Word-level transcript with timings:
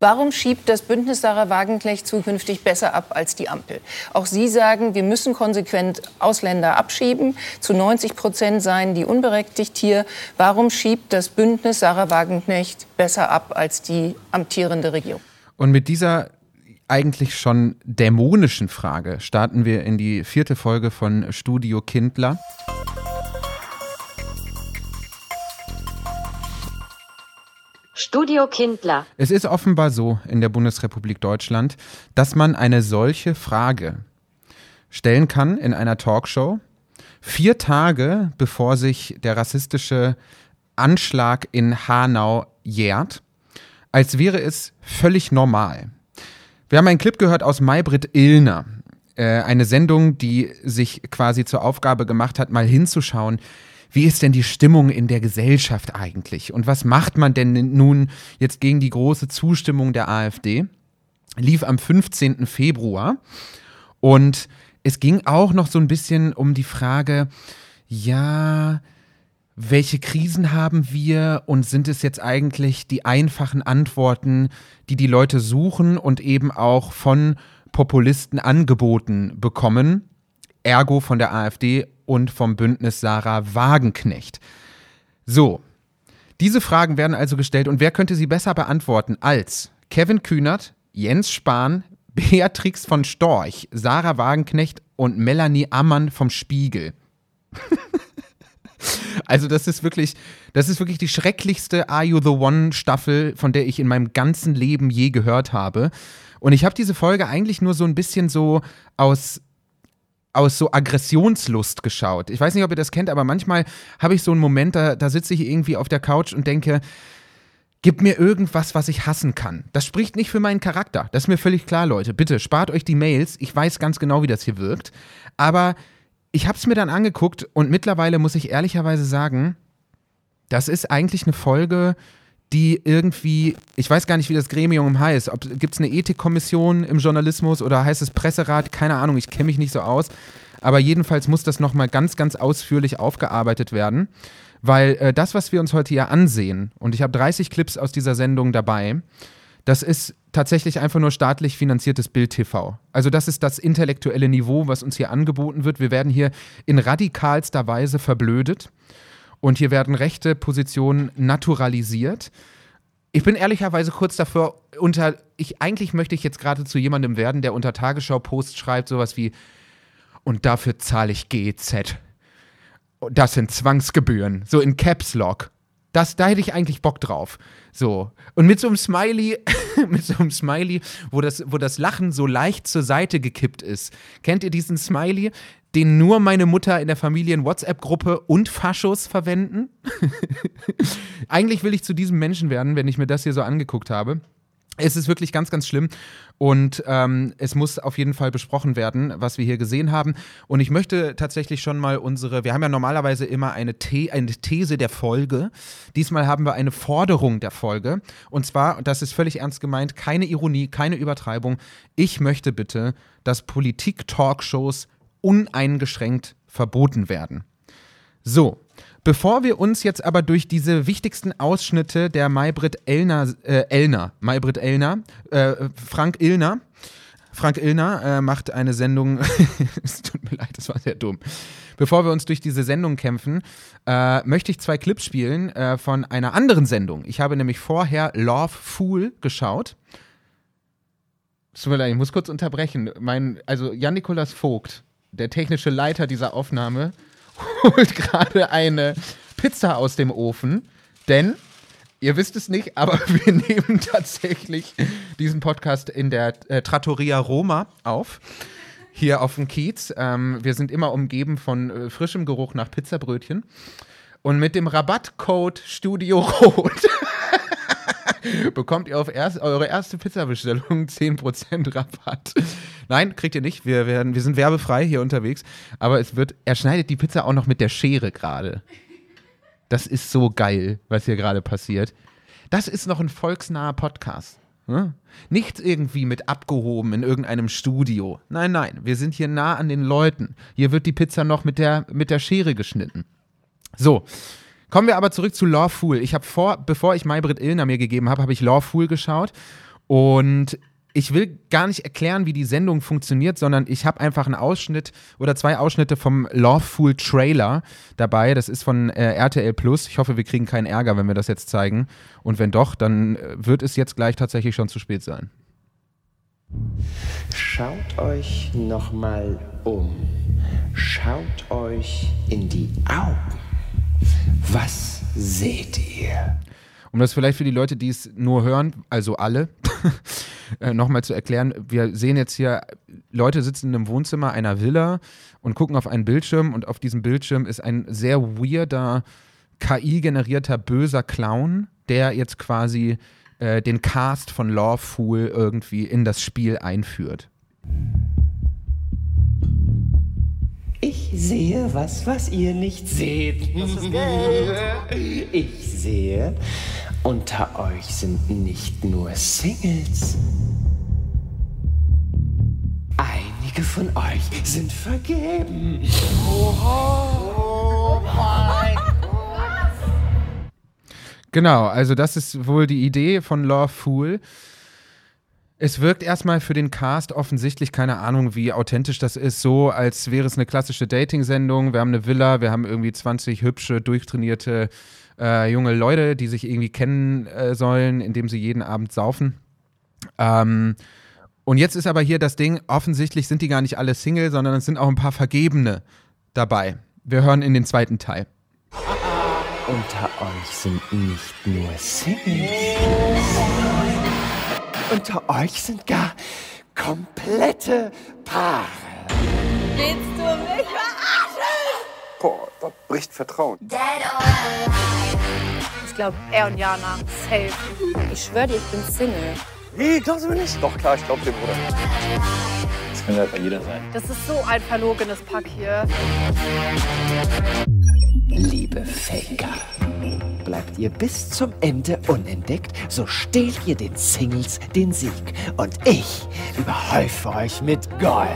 Warum 0.00 0.30
schiebt 0.30 0.68
das 0.68 0.82
Bündnis 0.82 1.22
Sarah 1.22 1.48
Wagenknecht 1.48 2.06
zukünftig 2.06 2.62
besser 2.62 2.94
ab 2.94 3.06
als 3.16 3.34
die 3.34 3.48
Ampel? 3.48 3.80
Auch 4.12 4.26
Sie 4.26 4.46
sagen, 4.46 4.94
wir 4.94 5.02
müssen 5.02 5.34
konsequent 5.34 6.02
Ausländer 6.20 6.76
abschieben. 6.76 7.36
Zu 7.58 7.74
90 7.74 8.14
Prozent 8.14 8.62
seien 8.62 8.94
die 8.94 9.04
unberechtigt 9.04 9.76
hier. 9.76 10.06
Warum 10.36 10.70
schiebt 10.70 11.12
das 11.12 11.28
Bündnis 11.28 11.80
Sarah 11.80 12.10
Wagenknecht 12.10 12.86
besser 12.96 13.28
ab 13.28 13.54
als 13.56 13.82
die 13.82 14.14
amtierende 14.30 14.92
Regierung? 14.92 15.20
Und 15.56 15.72
mit 15.72 15.88
dieser 15.88 16.30
eigentlich 16.86 17.36
schon 17.36 17.74
dämonischen 17.82 18.68
Frage 18.68 19.18
starten 19.18 19.64
wir 19.64 19.82
in 19.82 19.98
die 19.98 20.22
vierte 20.22 20.54
Folge 20.54 20.92
von 20.92 21.32
Studio 21.32 21.80
Kindler. 21.80 22.38
Studio 28.00 28.46
Kindler. 28.46 29.06
Es 29.16 29.32
ist 29.32 29.44
offenbar 29.44 29.90
so 29.90 30.20
in 30.28 30.40
der 30.40 30.48
Bundesrepublik 30.48 31.20
Deutschland, 31.20 31.76
dass 32.14 32.36
man 32.36 32.54
eine 32.54 32.80
solche 32.80 33.34
Frage 33.34 33.96
stellen 34.88 35.26
kann 35.26 35.58
in 35.58 35.74
einer 35.74 35.96
Talkshow, 35.96 36.60
vier 37.20 37.58
Tage 37.58 38.30
bevor 38.38 38.76
sich 38.76 39.16
der 39.24 39.36
rassistische 39.36 40.16
Anschlag 40.76 41.48
in 41.50 41.88
Hanau 41.88 42.46
jährt, 42.62 43.24
als 43.90 44.16
wäre 44.16 44.40
es 44.40 44.74
völlig 44.80 45.32
normal. 45.32 45.90
Wir 46.68 46.78
haben 46.78 46.86
einen 46.86 46.98
Clip 46.98 47.18
gehört 47.18 47.42
aus 47.42 47.60
Maybrit 47.60 48.10
Illner, 48.12 48.64
äh, 49.16 49.42
eine 49.42 49.64
Sendung, 49.64 50.18
die 50.18 50.52
sich 50.62 51.02
quasi 51.10 51.44
zur 51.44 51.62
Aufgabe 51.62 52.06
gemacht 52.06 52.38
hat, 52.38 52.50
mal 52.50 52.64
hinzuschauen, 52.64 53.40
wie 53.90 54.04
ist 54.04 54.22
denn 54.22 54.32
die 54.32 54.42
Stimmung 54.42 54.90
in 54.90 55.06
der 55.06 55.20
Gesellschaft 55.20 55.94
eigentlich? 55.94 56.52
Und 56.52 56.66
was 56.66 56.84
macht 56.84 57.16
man 57.16 57.34
denn 57.34 57.72
nun 57.74 58.10
jetzt 58.38 58.60
gegen 58.60 58.80
die 58.80 58.90
große 58.90 59.28
Zustimmung 59.28 59.92
der 59.92 60.08
AfD? 60.08 60.66
Lief 61.36 61.62
am 61.62 61.78
15. 61.78 62.46
Februar 62.46 63.16
und 64.00 64.48
es 64.82 65.00
ging 65.00 65.22
auch 65.24 65.52
noch 65.52 65.66
so 65.66 65.78
ein 65.78 65.88
bisschen 65.88 66.32
um 66.32 66.54
die 66.54 66.64
Frage, 66.64 67.28
ja, 67.86 68.80
welche 69.56 69.98
Krisen 69.98 70.52
haben 70.52 70.92
wir 70.92 71.42
und 71.46 71.66
sind 71.66 71.88
es 71.88 72.02
jetzt 72.02 72.22
eigentlich 72.22 72.86
die 72.86 73.04
einfachen 73.04 73.62
Antworten, 73.62 74.50
die 74.88 74.96
die 74.96 75.08
Leute 75.08 75.40
suchen 75.40 75.98
und 75.98 76.20
eben 76.20 76.50
auch 76.52 76.92
von 76.92 77.36
Populisten 77.72 78.38
angeboten 78.38 79.34
bekommen, 79.36 80.07
ergo 80.68 81.00
von 81.00 81.18
der 81.18 81.34
AfD 81.34 81.86
und 82.04 82.30
vom 82.30 82.54
Bündnis 82.54 83.00
Sarah 83.00 83.54
Wagenknecht. 83.54 84.38
So, 85.24 85.60
diese 86.40 86.60
Fragen 86.60 86.96
werden 86.96 87.14
also 87.14 87.36
gestellt 87.36 87.68
und 87.68 87.80
wer 87.80 87.90
könnte 87.90 88.14
sie 88.14 88.26
besser 88.26 88.54
beantworten 88.54 89.16
als 89.20 89.70
Kevin 89.90 90.22
Kühnert, 90.22 90.74
Jens 90.92 91.30
Spahn, 91.30 91.84
Beatrix 92.14 92.84
von 92.84 93.04
Storch, 93.04 93.68
Sarah 93.72 94.18
Wagenknecht 94.18 94.82
und 94.96 95.18
Melanie 95.18 95.68
Ammann 95.70 96.10
vom 96.10 96.28
Spiegel. 96.28 96.92
also 99.26 99.48
das 99.48 99.66
ist 99.66 99.82
wirklich, 99.82 100.14
das 100.52 100.68
ist 100.68 100.80
wirklich 100.80 100.98
die 100.98 101.08
schrecklichste 101.08 101.88
Are 101.88 102.04
You 102.04 102.20
the 102.20 102.28
One 102.28 102.72
Staffel, 102.72 103.34
von 103.36 103.52
der 103.52 103.66
ich 103.66 103.80
in 103.80 103.86
meinem 103.86 104.12
ganzen 104.12 104.54
Leben 104.54 104.90
je 104.90 105.10
gehört 105.10 105.52
habe. 105.52 105.90
Und 106.40 106.52
ich 106.52 106.64
habe 106.64 106.74
diese 106.74 106.94
Folge 106.94 107.26
eigentlich 107.26 107.62
nur 107.62 107.74
so 107.74 107.84
ein 107.84 107.94
bisschen 107.94 108.28
so 108.28 108.60
aus 108.96 109.40
aus 110.38 110.56
so 110.56 110.70
Aggressionslust 110.72 111.82
geschaut. 111.82 112.30
Ich 112.30 112.40
weiß 112.40 112.54
nicht, 112.54 112.64
ob 112.64 112.70
ihr 112.70 112.76
das 112.76 112.90
kennt, 112.90 113.10
aber 113.10 113.24
manchmal 113.24 113.64
habe 113.98 114.14
ich 114.14 114.22
so 114.22 114.30
einen 114.30 114.40
Moment, 114.40 114.76
da, 114.76 114.96
da 114.96 115.10
sitze 115.10 115.34
ich 115.34 115.40
irgendwie 115.40 115.76
auf 115.76 115.88
der 115.88 116.00
Couch 116.00 116.32
und 116.32 116.46
denke, 116.46 116.80
gib 117.82 118.00
mir 118.00 118.18
irgendwas, 118.18 118.74
was 118.74 118.88
ich 118.88 119.06
hassen 119.06 119.34
kann. 119.34 119.64
Das 119.72 119.84
spricht 119.84 120.16
nicht 120.16 120.30
für 120.30 120.40
meinen 120.40 120.60
Charakter. 120.60 121.08
Das 121.12 121.24
ist 121.24 121.28
mir 121.28 121.38
völlig 121.38 121.66
klar, 121.66 121.86
Leute. 121.86 122.14
Bitte 122.14 122.38
spart 122.38 122.70
euch 122.70 122.84
die 122.84 122.94
Mails. 122.94 123.36
Ich 123.40 123.54
weiß 123.54 123.78
ganz 123.78 123.98
genau, 123.98 124.22
wie 124.22 124.26
das 124.26 124.42
hier 124.42 124.58
wirkt. 124.58 124.92
Aber 125.36 125.74
ich 126.32 126.46
habe 126.46 126.56
es 126.56 126.66
mir 126.66 126.74
dann 126.74 126.88
angeguckt 126.88 127.48
und 127.52 127.70
mittlerweile 127.70 128.18
muss 128.18 128.34
ich 128.34 128.50
ehrlicherweise 128.50 129.04
sagen, 129.04 129.56
das 130.48 130.68
ist 130.68 130.90
eigentlich 130.90 131.24
eine 131.24 131.32
Folge, 131.32 131.96
die 132.52 132.80
irgendwie, 132.84 133.56
ich 133.76 133.88
weiß 133.88 134.06
gar 134.06 134.16
nicht, 134.16 134.30
wie 134.30 134.34
das 134.34 134.48
Gremium 134.48 134.98
heißt. 134.98 135.30
Gibt 135.58 135.74
es 135.74 135.80
eine 135.80 135.90
Ethikkommission 135.90 136.84
im 136.84 136.98
Journalismus 136.98 137.60
oder 137.60 137.84
heißt 137.84 138.00
es 138.02 138.10
Presserat? 138.10 138.72
Keine 138.72 138.96
Ahnung, 138.96 139.16
ich 139.16 139.28
kenne 139.28 139.44
mich 139.44 139.58
nicht 139.58 139.72
so 139.72 139.80
aus. 139.80 140.08
Aber 140.60 140.78
jedenfalls 140.78 141.28
muss 141.28 141.44
das 141.44 141.60
nochmal 141.60 141.88
ganz, 141.88 142.16
ganz 142.16 142.34
ausführlich 142.34 142.98
aufgearbeitet 142.98 143.72
werden, 143.72 144.08
weil 144.62 144.96
äh, 144.96 145.12
das, 145.12 145.34
was 145.34 145.52
wir 145.52 145.60
uns 145.60 145.72
heute 145.72 145.90
hier 145.90 146.10
ansehen, 146.10 146.72
und 146.78 146.94
ich 146.94 147.02
habe 147.02 147.12
30 147.12 147.50
Clips 147.50 147.76
aus 147.78 147.92
dieser 147.92 148.14
Sendung 148.14 148.52
dabei, 148.52 149.02
das 149.64 149.82
ist 149.82 150.14
tatsächlich 150.32 150.80
einfach 150.80 150.98
nur 150.98 151.10
staatlich 151.10 151.56
finanziertes 151.56 152.08
Bild-TV. 152.08 152.78
Also 152.92 153.10
das 153.10 153.28
ist 153.28 153.42
das 153.42 153.58
intellektuelle 153.58 154.28
Niveau, 154.28 154.66
was 154.66 154.82
uns 154.82 154.96
hier 154.96 155.10
angeboten 155.10 155.64
wird. 155.64 155.78
Wir 155.78 155.90
werden 155.90 156.10
hier 156.10 156.30
in 156.64 156.78
radikalster 156.78 157.66
Weise 157.66 157.98
verblödet. 157.98 158.70
Und 159.40 159.58
hier 159.58 159.70
werden 159.70 159.94
rechte 159.94 160.34
Positionen 160.34 161.10
naturalisiert. 161.16 162.30
Ich 163.12 163.22
bin 163.22 163.36
ehrlicherweise 163.36 163.90
kurz 163.90 164.16
davor, 164.16 164.60
unter, 164.78 165.16
ich, 165.36 165.62
eigentlich 165.62 165.94
möchte 165.94 166.14
ich 166.14 166.22
jetzt 166.22 166.38
gerade 166.38 166.64
zu 166.64 166.78
jemandem 166.78 167.16
werden, 167.16 167.42
der 167.42 167.54
unter 167.54 167.72
Tagesschau-Posts 167.72 168.56
schreibt, 168.56 168.88
sowas 168.88 169.16
wie, 169.16 169.32
und 170.24 170.44
dafür 170.44 170.78
zahle 170.78 171.12
ich 171.12 171.28
GZ. 171.28 171.98
Das 173.10 173.32
sind 173.34 173.50
Zwangsgebühren. 173.50 174.42
So 174.46 174.60
in 174.60 174.76
Caps 174.76 175.14
Lock. 175.14 175.50
Das, 175.92 176.16
da 176.16 176.28
hätte 176.28 176.40
ich 176.40 176.52
eigentlich 176.52 176.82
Bock 176.82 177.00
drauf. 177.00 177.38
So. 177.72 178.12
Und 178.34 178.46
mit 178.46 178.60
so 178.60 178.66
einem 178.66 178.76
Smiley, 178.76 179.38
mit 179.88 180.04
so 180.04 180.14
einem 180.18 180.30
Smiley, 180.30 180.80
wo 181.10 181.20
das, 181.20 181.42
wo 181.46 181.58
das 181.58 181.78
Lachen 181.78 182.12
so 182.12 182.26
leicht 182.26 182.66
zur 182.66 182.82
Seite 182.82 183.20
gekippt 183.20 183.62
ist. 183.62 183.92
Kennt 184.22 184.44
ihr 184.44 184.50
diesen 184.50 184.76
Smiley? 184.76 185.32
den 185.74 185.98
nur 185.98 186.18
meine 186.18 186.46
Mutter 186.46 186.80
in 186.80 186.86
der 186.86 186.96
Familien-WhatsApp-Gruppe 186.96 188.20
und 188.20 188.48
Faschos 188.48 189.06
verwenden. 189.06 189.68
Eigentlich 191.28 191.62
will 191.62 191.74
ich 191.74 191.84
zu 191.84 191.92
diesem 191.92 192.18
Menschen 192.18 192.48
werden, 192.48 192.74
wenn 192.74 192.88
ich 192.88 192.96
mir 192.96 193.06
das 193.06 193.24
hier 193.24 193.34
so 193.34 193.42
angeguckt 193.42 193.90
habe. 193.90 194.20
Es 194.78 194.96
ist 194.96 195.08
wirklich 195.08 195.32
ganz, 195.32 195.50
ganz 195.50 195.66
schlimm 195.66 195.88
und 196.38 196.82
ähm, 196.86 197.34
es 197.38 197.54
muss 197.54 197.78
auf 197.78 197.98
jeden 197.98 198.14
Fall 198.14 198.30
besprochen 198.30 198.76
werden, 198.76 199.12
was 199.16 199.38
wir 199.38 199.44
hier 199.44 199.58
gesehen 199.58 199.90
haben. 199.90 200.14
Und 200.46 200.60
ich 200.60 200.70
möchte 200.70 201.16
tatsächlich 201.16 201.60
schon 201.60 201.78
mal 201.78 201.98
unsere, 201.98 202.44
wir 202.44 202.54
haben 202.54 202.62
ja 202.62 202.68
normalerweise 202.68 203.24
immer 203.26 203.52
eine, 203.52 203.74
The 203.80 204.12
eine 204.12 204.26
These 204.26 204.78
der 204.78 204.88
Folge. 204.88 205.50
Diesmal 205.96 206.26
haben 206.26 206.44
wir 206.44 206.54
eine 206.54 206.70
Forderung 206.70 207.40
der 207.40 207.50
Folge. 207.50 208.00
Und 208.30 208.46
zwar, 208.46 208.82
das 208.82 209.02
ist 209.02 209.12
völlig 209.12 209.40
ernst 209.40 209.60
gemeint, 209.60 209.96
keine 209.96 210.26
Ironie, 210.26 210.68
keine 210.68 210.96
Übertreibung. 210.96 211.58
Ich 211.96 212.20
möchte 212.20 212.52
bitte, 212.52 212.94
dass 213.24 213.42
Politik-Talkshows 213.42 214.86
uneingeschränkt 215.20 216.36
verboten 216.46 217.08
werden. 217.08 217.44
So, 218.28 218.58
bevor 219.04 219.42
wir 219.42 219.58
uns 219.58 219.84
jetzt 219.84 220.04
aber 220.04 220.20
durch 220.20 220.46
diese 220.48 220.86
wichtigsten 220.86 221.32
Ausschnitte 221.40 222.10
der 222.10 222.28
Maybrit 222.28 222.76
Elner, 222.84 223.32
äh, 223.42 223.64
Elner, 223.70 224.12
Maybrit 224.20 224.58
Elner, 224.58 224.98
äh, 225.30 225.54
Frank 225.74 226.20
Illner, 226.20 226.60
Frank 227.32 227.56
Illner 227.56 228.02
äh, 228.04 228.20
macht 228.20 228.52
eine 228.52 228.74
Sendung, 228.74 229.18
es 229.82 230.02
tut 230.02 230.30
mir 230.30 230.36
leid, 230.36 230.50
das 230.52 230.68
war 230.68 230.78
sehr 230.78 230.94
dumm. 230.94 231.18
Bevor 231.78 232.04
wir 232.04 232.12
uns 232.12 232.26
durch 232.26 232.40
diese 232.40 232.64
Sendung 232.64 232.96
kämpfen, 232.96 233.40
äh, 233.86 234.22
möchte 234.24 234.50
ich 234.50 234.60
zwei 234.60 234.76
Clips 234.76 235.06
spielen 235.06 235.48
äh, 235.56 235.78
von 235.78 236.04
einer 236.04 236.34
anderen 236.34 236.66
Sendung. 236.66 237.04
Ich 237.06 237.20
habe 237.20 237.34
nämlich 237.34 237.58
vorher 237.58 238.12
Love 238.14 238.52
Fool 238.52 239.14
geschaut. 239.22 239.74
Tut 241.54 241.70
mir 241.70 241.78
leid, 241.78 241.92
ich 241.92 241.96
muss 241.96 242.12
kurz 242.12 242.28
unterbrechen. 242.28 242.90
Mein, 243.00 243.40
also 243.46 243.72
Jan-Nikolas 243.72 244.34
Vogt, 244.34 244.84
der 245.12 245.30
technische 245.30 245.70
Leiter 245.70 246.06
dieser 246.06 246.34
Aufnahme, 246.34 246.92
holt 247.62 247.94
gerade 247.94 248.50
eine 248.50 248.94
Pizza 249.36 249.76
aus 249.76 249.96
dem 249.96 250.10
Ofen, 250.10 250.68
denn 251.08 251.34
ihr 252.00 252.16
wisst 252.16 252.36
es 252.36 252.48
nicht, 252.48 252.76
aber 252.76 253.00
wir 253.06 253.32
nehmen 253.32 253.80
tatsächlich 253.80 254.74
diesen 255.18 255.40
Podcast 255.40 255.90
in 255.90 256.10
der 256.10 256.34
äh, 256.48 256.62
Trattoria 256.62 257.18
Roma 257.18 257.66
auf. 257.84 258.20
Hier 258.92 259.22
auf 259.22 259.36
dem 259.36 259.46
Kiez. 259.46 259.94
Ähm, 259.96 260.38
wir 260.42 260.54
sind 260.54 260.72
immer 260.72 260.92
umgeben 260.92 261.38
von 261.38 261.70
äh, 261.70 261.90
frischem 261.90 262.26
Geruch 262.26 262.54
nach 262.54 262.70
Pizzabrötchen. 262.70 263.44
Und 264.22 264.40
mit 264.40 264.56
dem 264.56 264.66
Rabattcode 264.66 265.62
Studio 265.64 266.18
Rot 266.18 266.72
bekommt 268.54 268.88
ihr 268.88 268.98
auf 268.98 269.12
erst, 269.12 269.40
eure 269.40 269.66
erste 269.66 269.98
Pizzabestellung 269.98 270.62
10% 270.86 271.74
Rabatt. 271.74 272.34
Nein, 272.88 273.16
kriegt 273.16 273.34
ihr 273.34 273.40
nicht. 273.40 273.66
Wir, 273.66 273.86
werden, 273.86 274.14
wir 274.14 274.22
sind 274.22 274.36
werbefrei 274.36 274.84
hier 274.86 275.00
unterwegs. 275.00 275.42
Aber 275.78 276.00
es 276.00 276.16
wird, 276.16 276.34
er 276.44 276.54
schneidet 276.54 276.90
die 276.90 276.96
Pizza 276.96 277.24
auch 277.24 277.32
noch 277.32 277.46
mit 277.46 277.60
der 277.60 277.68
Schere 277.68 278.12
gerade. 278.12 278.62
Das 279.68 279.86
ist 279.86 280.10
so 280.10 280.30
geil, 280.30 280.80
was 280.88 281.04
hier 281.04 281.16
gerade 281.16 281.42
passiert. 281.42 281.94
Das 282.50 282.68
ist 282.68 282.86
noch 282.86 283.00
ein 283.00 283.10
volksnaher 283.10 283.74
Podcast. 283.74 284.38
Hm? 284.66 284.94
Nicht 285.30 285.60
irgendwie 285.60 286.04
mit 286.04 286.28
abgehoben 286.28 286.92
in 286.92 287.02
irgendeinem 287.02 287.48
Studio. 287.48 288.20
Nein, 288.28 288.52
nein, 288.52 288.80
wir 288.82 288.96
sind 288.96 289.14
hier 289.14 289.28
nah 289.28 289.56
an 289.56 289.68
den 289.68 289.82
Leuten. 289.82 290.36
Hier 290.54 290.72
wird 290.72 290.86
die 290.86 290.92
Pizza 290.92 291.24
noch 291.24 291.44
mit 291.44 291.58
der, 291.58 291.86
mit 291.90 292.10
der 292.10 292.18
Schere 292.18 292.54
geschnitten. 292.54 293.04
So, 293.76 294.04
Kommen 294.70 294.86
wir 294.86 294.96
aber 294.96 295.10
zurück 295.10 295.34
zu 295.34 295.46
Lawful. 295.46 295.98
Ich 295.98 296.14
habe 296.14 296.24
vor, 296.24 296.58
bevor 296.58 296.94
ich 296.94 297.04
Maybrit 297.04 297.40
Illner 297.40 297.66
mir 297.66 297.78
gegeben 297.78 298.08
habe, 298.08 298.22
habe 298.22 298.32
ich 298.32 298.40
Lawful 298.40 298.86
geschaut. 298.86 299.32
Und 299.86 300.58
ich 300.92 301.14
will 301.14 301.38
gar 301.50 301.66
nicht 301.66 301.80
erklären, 301.80 302.26
wie 302.26 302.32
die 302.32 302.44
Sendung 302.44 302.80
funktioniert, 302.80 303.38
sondern 303.38 303.66
ich 303.68 303.86
habe 303.86 304.00
einfach 304.00 304.26
einen 304.26 304.34
Ausschnitt 304.34 304.92
oder 305.18 305.36
zwei 305.36 305.56
Ausschnitte 305.56 305.96
vom 305.96 306.28
Lawful 306.32 306.94
Trailer 306.94 307.62
dabei. 307.96 308.34
Das 308.34 308.48
ist 308.48 308.62
von 308.62 308.90
äh, 308.90 309.14
RTL 309.14 309.52
Plus. 309.52 309.86
Ich 309.88 309.98
hoffe, 309.98 310.16
wir 310.16 310.24
kriegen 310.24 310.44
keinen 310.44 310.66
Ärger, 310.66 310.96
wenn 310.96 311.06
wir 311.06 311.14
das 311.14 311.28
jetzt 311.28 311.48
zeigen. 311.48 311.86
Und 312.22 312.38
wenn 312.38 312.50
doch, 312.50 312.74
dann 312.74 313.16
äh, 313.16 313.36
wird 313.38 313.62
es 313.62 313.76
jetzt 313.76 313.96
gleich 313.96 314.16
tatsächlich 314.16 314.54
schon 314.54 314.68
zu 314.68 314.78
spät 314.78 315.02
sein. 315.02 315.30
Schaut 317.34 317.98
euch 317.98 318.50
nochmal 318.54 319.38
um. 319.64 319.94
Schaut 320.72 321.50
euch 321.50 322.08
in 322.30 322.48
die 322.48 322.70
Augen. 322.88 323.47
Was 324.50 325.02
seht 325.14 325.78
ihr? 325.78 326.38
Um 326.90 327.00
das 327.00 327.12
vielleicht 327.12 327.38
für 327.38 327.44
die 327.44 327.50
Leute, 327.50 327.76
die 327.76 327.88
es 327.88 328.10
nur 328.14 328.42
hören, 328.42 328.84
also 328.88 329.16
alle, 329.16 329.48
äh, 330.60 330.72
nochmal 330.72 331.04
zu 331.04 331.12
erklären. 331.12 331.54
Wir 331.68 331.94
sehen 331.94 332.16
jetzt 332.16 332.34
hier, 332.34 332.62
Leute 333.10 333.42
sitzen 333.42 333.74
im 333.74 333.86
Wohnzimmer 333.88 334.32
einer 334.32 334.60
Villa 334.60 335.00
und 335.40 335.54
gucken 335.54 335.76
auf 335.76 335.86
einen 335.86 336.04
Bildschirm 336.04 336.54
und 336.54 336.66
auf 336.66 336.78
diesem 336.78 337.02
Bildschirm 337.02 337.46
ist 337.46 337.60
ein 337.60 337.84
sehr 337.88 338.38
weirder, 338.38 339.04
KI-generierter 339.60 340.56
böser 340.56 341.02
Clown, 341.02 341.68
der 341.88 342.12
jetzt 342.12 342.38
quasi 342.38 342.98
äh, 343.38 343.60
den 343.60 343.82
Cast 343.82 344.30
von 344.30 344.48
Lawful 344.48 345.26
irgendwie 345.26 345.84
in 345.84 346.04
das 346.04 346.22
Spiel 346.22 346.58
einführt. 346.58 347.28
Ich 351.10 351.22
sehe 351.22 351.72
was, 351.72 352.06
was 352.06 352.28
ihr 352.28 352.52
nicht 352.52 352.86
seht. 352.86 353.48
Ich 355.32 355.80
sehe, 355.80 356.34
unter 357.02 357.58
euch 357.58 357.84
sind 357.84 358.28
nicht 358.28 358.84
nur 358.84 359.14
Singles. 359.14 360.18
Einige 362.96 363.62
von 363.62 363.88
euch 363.96 364.20
sind 364.44 364.70
vergeben. 364.70 365.80
Genau, 371.32 371.66
also 371.66 371.94
das 371.94 372.16
ist 372.16 372.46
wohl 372.46 372.66
die 372.66 372.84
Idee 372.84 373.22
von 373.22 373.44
Lawful. 373.44 374.20
Es 375.60 375.80
wirkt 375.80 376.04
erstmal 376.04 376.38
für 376.38 376.54
den 376.54 376.70
Cast 376.70 377.10
offensichtlich, 377.10 377.72
keine 377.72 377.98
Ahnung, 377.98 378.36
wie 378.36 378.52
authentisch 378.52 379.00
das 379.00 379.16
ist, 379.16 379.42
so 379.42 379.70
als 379.70 380.12
wäre 380.12 380.24
es 380.24 380.36
eine 380.36 380.46
klassische 380.46 380.86
Dating-Sendung. 380.86 381.72
Wir 381.72 381.80
haben 381.80 381.88
eine 381.88 382.06
Villa, 382.06 382.40
wir 382.40 382.52
haben 382.52 382.64
irgendwie 382.64 382.92
20 382.92 383.42
hübsche, 383.42 383.80
durchtrainierte 383.80 384.68
äh, 385.18 385.50
junge 385.50 385.74
Leute, 385.74 386.14
die 386.14 386.28
sich 386.28 386.48
irgendwie 386.48 386.68
kennen 386.68 387.26
äh, 387.26 387.56
sollen, 387.56 388.00
indem 388.00 388.28
sie 388.28 388.38
jeden 388.38 388.62
Abend 388.62 388.92
saufen. 388.92 389.34
Ähm, 390.16 390.76
und 391.42 391.58
jetzt 391.58 391.74
ist 391.74 391.88
aber 391.88 392.02
hier 392.02 392.20
das 392.20 392.36
Ding, 392.36 392.60
offensichtlich 392.68 393.26
sind 393.26 393.42
die 393.42 393.48
gar 393.48 393.60
nicht 393.60 393.78
alle 393.78 393.94
Single, 393.94 394.30
sondern 394.30 394.54
es 394.54 394.64
sind 394.64 394.78
auch 394.78 394.88
ein 394.88 394.94
paar 394.94 395.12
Vergebene 395.12 395.82
dabei. 396.34 396.76
Wir 397.02 397.24
hören 397.24 397.42
in 397.42 397.52
den 397.52 397.64
zweiten 397.64 397.98
Teil. 397.98 398.28
Unter 399.66 400.08
euch 400.20 400.56
sind 400.56 400.80
nicht 400.92 401.46
nur 401.46 401.72
Singles. 401.76 403.67
Unter 404.90 405.22
euch 405.28 405.62
sind 405.62 405.86
gar 405.86 406.12
komplette 406.74 407.92
Paare. 408.24 408.64
Willst 409.76 409.96
du 410.16 410.22
mich 410.22 410.66
verarschen? 410.66 411.44
Boah, 412.20 412.48
da 412.60 412.72
bricht 412.88 413.12
Vertrauen. 413.12 413.58
Ich 415.86 415.94
glaube, 415.94 416.16
er 416.32 416.46
und 416.46 416.56
Jana, 416.56 416.98
safe. 417.28 417.50
Ich 418.12 418.24
schwöre 418.24 418.46
dir, 418.46 418.56
ich 418.56 418.62
bin 418.62 418.82
Single. 418.82 419.34
Wie, 419.76 420.00
glaubst 420.00 420.24
du 420.24 420.30
mir 420.30 420.36
nicht? 420.36 420.62
Doch, 420.62 420.76
klar, 420.78 420.94
ich 420.94 421.04
glaub 421.04 421.22
dir, 421.22 421.32
Bruder. 421.32 421.52
Das 422.90 423.04
könnte 423.04 423.22
einfach 423.22 423.38
jeder 423.38 423.60
sein. 423.60 423.82
Das 423.92 424.04
ist 424.04 424.26
so 424.26 424.42
ein 424.48 424.62
verlogenes 424.62 425.20
Pack 425.20 425.44
hier. 425.46 425.86
Faker, 430.58 430.62
bleibt 430.62 430.78
ihr 430.78 430.90
bis 430.90 431.30
zum 431.30 431.52
Ende 431.60 431.98
unentdeckt, 432.08 432.72
so 432.88 433.06
stehlt 433.06 433.58
ihr 433.66 433.76
den 433.76 433.94
Singles 433.96 434.60
den 434.74 434.92
Sieg. 434.92 435.12
Und 435.56 435.78
ich 435.84 436.26
überhäufe 436.56 437.28
euch 437.30 437.62
mit 437.62 437.88
Gold. 437.98 438.28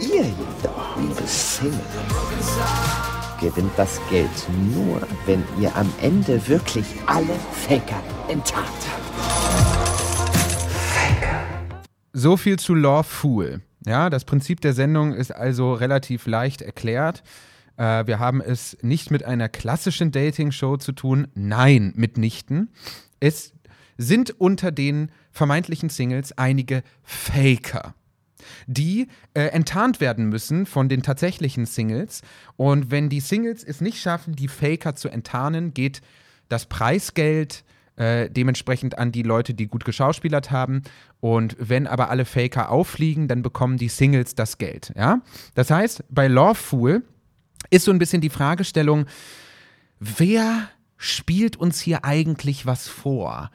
Ihr 0.00 0.24
jedoch, 0.24 0.96
liebe 0.96 1.26
Singles, 1.26 1.80
gewinnt 3.40 3.72
das 3.76 4.00
Geld 4.10 4.30
nur, 4.74 5.00
wenn 5.26 5.42
ihr 5.60 5.74
am 5.76 5.90
Ende 6.00 6.46
wirklich 6.48 6.86
alle 7.06 7.34
Faker 7.52 8.02
enttarnt 8.28 8.68
habt. 8.68 9.02
So 12.12 12.36
viel 12.36 12.58
zu 12.58 12.74
Lawful. 12.74 13.62
Ja, 13.84 14.10
das 14.10 14.24
Prinzip 14.24 14.60
der 14.60 14.74
Sendung 14.74 15.12
ist 15.14 15.34
also 15.34 15.72
relativ 15.72 16.26
leicht 16.26 16.62
erklärt. 16.62 17.22
Äh, 17.76 18.06
wir 18.06 18.18
haben 18.18 18.40
es 18.40 18.76
nicht 18.82 19.10
mit 19.10 19.24
einer 19.24 19.48
klassischen 19.48 20.12
Dating-Show 20.12 20.76
zu 20.76 20.92
tun. 20.92 21.28
Nein, 21.34 21.92
mitnichten. 21.96 22.70
Es 23.20 23.52
sind 23.96 24.30
unter 24.40 24.72
den 24.72 25.10
vermeintlichen 25.30 25.88
Singles 25.88 26.36
einige 26.36 26.82
Faker, 27.02 27.94
die 28.66 29.08
äh, 29.34 29.44
enttarnt 29.46 30.00
werden 30.00 30.28
müssen 30.28 30.66
von 30.66 30.88
den 30.88 31.02
tatsächlichen 31.02 31.66
Singles. 31.66 32.22
Und 32.56 32.90
wenn 32.90 33.08
die 33.08 33.20
Singles 33.20 33.64
es 33.64 33.80
nicht 33.80 34.00
schaffen, 34.00 34.34
die 34.34 34.48
Faker 34.48 34.94
zu 34.94 35.08
enttarnen, 35.08 35.74
geht 35.74 36.00
das 36.48 36.66
Preisgeld 36.66 37.64
äh, 37.96 38.30
dementsprechend 38.30 38.98
an 38.98 39.12
die 39.12 39.22
Leute, 39.22 39.54
die 39.54 39.68
gut 39.68 39.84
geschauspielert 39.84 40.50
haben. 40.50 40.82
Und 41.20 41.56
wenn 41.58 41.86
aber 41.86 42.10
alle 42.10 42.24
Faker 42.24 42.70
auffliegen, 42.70 43.28
dann 43.28 43.42
bekommen 43.42 43.76
die 43.76 43.88
Singles 43.88 44.34
das 44.34 44.58
Geld. 44.58 44.92
Ja? 44.96 45.20
Das 45.54 45.70
heißt, 45.70 46.04
bei 46.08 46.26
Lawful 46.26 47.02
ist 47.70 47.84
so 47.84 47.90
ein 47.90 47.98
bisschen 47.98 48.20
die 48.20 48.30
Fragestellung, 48.30 49.06
wer 49.98 50.68
spielt 50.96 51.56
uns 51.56 51.80
hier 51.80 52.04
eigentlich 52.04 52.66
was 52.66 52.88
vor? 52.88 53.50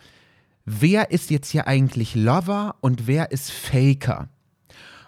Wer 0.65 1.11
ist 1.11 1.29
jetzt 1.29 1.49
hier 1.49 1.67
eigentlich 1.67 2.15
Lover 2.15 2.75
und 2.81 3.07
wer 3.07 3.31
ist 3.31 3.51
Faker? 3.51 4.29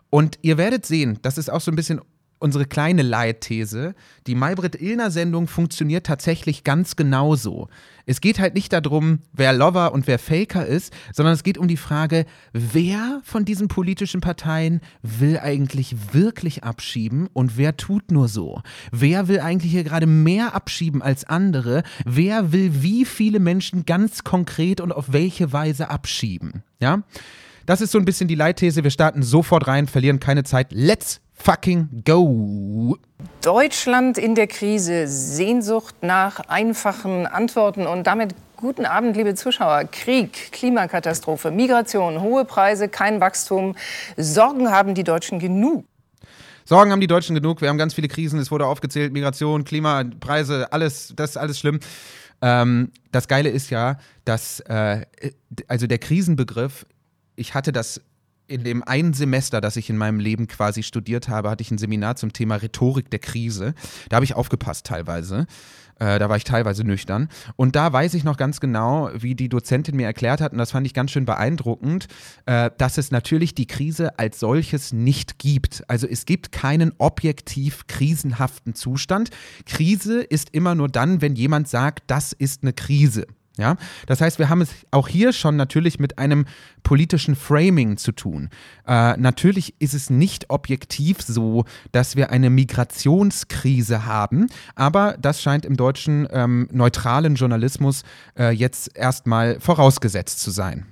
Und 0.10 0.40
ihr 0.42 0.58
werdet 0.58 0.86
sehen, 0.86 1.20
das 1.22 1.38
ist 1.38 1.50
auch 1.50 1.62
so 1.62 1.72
ein 1.72 1.76
bisschen 1.76 2.02
unsere 2.40 2.66
kleine 2.66 3.02
Leitthese. 3.02 3.94
Die 4.26 4.36
Maybrit-Illner-Sendung 4.36 5.48
funktioniert 5.48 6.06
tatsächlich 6.06 6.64
ganz 6.64 6.96
genauso. 6.96 7.68
Es 8.06 8.22
geht 8.22 8.40
halt 8.40 8.56
nicht 8.56 8.74
darum, 8.74 9.20
wer 9.34 9.54
Lover 9.54 9.94
und 9.94 10.08
wer 10.08 10.18
Faker 10.18 10.66
ist, 10.66 10.94
sondern 11.14 11.36
es 11.36 11.44
geht 11.44 11.58
um 11.58 11.68
die 11.68 11.78
Frage, 11.78 12.26
wer 12.54 13.22
von 13.24 13.46
diesen 13.46 13.68
politischen 13.68 14.22
Parteien 14.22 14.82
will 15.04 15.38
eigentlich 15.38 16.14
wirklich 16.14 16.64
abschieben 16.64 17.28
und 17.34 17.58
wer 17.58 17.78
tut 17.78 18.12
nur 18.12 18.28
so? 18.28 18.62
Wer 18.92 19.28
will 19.28 19.42
eigentlich 19.42 19.72
hier 19.72 19.84
gerade 19.84 20.08
mehr 20.08 20.56
abschieben 20.56 21.02
als 21.02 21.26
andere? 21.26 21.84
Wer 22.06 22.52
will 22.52 22.82
wie 22.82 23.06
viele 23.06 23.40
Menschen 23.40 23.86
ganz 23.86 24.24
konkret 24.24 24.82
und 24.82 24.92
auf 24.92 25.12
welche 25.12 25.54
Weise 25.54 25.90
abschieben? 25.90 26.64
Ja? 26.80 27.04
Das 27.70 27.82
ist 27.82 27.92
so 27.92 28.00
ein 28.00 28.06
bisschen 28.06 28.28
die 28.28 28.34
Leitthese. 28.34 28.84
Wir 28.84 28.90
starten 28.90 29.22
sofort 29.22 29.68
rein, 29.68 29.86
verlieren 29.86 30.20
keine 30.20 30.44
Zeit. 30.44 30.70
Let's 30.72 31.22
fucking 31.42 32.04
go. 32.06 32.98
Deutschland 33.42 34.18
in 34.18 34.36
der 34.36 34.48
Krise, 34.48 35.08
Sehnsucht 35.08 35.96
nach 36.02 36.40
einfachen 36.42 37.26
Antworten 37.26 37.88
und 37.88 38.06
damit 38.06 38.36
guten 38.58 38.86
Abend, 38.86 39.16
liebe 39.16 39.36
Zuschauer. 39.36 39.86
Krieg, 39.86 40.52
Klimakatastrophe, 40.52 41.50
Migration, 41.50 42.22
hohe 42.22 42.46
Preise, 42.46 42.90
kein 42.90 43.22
Wachstum. 43.22 43.76
Sorgen 44.18 44.70
haben 44.70 44.94
die 44.94 45.04
Deutschen 45.04 45.40
genug. 45.40 45.86
Sorgen 46.66 46.92
haben 46.92 47.02
die 47.02 47.08
Deutschen 47.08 47.34
genug. 47.34 47.62
Wir 47.62 47.70
haben 47.70 47.78
ganz 47.78 47.94
viele 47.94 48.10
Krisen. 48.10 48.40
Es 48.40 48.52
wurde 48.52 48.68
aufgezählt: 48.68 49.14
Migration, 49.14 49.64
Klima, 49.64 50.04
Preise, 50.20 50.72
alles, 50.72 51.14
das 51.16 51.32
ist 51.32 51.38
alles 51.38 51.58
schlimm. 51.58 51.80
Ähm, 52.42 52.92
das 53.12 53.28
Geile 53.28 53.50
ist 53.50 53.70
ja, 53.70 53.98
dass 54.26 54.60
äh, 54.62 55.06
also 55.68 55.88
der 55.88 55.98
Krisenbegriff, 55.98 56.86
ich 57.36 57.54
hatte 57.54 57.72
das 57.72 58.02
in 58.50 58.64
dem 58.64 58.84
einen 58.84 59.14
Semester, 59.14 59.62
das 59.62 59.76
ich 59.76 59.90
in 59.90 59.98
meinem 59.98 60.20
Leben 60.20 60.48
quasi 60.48 60.84
studiert 60.84 61.30
habe, 61.30 61.50
hatte 61.50 61.62
ich 61.62 61.72
ein 61.72 61.78
Seminar 61.78 62.16
zum 62.16 62.34
Thema 62.34 62.56
Rhetorik 62.56 63.10
der 63.10 63.20
Krise. 63.20 63.74
Da 64.10 64.16
habe 64.16 64.26
ich 64.26 64.36
aufgepasst 64.36 64.86
teilweise. 64.86 65.46
Äh, 66.00 66.18
da 66.18 66.30
war 66.30 66.38
ich 66.38 66.46
teilweise 66.46 66.84
nüchtern. 66.84 67.28
Und 67.58 67.76
da 67.76 67.92
weiß 67.92 68.14
ich 68.14 68.24
noch 68.24 68.38
ganz 68.38 68.60
genau, 68.60 69.10
wie 69.14 69.36
die 69.36 69.50
Dozentin 69.50 69.98
mir 69.98 70.06
erklärt 70.06 70.42
hat, 70.42 70.54
und 70.54 70.58
das 70.58 70.72
fand 70.72 70.88
ich 70.88 70.94
ganz 70.94 71.12
schön 71.12 71.26
beeindruckend, 71.26 72.08
äh, 72.46 72.72
dass 72.78 72.98
es 72.98 73.12
natürlich 73.12 73.54
die 73.54 73.68
Krise 73.68 74.18
als 74.18 74.40
solches 74.40 74.94
nicht 74.94 75.40
gibt. 75.40 75.84
Also 75.88 76.08
es 76.08 76.26
gibt 76.26 76.52
keinen 76.52 76.94
objektiv 76.98 77.86
krisenhaften 77.88 78.74
Zustand. 78.74 79.30
Krise 79.66 80.22
ist 80.22 80.50
immer 80.54 80.74
nur 80.74 80.88
dann, 80.88 81.22
wenn 81.22 81.36
jemand 81.36 81.68
sagt, 81.68 82.04
das 82.08 82.34
ist 82.34 82.64
eine 82.64 82.74
Krise. 82.74 83.28
Ja, 83.58 83.76
das 84.08 84.22
heißt, 84.22 84.40
wir 84.40 84.48
haben 84.48 84.62
es 84.62 84.70
auch 84.92 85.10
hier 85.10 85.34
schon 85.34 85.58
natürlich 85.58 86.00
mit 86.00 86.18
einem 86.18 86.46
politischen 86.84 87.36
Framing 87.36 87.98
zu 87.98 88.14
tun. 88.14 88.50
Äh, 88.88 89.18
natürlich 89.18 89.76
ist 89.80 89.94
es 89.94 90.10
nicht 90.10 90.50
objektiv 90.50 91.22
so, 91.22 91.66
dass 91.92 92.16
wir 92.16 92.30
eine 92.30 92.50
Migrationskrise 92.50 94.06
haben, 94.06 94.48
aber 94.76 95.18
das 95.20 95.42
scheint 95.42 95.66
im 95.66 95.76
deutschen 95.76 96.26
ähm, 96.32 96.70
neutralen 96.72 97.36
Journalismus 97.36 98.04
äh, 98.38 98.52
jetzt 98.52 98.96
erstmal 98.96 99.60
vorausgesetzt 99.60 100.40
zu 100.40 100.52
sein. 100.52 100.86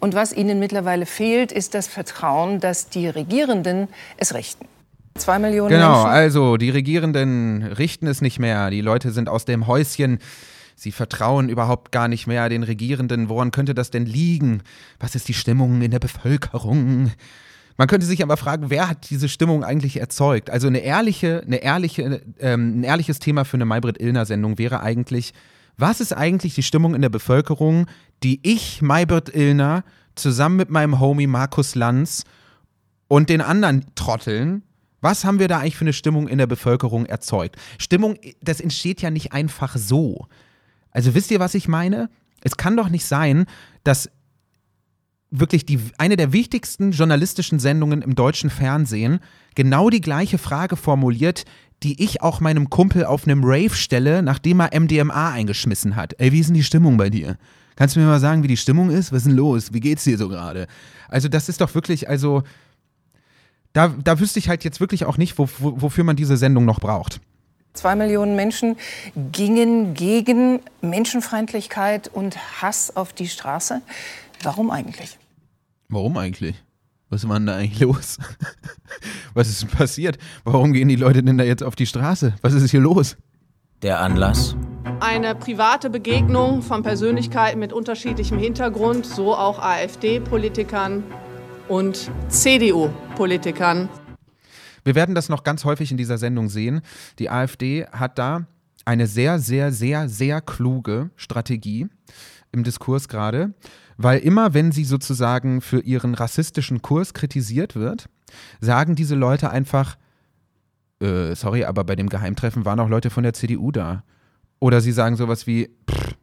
Und 0.00 0.14
was 0.14 0.32
Ihnen 0.32 0.58
mittlerweile 0.58 1.06
fehlt, 1.06 1.52
ist 1.52 1.74
das 1.74 1.88
Vertrauen, 1.88 2.60
dass 2.60 2.88
die 2.88 3.08
Regierenden 3.08 3.88
es 4.16 4.32
richten. 4.32 4.66
Zwei 5.16 5.38
Millionen 5.38 5.70
genau, 5.70 5.88
Menschen. 5.88 6.04
Genau, 6.04 6.12
also 6.12 6.56
die 6.56 6.70
Regierenden 6.70 7.62
richten 7.62 8.06
es 8.06 8.20
nicht 8.20 8.38
mehr. 8.38 8.70
Die 8.70 8.80
Leute 8.80 9.12
sind 9.12 9.28
aus 9.28 9.44
dem 9.44 9.66
Häuschen. 9.66 10.18
Sie 10.74 10.92
vertrauen 10.92 11.48
überhaupt 11.48 11.92
gar 11.92 12.08
nicht 12.08 12.26
mehr 12.26 12.48
den 12.48 12.62
Regierenden. 12.62 13.28
Woran 13.28 13.50
könnte 13.50 13.74
das 13.74 13.90
denn 13.90 14.06
liegen? 14.06 14.62
Was 14.98 15.14
ist 15.14 15.28
die 15.28 15.34
Stimmung 15.34 15.82
in 15.82 15.90
der 15.90 15.98
Bevölkerung? 16.00 17.12
Man 17.76 17.88
könnte 17.88 18.06
sich 18.06 18.22
aber 18.22 18.36
fragen, 18.36 18.70
wer 18.70 18.88
hat 18.88 19.10
diese 19.10 19.28
Stimmung 19.28 19.64
eigentlich 19.64 19.98
erzeugt? 19.98 20.50
Also 20.50 20.68
eine 20.68 20.78
ehrliche, 20.78 21.42
eine 21.44 21.56
ehrliche, 21.56 22.22
ähm, 22.38 22.80
ein 22.80 22.84
ehrliches 22.84 23.18
Thema 23.18 23.44
für 23.44 23.56
eine 23.56 23.64
Maybrit 23.64 24.00
Illner-Sendung 24.00 24.58
wäre 24.58 24.80
eigentlich, 24.80 25.32
was 25.76 26.00
ist 26.00 26.12
eigentlich 26.12 26.54
die 26.54 26.62
Stimmung 26.62 26.94
in 26.94 27.02
der 27.02 27.08
Bevölkerung, 27.08 27.86
die 28.22 28.38
ich, 28.42 28.80
Maybrit 28.80 29.34
Illner, 29.34 29.82
zusammen 30.14 30.56
mit 30.56 30.70
meinem 30.70 31.00
Homie 31.00 31.26
Markus 31.26 31.74
Lanz 31.74 32.24
und 33.08 33.28
den 33.28 33.40
anderen 33.40 33.84
Trotteln, 33.96 34.62
was 35.00 35.24
haben 35.24 35.38
wir 35.38 35.48
da 35.48 35.58
eigentlich 35.58 35.76
für 35.76 35.84
eine 35.84 35.92
Stimmung 35.92 36.28
in 36.28 36.38
der 36.38 36.46
Bevölkerung 36.46 37.04
erzeugt? 37.04 37.56
Stimmung, 37.78 38.16
das 38.40 38.60
entsteht 38.60 39.02
ja 39.02 39.10
nicht 39.10 39.32
einfach 39.32 39.76
so. 39.76 40.28
Also 40.94 41.14
wisst 41.14 41.30
ihr, 41.30 41.40
was 41.40 41.54
ich 41.54 41.68
meine? 41.68 42.08
Es 42.42 42.56
kann 42.56 42.76
doch 42.76 42.88
nicht 42.88 43.04
sein, 43.04 43.44
dass 43.82 44.10
wirklich 45.30 45.66
die, 45.66 45.80
eine 45.98 46.16
der 46.16 46.32
wichtigsten 46.32 46.92
journalistischen 46.92 47.58
Sendungen 47.58 48.00
im 48.00 48.14
deutschen 48.14 48.48
Fernsehen 48.48 49.18
genau 49.54 49.90
die 49.90 50.00
gleiche 50.00 50.38
Frage 50.38 50.76
formuliert, 50.76 51.44
die 51.82 52.02
ich 52.02 52.22
auch 52.22 52.40
meinem 52.40 52.70
Kumpel 52.70 53.04
auf 53.04 53.26
einem 53.26 53.42
Rave 53.44 53.74
stelle, 53.74 54.22
nachdem 54.22 54.60
er 54.60 54.78
MDMA 54.78 55.32
eingeschmissen 55.32 55.96
hat. 55.96 56.14
Ey, 56.18 56.32
wie 56.32 56.40
ist 56.40 56.46
denn 56.46 56.54
die 56.54 56.62
Stimmung 56.62 56.96
bei 56.96 57.10
dir? 57.10 57.36
Kannst 57.76 57.96
du 57.96 58.00
mir 58.00 58.06
mal 58.06 58.20
sagen, 58.20 58.42
wie 58.44 58.48
die 58.48 58.56
Stimmung 58.56 58.90
ist? 58.90 59.12
Was 59.12 59.18
ist 59.18 59.26
denn 59.26 59.36
los? 59.36 59.72
Wie 59.72 59.80
geht's 59.80 60.04
dir 60.04 60.16
so 60.16 60.28
gerade? 60.28 60.68
Also, 61.08 61.28
das 61.28 61.48
ist 61.48 61.60
doch 61.60 61.74
wirklich, 61.74 62.08
also, 62.08 62.44
da, 63.72 63.88
da 63.88 64.20
wüsste 64.20 64.38
ich 64.38 64.48
halt 64.48 64.62
jetzt 64.62 64.80
wirklich 64.80 65.04
auch 65.04 65.18
nicht, 65.18 65.36
wo, 65.38 65.48
wo, 65.58 65.82
wofür 65.82 66.04
man 66.04 66.14
diese 66.14 66.36
Sendung 66.36 66.64
noch 66.64 66.78
braucht. 66.78 67.20
Zwei 67.74 67.96
Millionen 67.96 68.36
Menschen 68.36 68.76
gingen 69.32 69.94
gegen 69.94 70.60
Menschenfeindlichkeit 70.80 72.08
und 72.08 72.62
Hass 72.62 72.96
auf 72.96 73.12
die 73.12 73.26
Straße. 73.26 73.82
Warum 74.44 74.70
eigentlich? 74.70 75.18
Warum 75.88 76.16
eigentlich? 76.16 76.54
Was 77.10 77.28
war 77.28 77.36
denn 77.36 77.46
da 77.46 77.56
eigentlich 77.56 77.80
los? 77.80 78.18
Was 79.34 79.48
ist 79.48 79.68
passiert? 79.72 80.18
Warum 80.44 80.72
gehen 80.72 80.86
die 80.86 80.94
Leute 80.94 81.24
denn 81.24 81.36
da 81.36 81.42
jetzt 81.42 81.64
auf 81.64 81.74
die 81.74 81.86
Straße? 81.86 82.34
Was 82.42 82.54
ist 82.54 82.70
hier 82.70 82.80
los? 82.80 83.16
Der 83.82 84.00
Anlass? 84.00 84.54
Eine 85.00 85.34
private 85.34 85.90
Begegnung 85.90 86.62
von 86.62 86.84
Persönlichkeiten 86.84 87.58
mit 87.58 87.72
unterschiedlichem 87.72 88.38
Hintergrund, 88.38 89.04
so 89.04 89.34
auch 89.34 89.58
AfD-Politikern 89.58 91.02
und 91.66 92.08
CDU-Politikern. 92.28 93.88
Wir 94.84 94.94
werden 94.94 95.14
das 95.14 95.28
noch 95.28 95.44
ganz 95.44 95.64
häufig 95.64 95.90
in 95.90 95.96
dieser 95.96 96.18
Sendung 96.18 96.48
sehen. 96.48 96.82
Die 97.18 97.30
AfD 97.30 97.86
hat 97.86 98.18
da 98.18 98.46
eine 98.84 99.06
sehr, 99.06 99.38
sehr, 99.38 99.72
sehr, 99.72 100.08
sehr 100.08 100.40
kluge 100.40 101.10
Strategie 101.16 101.88
im 102.52 102.64
Diskurs 102.64 103.08
gerade, 103.08 103.54
weil 103.96 104.20
immer, 104.20 104.54
wenn 104.54 104.72
sie 104.72 104.84
sozusagen 104.84 105.60
für 105.60 105.80
ihren 105.80 106.14
rassistischen 106.14 106.82
Kurs 106.82 107.14
kritisiert 107.14 107.74
wird, 107.74 108.08
sagen 108.60 108.94
diese 108.94 109.14
Leute 109.14 109.50
einfach, 109.50 109.96
äh, 111.00 111.34
sorry, 111.34 111.64
aber 111.64 111.84
bei 111.84 111.96
dem 111.96 112.08
Geheimtreffen 112.08 112.64
waren 112.64 112.80
auch 112.80 112.88
Leute 112.88 113.10
von 113.10 113.22
der 113.22 113.32
CDU 113.32 113.70
da. 113.72 114.04
Oder 114.60 114.80
sie 114.80 114.92
sagen 114.92 115.16
sowas 115.16 115.46
wie, 115.46 115.70
pff, 115.90 116.14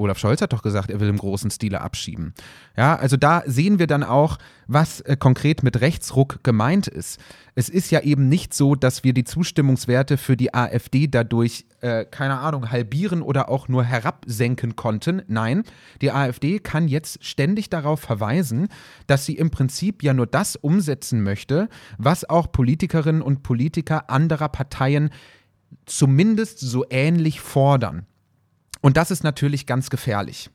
Olaf 0.00 0.18
Scholz 0.18 0.40
hat 0.40 0.52
doch 0.52 0.62
gesagt, 0.62 0.90
er 0.90 1.00
will 1.00 1.08
im 1.08 1.18
großen 1.18 1.50
Stile 1.50 1.80
abschieben. 1.80 2.34
Ja, 2.76 2.96
also 2.96 3.16
da 3.16 3.42
sehen 3.46 3.78
wir 3.78 3.86
dann 3.86 4.02
auch, 4.02 4.38
was 4.66 5.00
äh, 5.02 5.16
konkret 5.16 5.62
mit 5.62 5.80
Rechtsruck 5.80 6.42
gemeint 6.42 6.86
ist. 6.86 7.20
Es 7.54 7.68
ist 7.68 7.90
ja 7.90 8.00
eben 8.00 8.28
nicht 8.28 8.54
so, 8.54 8.74
dass 8.74 9.04
wir 9.04 9.12
die 9.12 9.24
Zustimmungswerte 9.24 10.16
für 10.16 10.36
die 10.36 10.54
AfD 10.54 11.06
dadurch, 11.06 11.66
äh, 11.80 12.04
keine 12.04 12.38
Ahnung, 12.38 12.70
halbieren 12.70 13.22
oder 13.22 13.48
auch 13.48 13.68
nur 13.68 13.84
herabsenken 13.84 14.76
konnten. 14.76 15.22
Nein, 15.26 15.64
die 16.00 16.12
AfD 16.12 16.58
kann 16.58 16.88
jetzt 16.88 17.24
ständig 17.24 17.68
darauf 17.68 18.00
verweisen, 18.00 18.68
dass 19.06 19.26
sie 19.26 19.36
im 19.36 19.50
Prinzip 19.50 20.02
ja 20.02 20.14
nur 20.14 20.26
das 20.26 20.56
umsetzen 20.56 21.22
möchte, 21.22 21.68
was 21.98 22.28
auch 22.28 22.50
Politikerinnen 22.50 23.22
und 23.22 23.42
Politiker 23.42 24.08
anderer 24.10 24.48
Parteien 24.48 25.10
zumindest 25.86 26.60
so 26.60 26.84
ähnlich 26.90 27.40
fordern. 27.40 28.06
Und 28.80 28.96
das 28.96 29.10
ist 29.10 29.24
natürlich 29.24 29.66
ganz 29.66 29.90
gefährlich. 29.90 30.50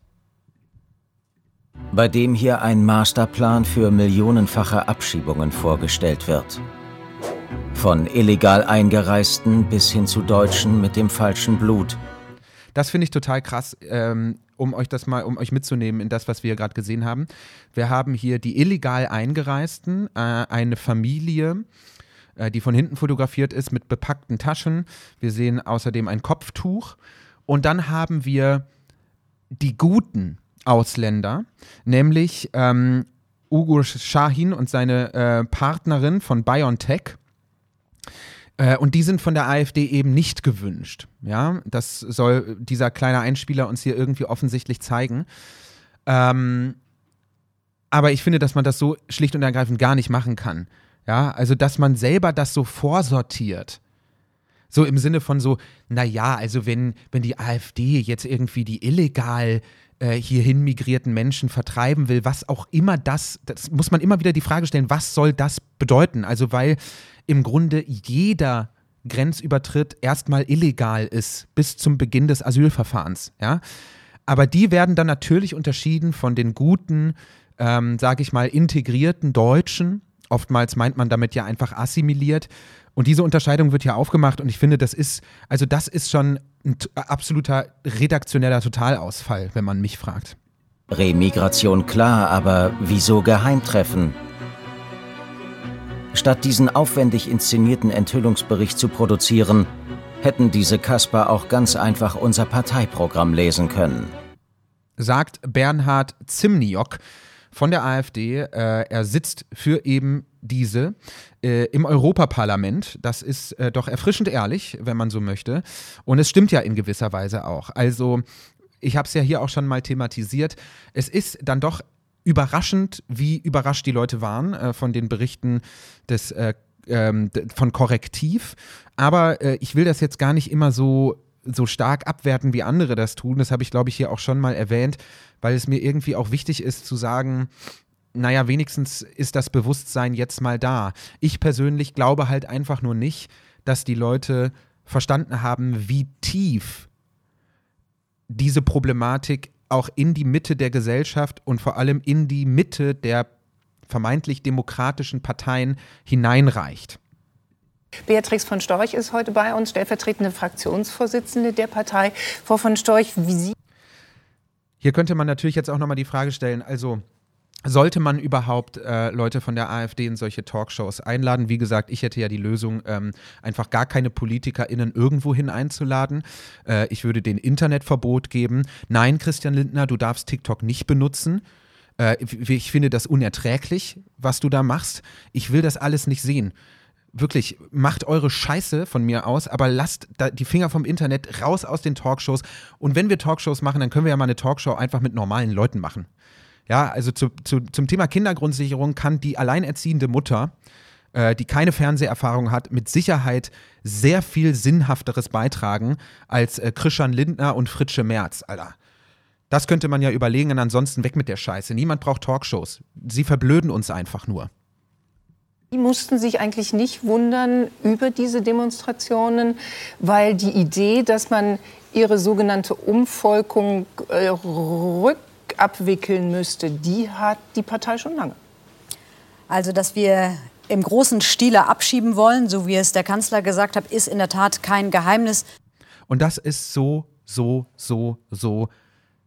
Bei 1.91 2.07
dem 2.07 2.33
hier 2.33 2.61
ein 2.61 2.83
Masterplan 2.83 3.65
für 3.65 3.91
millionenfache 3.91 4.87
Abschiebungen 4.87 5.51
vorgestellt 5.51 6.27
wird. 6.27 6.59
Von 7.73 8.07
illegal 8.07 8.63
Eingereisten 8.63 9.69
bis 9.69 9.91
hin 9.91 10.07
zu 10.07 10.21
Deutschen 10.21 10.81
mit 10.81 10.95
dem 10.95 11.09
falschen 11.09 11.59
Blut. 11.59 11.97
Das 12.73 12.89
finde 12.89 13.03
ich 13.03 13.11
total 13.11 13.41
krass, 13.41 13.77
ähm, 13.81 14.39
um 14.57 14.73
euch 14.73 14.89
das 14.89 15.07
mal, 15.07 15.23
um 15.23 15.37
euch 15.37 15.51
mitzunehmen 15.51 16.01
in 16.01 16.09
das, 16.09 16.27
was 16.27 16.43
wir 16.43 16.55
gerade 16.55 16.73
gesehen 16.73 17.05
haben. 17.05 17.27
Wir 17.73 17.89
haben 17.89 18.13
hier 18.13 18.39
die 18.39 18.59
illegal 18.59 19.07
Eingereisten, 19.07 20.07
äh, 20.15 20.19
eine 20.19 20.75
Familie, 20.75 21.63
äh, 22.35 22.51
die 22.51 22.61
von 22.61 22.73
hinten 22.73 22.95
fotografiert 22.95 23.53
ist 23.53 23.71
mit 23.71 23.87
bepackten 23.87 24.37
Taschen. 24.37 24.85
Wir 25.19 25.31
sehen 25.31 25.61
außerdem 25.61 26.07
ein 26.07 26.21
Kopftuch 26.21 26.97
und 27.45 27.65
dann 27.65 27.89
haben 27.89 28.25
wir 28.25 28.67
die 29.49 29.77
guten 29.77 30.37
Ausländer, 30.65 31.45
nämlich 31.85 32.49
ähm, 32.53 33.05
Ugo 33.51 33.83
Shahin 33.83 34.53
und 34.53 34.69
seine 34.69 35.13
äh, 35.13 35.43
Partnerin 35.45 36.21
von 36.21 36.43
BioNTech. 36.43 37.15
Äh, 38.57 38.77
und 38.77 38.95
die 38.95 39.03
sind 39.03 39.21
von 39.21 39.33
der 39.33 39.47
AfD 39.47 39.85
eben 39.85 40.13
nicht 40.13 40.43
gewünscht. 40.43 41.07
Ja, 41.21 41.61
das 41.65 41.99
soll 41.99 42.57
dieser 42.59 42.91
kleine 42.91 43.19
Einspieler 43.19 43.67
uns 43.67 43.81
hier 43.81 43.95
irgendwie 43.95 44.25
offensichtlich 44.25 44.79
zeigen. 44.79 45.25
Ähm, 46.05 46.75
aber 47.89 48.11
ich 48.11 48.23
finde, 48.23 48.39
dass 48.39 48.55
man 48.55 48.63
das 48.63 48.79
so 48.79 48.97
schlicht 49.09 49.35
und 49.35 49.43
ergreifend 49.43 49.79
gar 49.79 49.95
nicht 49.95 50.09
machen 50.09 50.35
kann. 50.35 50.67
Ja, 51.07 51.31
also 51.31 51.53
dass 51.53 51.77
man 51.77 51.95
selber 51.95 52.33
das 52.33 52.53
so 52.53 52.63
vorsortiert. 52.63 53.79
So 54.69 54.85
im 54.85 54.97
Sinne 54.97 55.21
von 55.21 55.39
so, 55.39 55.57
naja, 55.89 56.35
also 56.35 56.65
wenn, 56.65 56.93
wenn 57.11 57.21
die 57.21 57.39
AfD 57.39 57.99
jetzt 57.99 58.25
irgendwie 58.25 58.65
die 58.65 58.85
illegal 58.85 59.61
äh, 59.99 60.13
hierhin 60.13 60.61
migrierten 60.61 61.13
Menschen 61.13 61.49
vertreiben 61.49 62.09
will, 62.09 62.25
was 62.25 62.49
auch 62.49 62.67
immer 62.71 62.97
das, 62.97 63.39
das 63.45 63.71
muss 63.71 63.91
man 63.91 64.01
immer 64.01 64.19
wieder 64.19 64.33
die 64.33 64.41
Frage 64.41 64.67
stellen, 64.67 64.89
was 64.89 65.13
soll 65.13 65.33
das 65.33 65.61
bedeuten? 65.79 66.25
Also 66.25 66.51
weil 66.51 66.75
im 67.27 67.43
Grunde 67.43 67.83
jeder 67.87 68.71
Grenzübertritt 69.07 69.97
erstmal 70.01 70.43
illegal 70.49 71.05
ist 71.05 71.47
bis 71.55 71.77
zum 71.77 71.97
Beginn 71.97 72.27
des 72.27 72.43
Asylverfahrens, 72.43 73.33
ja. 73.39 73.61
Aber 74.25 74.47
die 74.47 74.71
werden 74.71 74.95
dann 74.95 75.07
natürlich 75.07 75.53
unterschieden 75.53 76.11
von 76.11 76.33
den 76.33 76.55
guten, 76.55 77.13
ähm, 77.59 77.99
sage 77.99 78.23
ich 78.23 78.33
mal, 78.33 78.47
integrierten 78.47 79.33
Deutschen. 79.33 80.01
Oftmals 80.29 80.75
meint 80.75 80.97
man 80.97 81.09
damit 81.09 81.35
ja 81.35 81.45
einfach 81.45 81.73
assimiliert 81.73 82.49
und 82.95 83.07
diese 83.07 83.23
Unterscheidung 83.23 83.71
wird 83.71 83.83
ja 83.83 83.93
aufgemacht 83.93 84.41
und 84.41 84.49
ich 84.49 84.57
finde, 84.57 84.77
das 84.77 84.93
ist, 84.93 85.21
also 85.47 85.65
das 85.65 85.87
ist 85.87 86.09
schon 86.09 86.39
ein 86.65 86.77
absoluter 86.95 87.67
redaktioneller 87.85 88.61
Totalausfall, 88.61 89.51
wenn 89.53 89.63
man 89.63 89.81
mich 89.81 89.97
fragt. 89.97 90.37
Remigration 90.89 91.85
klar, 91.85 92.29
aber 92.29 92.71
wieso 92.79 93.21
Geheimtreffen? 93.21 94.13
Statt 96.13 96.45
diesen 96.45 96.69
aufwendig 96.73 97.29
inszenierten 97.29 97.91
Enthüllungsbericht 97.91 98.79
zu 98.79 98.87
produzieren, 98.87 99.67
hätten 100.21 100.49
diese 100.49 100.79
Kasper 100.79 101.29
auch 101.29 101.49
ganz 101.49 101.75
einfach 101.75 102.15
unser 102.15 102.45
Parteiprogramm 102.45 103.33
lesen 103.33 103.67
können. 103.67 104.07
Sagt 104.95 105.39
Bernhard 105.45 106.15
Zimniok 106.25 106.99
von 107.55 107.71
der 107.71 107.85
AfD. 107.85 108.41
Äh, 108.41 108.47
er 108.89 109.05
sitzt 109.05 109.45
für 109.53 109.85
eben 109.85 110.25
diese 110.41 110.93
äh, 111.41 111.67
im 111.67 111.85
Europaparlament. 111.85 112.99
Das 113.01 113.21
ist 113.21 113.53
äh, 113.53 113.71
doch 113.71 113.87
erfrischend 113.87 114.27
ehrlich, 114.27 114.77
wenn 114.81 114.97
man 114.97 115.09
so 115.09 115.21
möchte. 115.21 115.63
Und 116.03 116.19
es 116.19 116.29
stimmt 116.29 116.51
ja 116.51 116.59
in 116.59 116.75
gewisser 116.75 117.13
Weise 117.13 117.47
auch. 117.47 117.69
Also, 117.69 118.21
ich 118.81 118.97
habe 118.97 119.07
es 119.07 119.13
ja 119.13 119.21
hier 119.21 119.41
auch 119.41 119.47
schon 119.47 119.67
mal 119.67 119.81
thematisiert. 119.81 120.57
Es 120.91 121.07
ist 121.07 121.39
dann 121.41 121.61
doch 121.61 121.79
überraschend, 122.25 123.01
wie 123.07 123.37
überrascht 123.37 123.85
die 123.85 123.91
Leute 123.91 124.19
waren 124.19 124.53
äh, 124.53 124.73
von 124.73 124.91
den 124.91 125.07
Berichten 125.07 125.61
des 126.09 126.35
ähm, 126.87 127.31
von 127.55 127.71
Korrektiv. 127.71 128.55
Aber 128.97 129.41
äh, 129.41 129.57
ich 129.61 129.75
will 129.75 129.85
das 129.85 130.01
jetzt 130.01 130.19
gar 130.19 130.33
nicht 130.33 130.51
immer 130.51 130.73
so 130.73 131.24
so 131.45 131.65
stark 131.65 132.07
abwerten, 132.07 132.53
wie 132.53 132.63
andere 132.63 132.95
das 132.95 133.15
tun. 133.15 133.37
Das 133.37 133.51
habe 133.51 133.63
ich, 133.63 133.71
glaube 133.71 133.89
ich, 133.89 133.95
hier 133.95 134.11
auch 134.11 134.19
schon 134.19 134.39
mal 134.39 134.55
erwähnt, 134.55 134.97
weil 135.41 135.55
es 135.55 135.67
mir 135.67 135.77
irgendwie 135.77 136.15
auch 136.15 136.31
wichtig 136.31 136.63
ist 136.63 136.85
zu 136.85 136.95
sagen, 136.95 137.49
naja, 138.13 138.47
wenigstens 138.47 139.01
ist 139.01 139.35
das 139.35 139.49
Bewusstsein 139.49 140.13
jetzt 140.13 140.41
mal 140.41 140.57
da. 140.57 140.93
Ich 141.19 141.39
persönlich 141.39 141.93
glaube 141.93 142.29
halt 142.29 142.47
einfach 142.47 142.81
nur 142.81 142.95
nicht, 142.95 143.29
dass 143.65 143.83
die 143.83 143.95
Leute 143.95 144.51
verstanden 144.85 145.41
haben, 145.41 145.89
wie 145.89 146.07
tief 146.21 146.89
diese 148.27 148.61
Problematik 148.61 149.51
auch 149.69 149.89
in 149.95 150.13
die 150.13 150.25
Mitte 150.25 150.55
der 150.55 150.69
Gesellschaft 150.69 151.41
und 151.43 151.61
vor 151.61 151.77
allem 151.77 152.01
in 152.05 152.27
die 152.27 152.45
Mitte 152.45 152.95
der 152.95 153.27
vermeintlich 153.87 154.41
demokratischen 154.41 155.21
Parteien 155.21 155.77
hineinreicht. 156.03 156.99
Beatrix 158.05 158.43
von 158.43 158.61
Storch 158.61 158.93
ist 158.93 159.13
heute 159.13 159.31
bei 159.31 159.53
uns, 159.53 159.69
stellvertretende 159.71 160.31
Fraktionsvorsitzende 160.31 161.53
der 161.53 161.67
Partei. 161.67 162.11
Frau 162.43 162.57
von 162.57 162.77
Storch, 162.77 163.13
wie 163.15 163.33
Sie. 163.33 163.53
Hier 164.77 164.91
könnte 164.91 165.15
man 165.15 165.27
natürlich 165.27 165.55
jetzt 165.55 165.69
auch 165.69 165.77
nochmal 165.77 165.95
die 165.95 166.05
Frage 166.05 166.31
stellen, 166.31 166.61
also 166.61 167.01
sollte 167.65 167.99
man 167.99 168.19
überhaupt 168.19 168.77
äh, 168.77 169.09
Leute 169.09 169.41
von 169.41 169.55
der 169.55 169.71
AfD 169.71 170.05
in 170.05 170.15
solche 170.15 170.45
Talkshows 170.45 171.01
einladen? 171.01 171.49
Wie 171.49 171.57
gesagt, 171.57 171.89
ich 171.89 172.03
hätte 172.03 172.21
ja 172.21 172.27
die 172.27 172.37
Lösung, 172.37 172.83
ähm, 172.85 173.11
einfach 173.41 173.71
gar 173.71 173.87
keine 173.87 174.11
PolitikerInnen 174.11 174.91
irgendwohin 174.93 175.49
einzuladen. 175.49 176.21
Äh, 176.67 176.87
ich 176.89 177.03
würde 177.03 177.23
den 177.23 177.39
Internetverbot 177.39 178.29
geben. 178.29 178.61
Nein, 178.87 179.17
Christian 179.17 179.55
Lindner, 179.55 179.87
du 179.87 179.97
darfst 179.97 180.27
TikTok 180.27 180.61
nicht 180.61 180.85
benutzen. 180.85 181.41
Äh, 181.97 182.17
ich 182.23 182.71
finde 182.71 182.91
das 182.91 183.07
unerträglich, 183.07 183.99
was 184.17 184.39
du 184.39 184.49
da 184.49 184.61
machst. 184.61 185.01
Ich 185.31 185.51
will 185.51 185.63
das 185.63 185.77
alles 185.77 186.05
nicht 186.05 186.21
sehen 186.21 186.53
wirklich, 187.15 187.57
macht 187.71 188.03
eure 188.05 188.29
Scheiße 188.29 188.85
von 188.85 189.03
mir 189.03 189.25
aus, 189.25 189.47
aber 189.47 189.67
lasst 189.67 190.07
die 190.33 190.45
Finger 190.45 190.69
vom 190.69 190.85
Internet 190.85 191.41
raus 191.41 191.65
aus 191.65 191.81
den 191.81 191.95
Talkshows. 191.95 192.41
Und 192.77 192.95
wenn 192.95 193.09
wir 193.09 193.17
Talkshows 193.17 193.61
machen, 193.61 193.79
dann 193.79 193.89
können 193.89 194.05
wir 194.05 194.11
ja 194.11 194.17
mal 194.17 194.25
eine 194.25 194.35
Talkshow 194.35 194.75
einfach 194.75 194.99
mit 194.99 195.13
normalen 195.13 195.51
Leuten 195.51 195.79
machen. 195.79 196.07
Ja, 196.67 196.89
also 196.89 197.11
zu, 197.11 197.29
zu, 197.43 197.61
zum 197.61 197.87
Thema 197.87 198.07
Kindergrundsicherung 198.07 198.95
kann 198.95 199.19
die 199.19 199.37
alleinerziehende 199.37 200.07
Mutter, 200.07 200.51
äh, 201.13 201.35
die 201.35 201.45
keine 201.45 201.71
Fernseherfahrung 201.71 202.51
hat, 202.51 202.71
mit 202.71 202.89
Sicherheit 202.89 203.51
sehr 203.83 204.21
viel 204.21 204.55
Sinnhafteres 204.55 205.29
beitragen 205.29 205.97
als 206.27 206.59
äh, 206.59 206.71
Christian 206.73 207.13
Lindner 207.13 207.55
und 207.55 207.69
Fritsche 207.69 208.03
Merz, 208.03 208.43
Alter. 208.45 208.75
Das 209.49 209.67
könnte 209.67 209.87
man 209.87 210.01
ja 210.01 210.09
überlegen 210.09 210.51
und 210.51 210.59
ansonsten 210.59 211.03
weg 211.03 211.15
mit 211.15 211.29
der 211.29 211.37
Scheiße. 211.37 211.75
Niemand 211.75 212.01
braucht 212.01 212.23
Talkshows. 212.23 212.83
Sie 213.07 213.23
verblöden 213.23 213.69
uns 213.69 213.91
einfach 213.91 214.27
nur. 214.27 214.49
Die 215.75 215.81
mussten 215.81 216.19
sich 216.19 216.39
eigentlich 216.39 216.71
nicht 216.71 217.03
wundern 217.03 217.67
über 217.83 218.09
diese 218.09 218.41
Demonstrationen, 218.41 219.59
weil 219.99 220.33
die 220.33 220.51
Idee, 220.51 221.03
dass 221.03 221.29
man 221.29 221.59
ihre 221.91 222.17
sogenannte 222.17 222.73
Umvolkung 222.73 223.85
äh, 224.07 224.29
rück 224.29 225.17
abwickeln 225.57 226.31
müsste, 226.31 226.71
die 226.71 227.09
hat 227.09 227.39
die 227.57 227.61
Partei 227.61 227.97
schon 227.97 228.15
lange. 228.15 228.35
Also, 229.49 229.73
dass 229.73 229.97
wir 229.97 230.37
im 230.69 230.81
großen 230.81 231.19
Stile 231.19 231.67
abschieben 231.67 232.15
wollen, 232.15 232.47
so 232.47 232.67
wie 232.67 232.77
es 232.77 232.93
der 232.93 233.03
Kanzler 233.03 233.41
gesagt 233.41 233.75
hat, 233.75 233.91
ist 233.91 234.07
in 234.07 234.17
der 234.17 234.29
Tat 234.29 234.63
kein 234.63 234.91
Geheimnis. 234.91 235.43
Und 236.07 236.21
das 236.21 236.37
ist 236.37 236.71
so, 236.71 237.03
so, 237.25 237.65
so, 237.75 238.17
so 238.31 238.69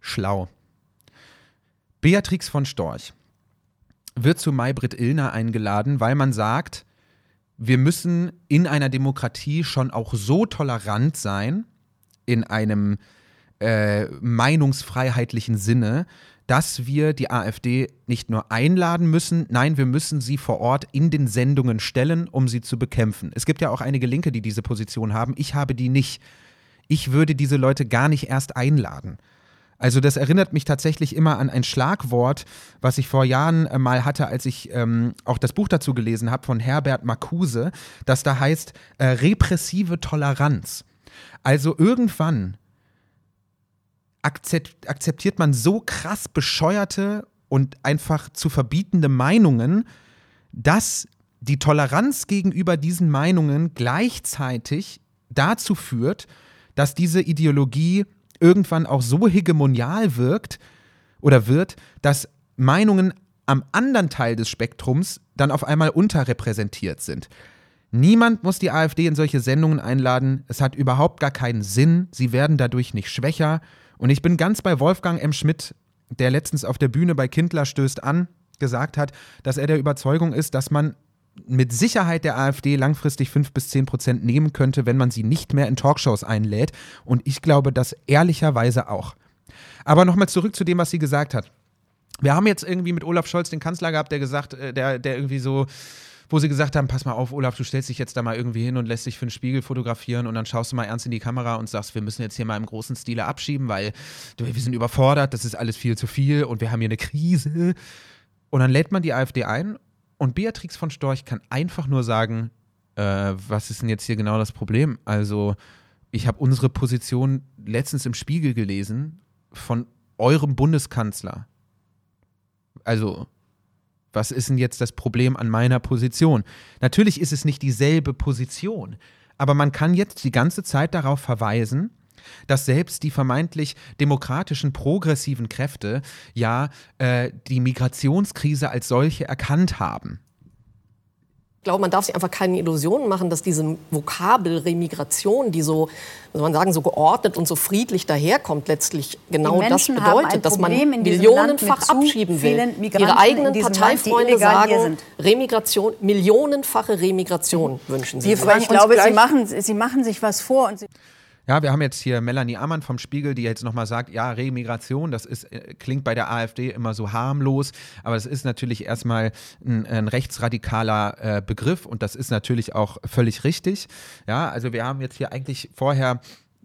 schlau. 0.01 0.49
Beatrix 2.01 2.49
von 2.49 2.65
Storch 2.65 3.13
wird 4.25 4.39
zu 4.39 4.53
Maybrit 4.53 4.95
Illner 4.95 5.33
eingeladen, 5.33 6.01
weil 6.01 6.15
man 6.15 6.33
sagt, 6.33 6.85
wir 7.57 7.79
müssen 7.79 8.33
in 8.49 8.67
einer 8.67 8.89
Demokratie 8.89 9.65
schon 9.65 9.91
auch 9.91 10.15
so 10.15 10.47
tolerant 10.47 11.17
sein, 11.17 11.65
in 12.25 12.45
einem 12.45 12.99
äh, 13.61 14.05
meinungsfreiheitlichen 14.21 15.57
Sinne, 15.57 16.07
dass 16.47 16.87
wir 16.87 17.13
die 17.13 17.31
AfD 17.31 17.89
nicht 18.07 18.31
nur 18.31 18.51
einladen 18.51 19.11
müssen, 19.11 19.47
nein, 19.51 19.77
wir 19.77 19.85
müssen 19.85 20.21
sie 20.21 20.39
vor 20.39 20.61
Ort 20.61 20.87
in 20.93 21.11
den 21.11 21.27
Sendungen 21.27 21.79
stellen, 21.79 22.27
um 22.27 22.49
sie 22.49 22.63
zu 22.63 22.79
bekämpfen. 22.79 23.31
Es 23.35 23.45
gibt 23.45 23.61
ja 23.61 23.69
auch 23.69 23.83
einige 23.83 24.07
Linke, 24.07 24.33
die 24.33 24.41
diese 24.41 24.63
Position 24.63 25.13
haben. 25.13 25.35
Ich 25.37 25.55
habe 25.55 25.75
die 25.75 25.91
nicht. 25.91 26.23
Ich 26.87 27.13
würde 27.13 27.35
diese 27.35 27.57
Leute 27.57 27.85
gar 27.85 28.09
nicht 28.09 28.29
erst 28.31 28.57
einladen. 28.57 29.19
Also 29.79 30.01
das 30.01 30.17
erinnert 30.17 30.53
mich 30.53 30.65
tatsächlich 30.65 31.15
immer 31.15 31.39
an 31.39 31.51
ein 31.51 31.63
Schlagwort, 31.63 32.45
was 32.81 32.99
ich 32.99 33.07
vor 33.07 33.25
Jahren 33.25 33.67
äh, 33.67 33.79
mal 33.79 34.05
hatte, 34.05 34.27
als 34.27 34.45
ich 34.45 34.71
ähm, 34.73 35.15
auch 35.25 35.39
das 35.39 35.53
Buch 35.53 35.69
dazu 35.69 35.95
gelesen 35.95 36.31
habe 36.31 36.45
von 36.45 36.59
Herbert 36.59 37.05
Marcuse, 37.05 37.71
das 38.05 38.25
da 38.25 38.41
heißt 38.41 38.73
äh, 38.99 39.07
repressive 39.07 40.01
Toleranz. 40.01 40.85
Also 41.45 41.77
irgendwann 41.79 42.57
akzeptiert 44.23 45.39
man 45.39 45.55
so 45.55 45.81
krass 45.81 46.29
bescheuerte 46.29 47.27
und 47.49 47.77
einfach 47.83 48.29
zu 48.31 48.51
verbietende 48.51 49.09
Meinungen, 49.09 49.85
dass 50.53 51.07
die 51.41 51.59
Toleranz 51.59 52.27
gegenüber 52.27 52.77
diesen 52.77 53.11
Meinungen 53.11 53.75
gleichzeitig 53.75 55.01
dazu 55.31 55.75
führt, 55.75 56.27
dass 56.75 56.95
diese 56.95 57.23
Ideologie 57.23 58.07
irgendwann 58.41 58.87
auch 58.87 59.03
so 59.03 59.29
hegemonial 59.29 60.17
wirkt 60.17 60.59
oder 61.21 61.47
wird, 61.47 61.77
dass 62.03 62.29
Meinungen 62.57 63.15
am 63.47 63.65
anderen 63.73 64.11
Teil 64.11 64.37
des 64.37 64.49
Spektrums 64.49 65.21
dann 65.37 65.51
auf 65.51 65.65
einmal 65.65 65.91
unterrepräsentiert 65.91 67.01
sind. 67.01 67.29
Niemand 67.91 68.45
muss 68.45 68.59
die 68.59 68.71
AfD 68.71 69.07
in 69.07 69.15
solche 69.15 69.41
Sendungen 69.41 69.81
einladen. 69.81 70.45
Es 70.49 70.61
hat 70.61 70.75
überhaupt 70.75 71.21
gar 71.21 71.31
keinen 71.31 71.63
Sinn. 71.63 72.09
Sie 72.13 72.33
werden 72.33 72.59
dadurch 72.59 72.93
nicht 72.93 73.11
schwächer. 73.11 73.63
Und 73.97 74.11
ich 74.11 74.21
bin 74.21 74.37
ganz 74.37 74.61
bei 74.61 74.79
Wolfgang 74.79 75.23
M. 75.23 75.33
Schmidt, 75.33 75.75
der 76.11 76.31
letztens 76.31 76.65
auf 76.65 76.77
der 76.77 76.89
Bühne 76.89 77.15
bei 77.15 77.29
Kindler 77.29 77.65
stößt 77.65 78.05
an, 78.05 78.29
gesagt 78.59 78.99
hat, 78.99 79.13
dass 79.43 79.57
er 79.57 79.67
der 79.67 79.79
Überzeugung 79.79 80.35
ist, 80.35 80.55
dass 80.55 80.71
man 80.71 80.95
mit 81.47 81.73
Sicherheit 81.73 82.25
der 82.25 82.39
AfD 82.39 82.77
langfristig 82.77 83.31
5 83.31 83.53
bis 83.53 83.69
10 83.71 83.87
Prozent 83.87 84.25
nehmen 84.25 84.53
könnte, 84.53 84.87
wenn 84.87 84.97
man 84.97 85.11
sie 85.11 85.23
nicht 85.23 85.55
mehr 85.55 85.69
in 85.69 85.77
Talkshows 85.77 86.25
einlädt. 86.25 86.73
Und 87.05 87.23
ich 87.27 87.43
glaube 87.43 87.73
das 87.73 87.97
ehrlicherweise 88.07 88.89
auch. 88.89 89.15
Aber 89.85 90.05
nochmal 90.05 90.29
zurück 90.29 90.55
zu 90.55 90.65
dem, 90.65 90.79
was 90.79 90.91
sie 90.91 90.99
gesagt 90.99 91.35
hat. 91.35 91.51
Wir 92.21 92.35
haben 92.35 92.47
jetzt 92.47 92.65
irgendwie 92.65 92.93
mit 92.93 93.05
Olaf 93.05 93.27
Scholz 93.27 93.51
den 93.51 93.61
Kanzler 93.61 93.93
gehabt, 93.93 94.11
der 94.11 94.19
gesagt, 94.19 94.55
äh, 94.55 94.73
der, 94.73 94.99
der 94.99 95.17
irgendwie 95.17 95.39
so 95.39 95.67
wo 96.29 96.39
sie 96.39 96.49
gesagt 96.49 96.77
haben, 96.77 96.89
pass 96.89 97.05
mal 97.05 97.13
auf, 97.13 97.33
Olaf, 97.33 97.57
du 97.57 97.65
stellst 97.65 97.89
dich 97.89 97.99
jetzt 97.99 98.17
da 98.17 98.23
mal 98.23 98.37
irgendwie 98.37 98.65
hin 98.65 98.77
und 98.77 98.87
lässt 98.87 99.07
dich 99.07 99.19
für 99.19 99.27
den 99.27 99.31
Spiegel 99.31 99.63
fotografieren 99.63 100.27
und 100.27 100.35
dann 100.35 100.47
schaust 100.47 100.73
du 100.73 100.77
mal 100.77 100.85
ernst 100.85 101.07
in 101.07 101.11
die 101.11 101.21
Kamera 101.21 101.55
und 101.55 101.69
sagst, 101.71 101.95
wir 101.95 102.03
müssen 102.03 102.23
jetzt 102.23 102.37
hier 102.37 102.45
mal 102.45 102.57
im 102.57 102.67
großen 102.67 102.97
Stile 102.97 103.25
abschieben, 103.25 103.69
weil 103.69 103.93
wir 104.37 104.53
sind 104.61 104.75
überfordert, 104.75 105.33
das 105.33 105.45
ist 105.45 105.55
alles 105.55 105.77
viel 105.77 105.97
zu 105.97 106.07
viel 106.07 106.45
und 106.45 106.61
wir 106.61 106.71
haben 106.71 106.81
hier 106.81 106.89
eine 106.89 106.99
Krise. 106.99 107.75
Und 108.51 108.61
dann 108.61 108.71
lädt 108.71 108.93
man 108.93 109.03
die 109.03 109.15
AfD 109.15 109.45
ein 109.45 109.79
und 110.19 110.35
Beatrix 110.35 110.77
von 110.77 110.91
Storch 110.91 111.25
kann 111.25 111.41
einfach 111.49 111.87
nur 111.87 112.03
sagen, 112.03 112.51
äh, 112.97 113.35
was 113.49 113.71
ist 113.71 113.83
denn 113.83 113.89
jetzt 113.89 114.05
hier 114.05 114.17
genau 114.17 114.39
das 114.39 114.53
Problem? 114.53 114.99
Also, 115.05 115.55
ich 116.11 116.27
habe 116.27 116.39
unsere 116.39 116.69
Position 116.69 117.43
letztens 117.65 118.05
im 118.07 118.15
Spiegel 118.15 118.55
gelesen 118.55 119.21
von 119.53 119.87
eurem 120.19 120.57
Bundeskanzler. 120.57 121.47
Also, 122.85 123.29
was 124.13 124.31
ist 124.31 124.49
denn 124.49 124.59
jetzt 124.59 124.81
das 124.81 124.93
Problem 124.93 125.37
an 125.37 125.49
meiner 125.49 125.79
Position? 125.81 126.43
Natürlich 126.81 127.21
ist 127.21 127.33
es 127.33 127.45
nicht 127.45 127.63
dieselbe 127.63 128.15
Position, 128.15 128.97
aber 129.37 129.55
man 129.55 129.71
kann 129.71 129.95
jetzt 129.95 130.25
die 130.25 130.33
ganze 130.33 130.63
Zeit 130.63 130.95
darauf 130.95 131.21
verweisen, 131.21 131.91
dass 132.47 132.67
selbst 132.67 133.03
die 133.03 133.11
vermeintlich 133.11 133.77
demokratischen, 134.01 134.73
progressiven 134.73 135.49
Kräfte 135.49 136.03
ja 136.35 136.69
äh, 136.99 137.31
die 137.49 137.61
Migrationskrise 137.61 138.71
als 138.71 138.89
solche 138.89 139.27
erkannt 139.27 139.81
haben. 139.81 140.21
Ich 141.59 141.65
glaube, 141.65 141.81
man 141.81 141.91
darf 141.91 142.05
sich 142.05 142.15
einfach 142.15 142.31
keine 142.31 142.57
Illusionen 142.57 143.09
machen, 143.09 143.31
dass 143.31 143.43
diese 143.43 143.77
Vokabel 143.91 144.59
Remigration, 144.59 145.51
die 145.51 145.63
so, 145.63 145.89
muss 146.33 146.41
man 146.41 146.53
sagen, 146.53 146.73
so 146.73 146.83
geordnet 146.83 147.37
und 147.37 147.49
so 147.49 147.57
friedlich 147.57 148.07
daherkommt, 148.07 148.69
letztlich 148.69 149.19
genau 149.29 149.61
das 149.61 149.89
bedeutet, 149.89 150.45
dass 150.45 150.57
man 150.57 150.71
millionenfach 150.71 151.89
abschieben 151.89 152.43
will. 152.43 152.75
Ihre 152.81 153.19
eigenen 153.19 153.61
Parteifreunde 153.61 154.39
sagen, 154.39 154.99
Remigration, 155.19 155.95
millionenfache 156.01 157.01
Remigration 157.01 157.81
wünschen 157.89 158.21
sie. 158.21 158.37
Sie 158.37 158.43
ich 158.59 158.69
glaube, 158.69 158.97
sie 159.03 159.11
machen, 159.11 159.47
sie 159.47 159.75
machen 159.75 160.05
sich 160.05 160.23
was 160.23 160.41
vor. 160.41 160.69
Und 160.69 160.79
sie 160.79 160.87
ja, 161.49 161.63
wir 161.63 161.73
haben 161.73 161.81
jetzt 161.81 162.01
hier 162.01 162.21
Melanie 162.21 162.59
Ammann 162.59 162.83
vom 162.83 162.99
Spiegel, 162.99 163.35
die 163.35 163.43
jetzt 163.43 163.65
nochmal 163.65 163.87
sagt, 163.87 164.11
ja, 164.11 164.31
Remigration, 164.31 165.11
das 165.11 165.25
ist, 165.25 165.45
äh, 165.45 165.75
klingt 165.79 166.05
bei 166.05 166.15
der 166.15 166.31
AfD 166.31 166.71
immer 166.71 166.93
so 166.93 167.13
harmlos, 167.13 167.73
aber 168.05 168.17
es 168.17 168.27
ist 168.27 168.45
natürlich 168.45 168.85
erstmal 168.85 169.33
ein, 169.65 169.87
ein 169.87 170.09
rechtsradikaler 170.09 171.39
äh, 171.39 171.43
Begriff 171.45 171.87
und 171.87 172.03
das 172.03 172.15
ist 172.15 172.31
natürlich 172.31 172.75
auch 172.75 172.99
völlig 173.07 173.45
richtig. 173.45 173.89
Ja, 174.27 174.51
also 174.51 174.75
wir 174.75 174.85
haben 174.85 175.01
jetzt 175.01 175.17
hier 175.17 175.33
eigentlich 175.33 175.71
vorher 175.75 176.21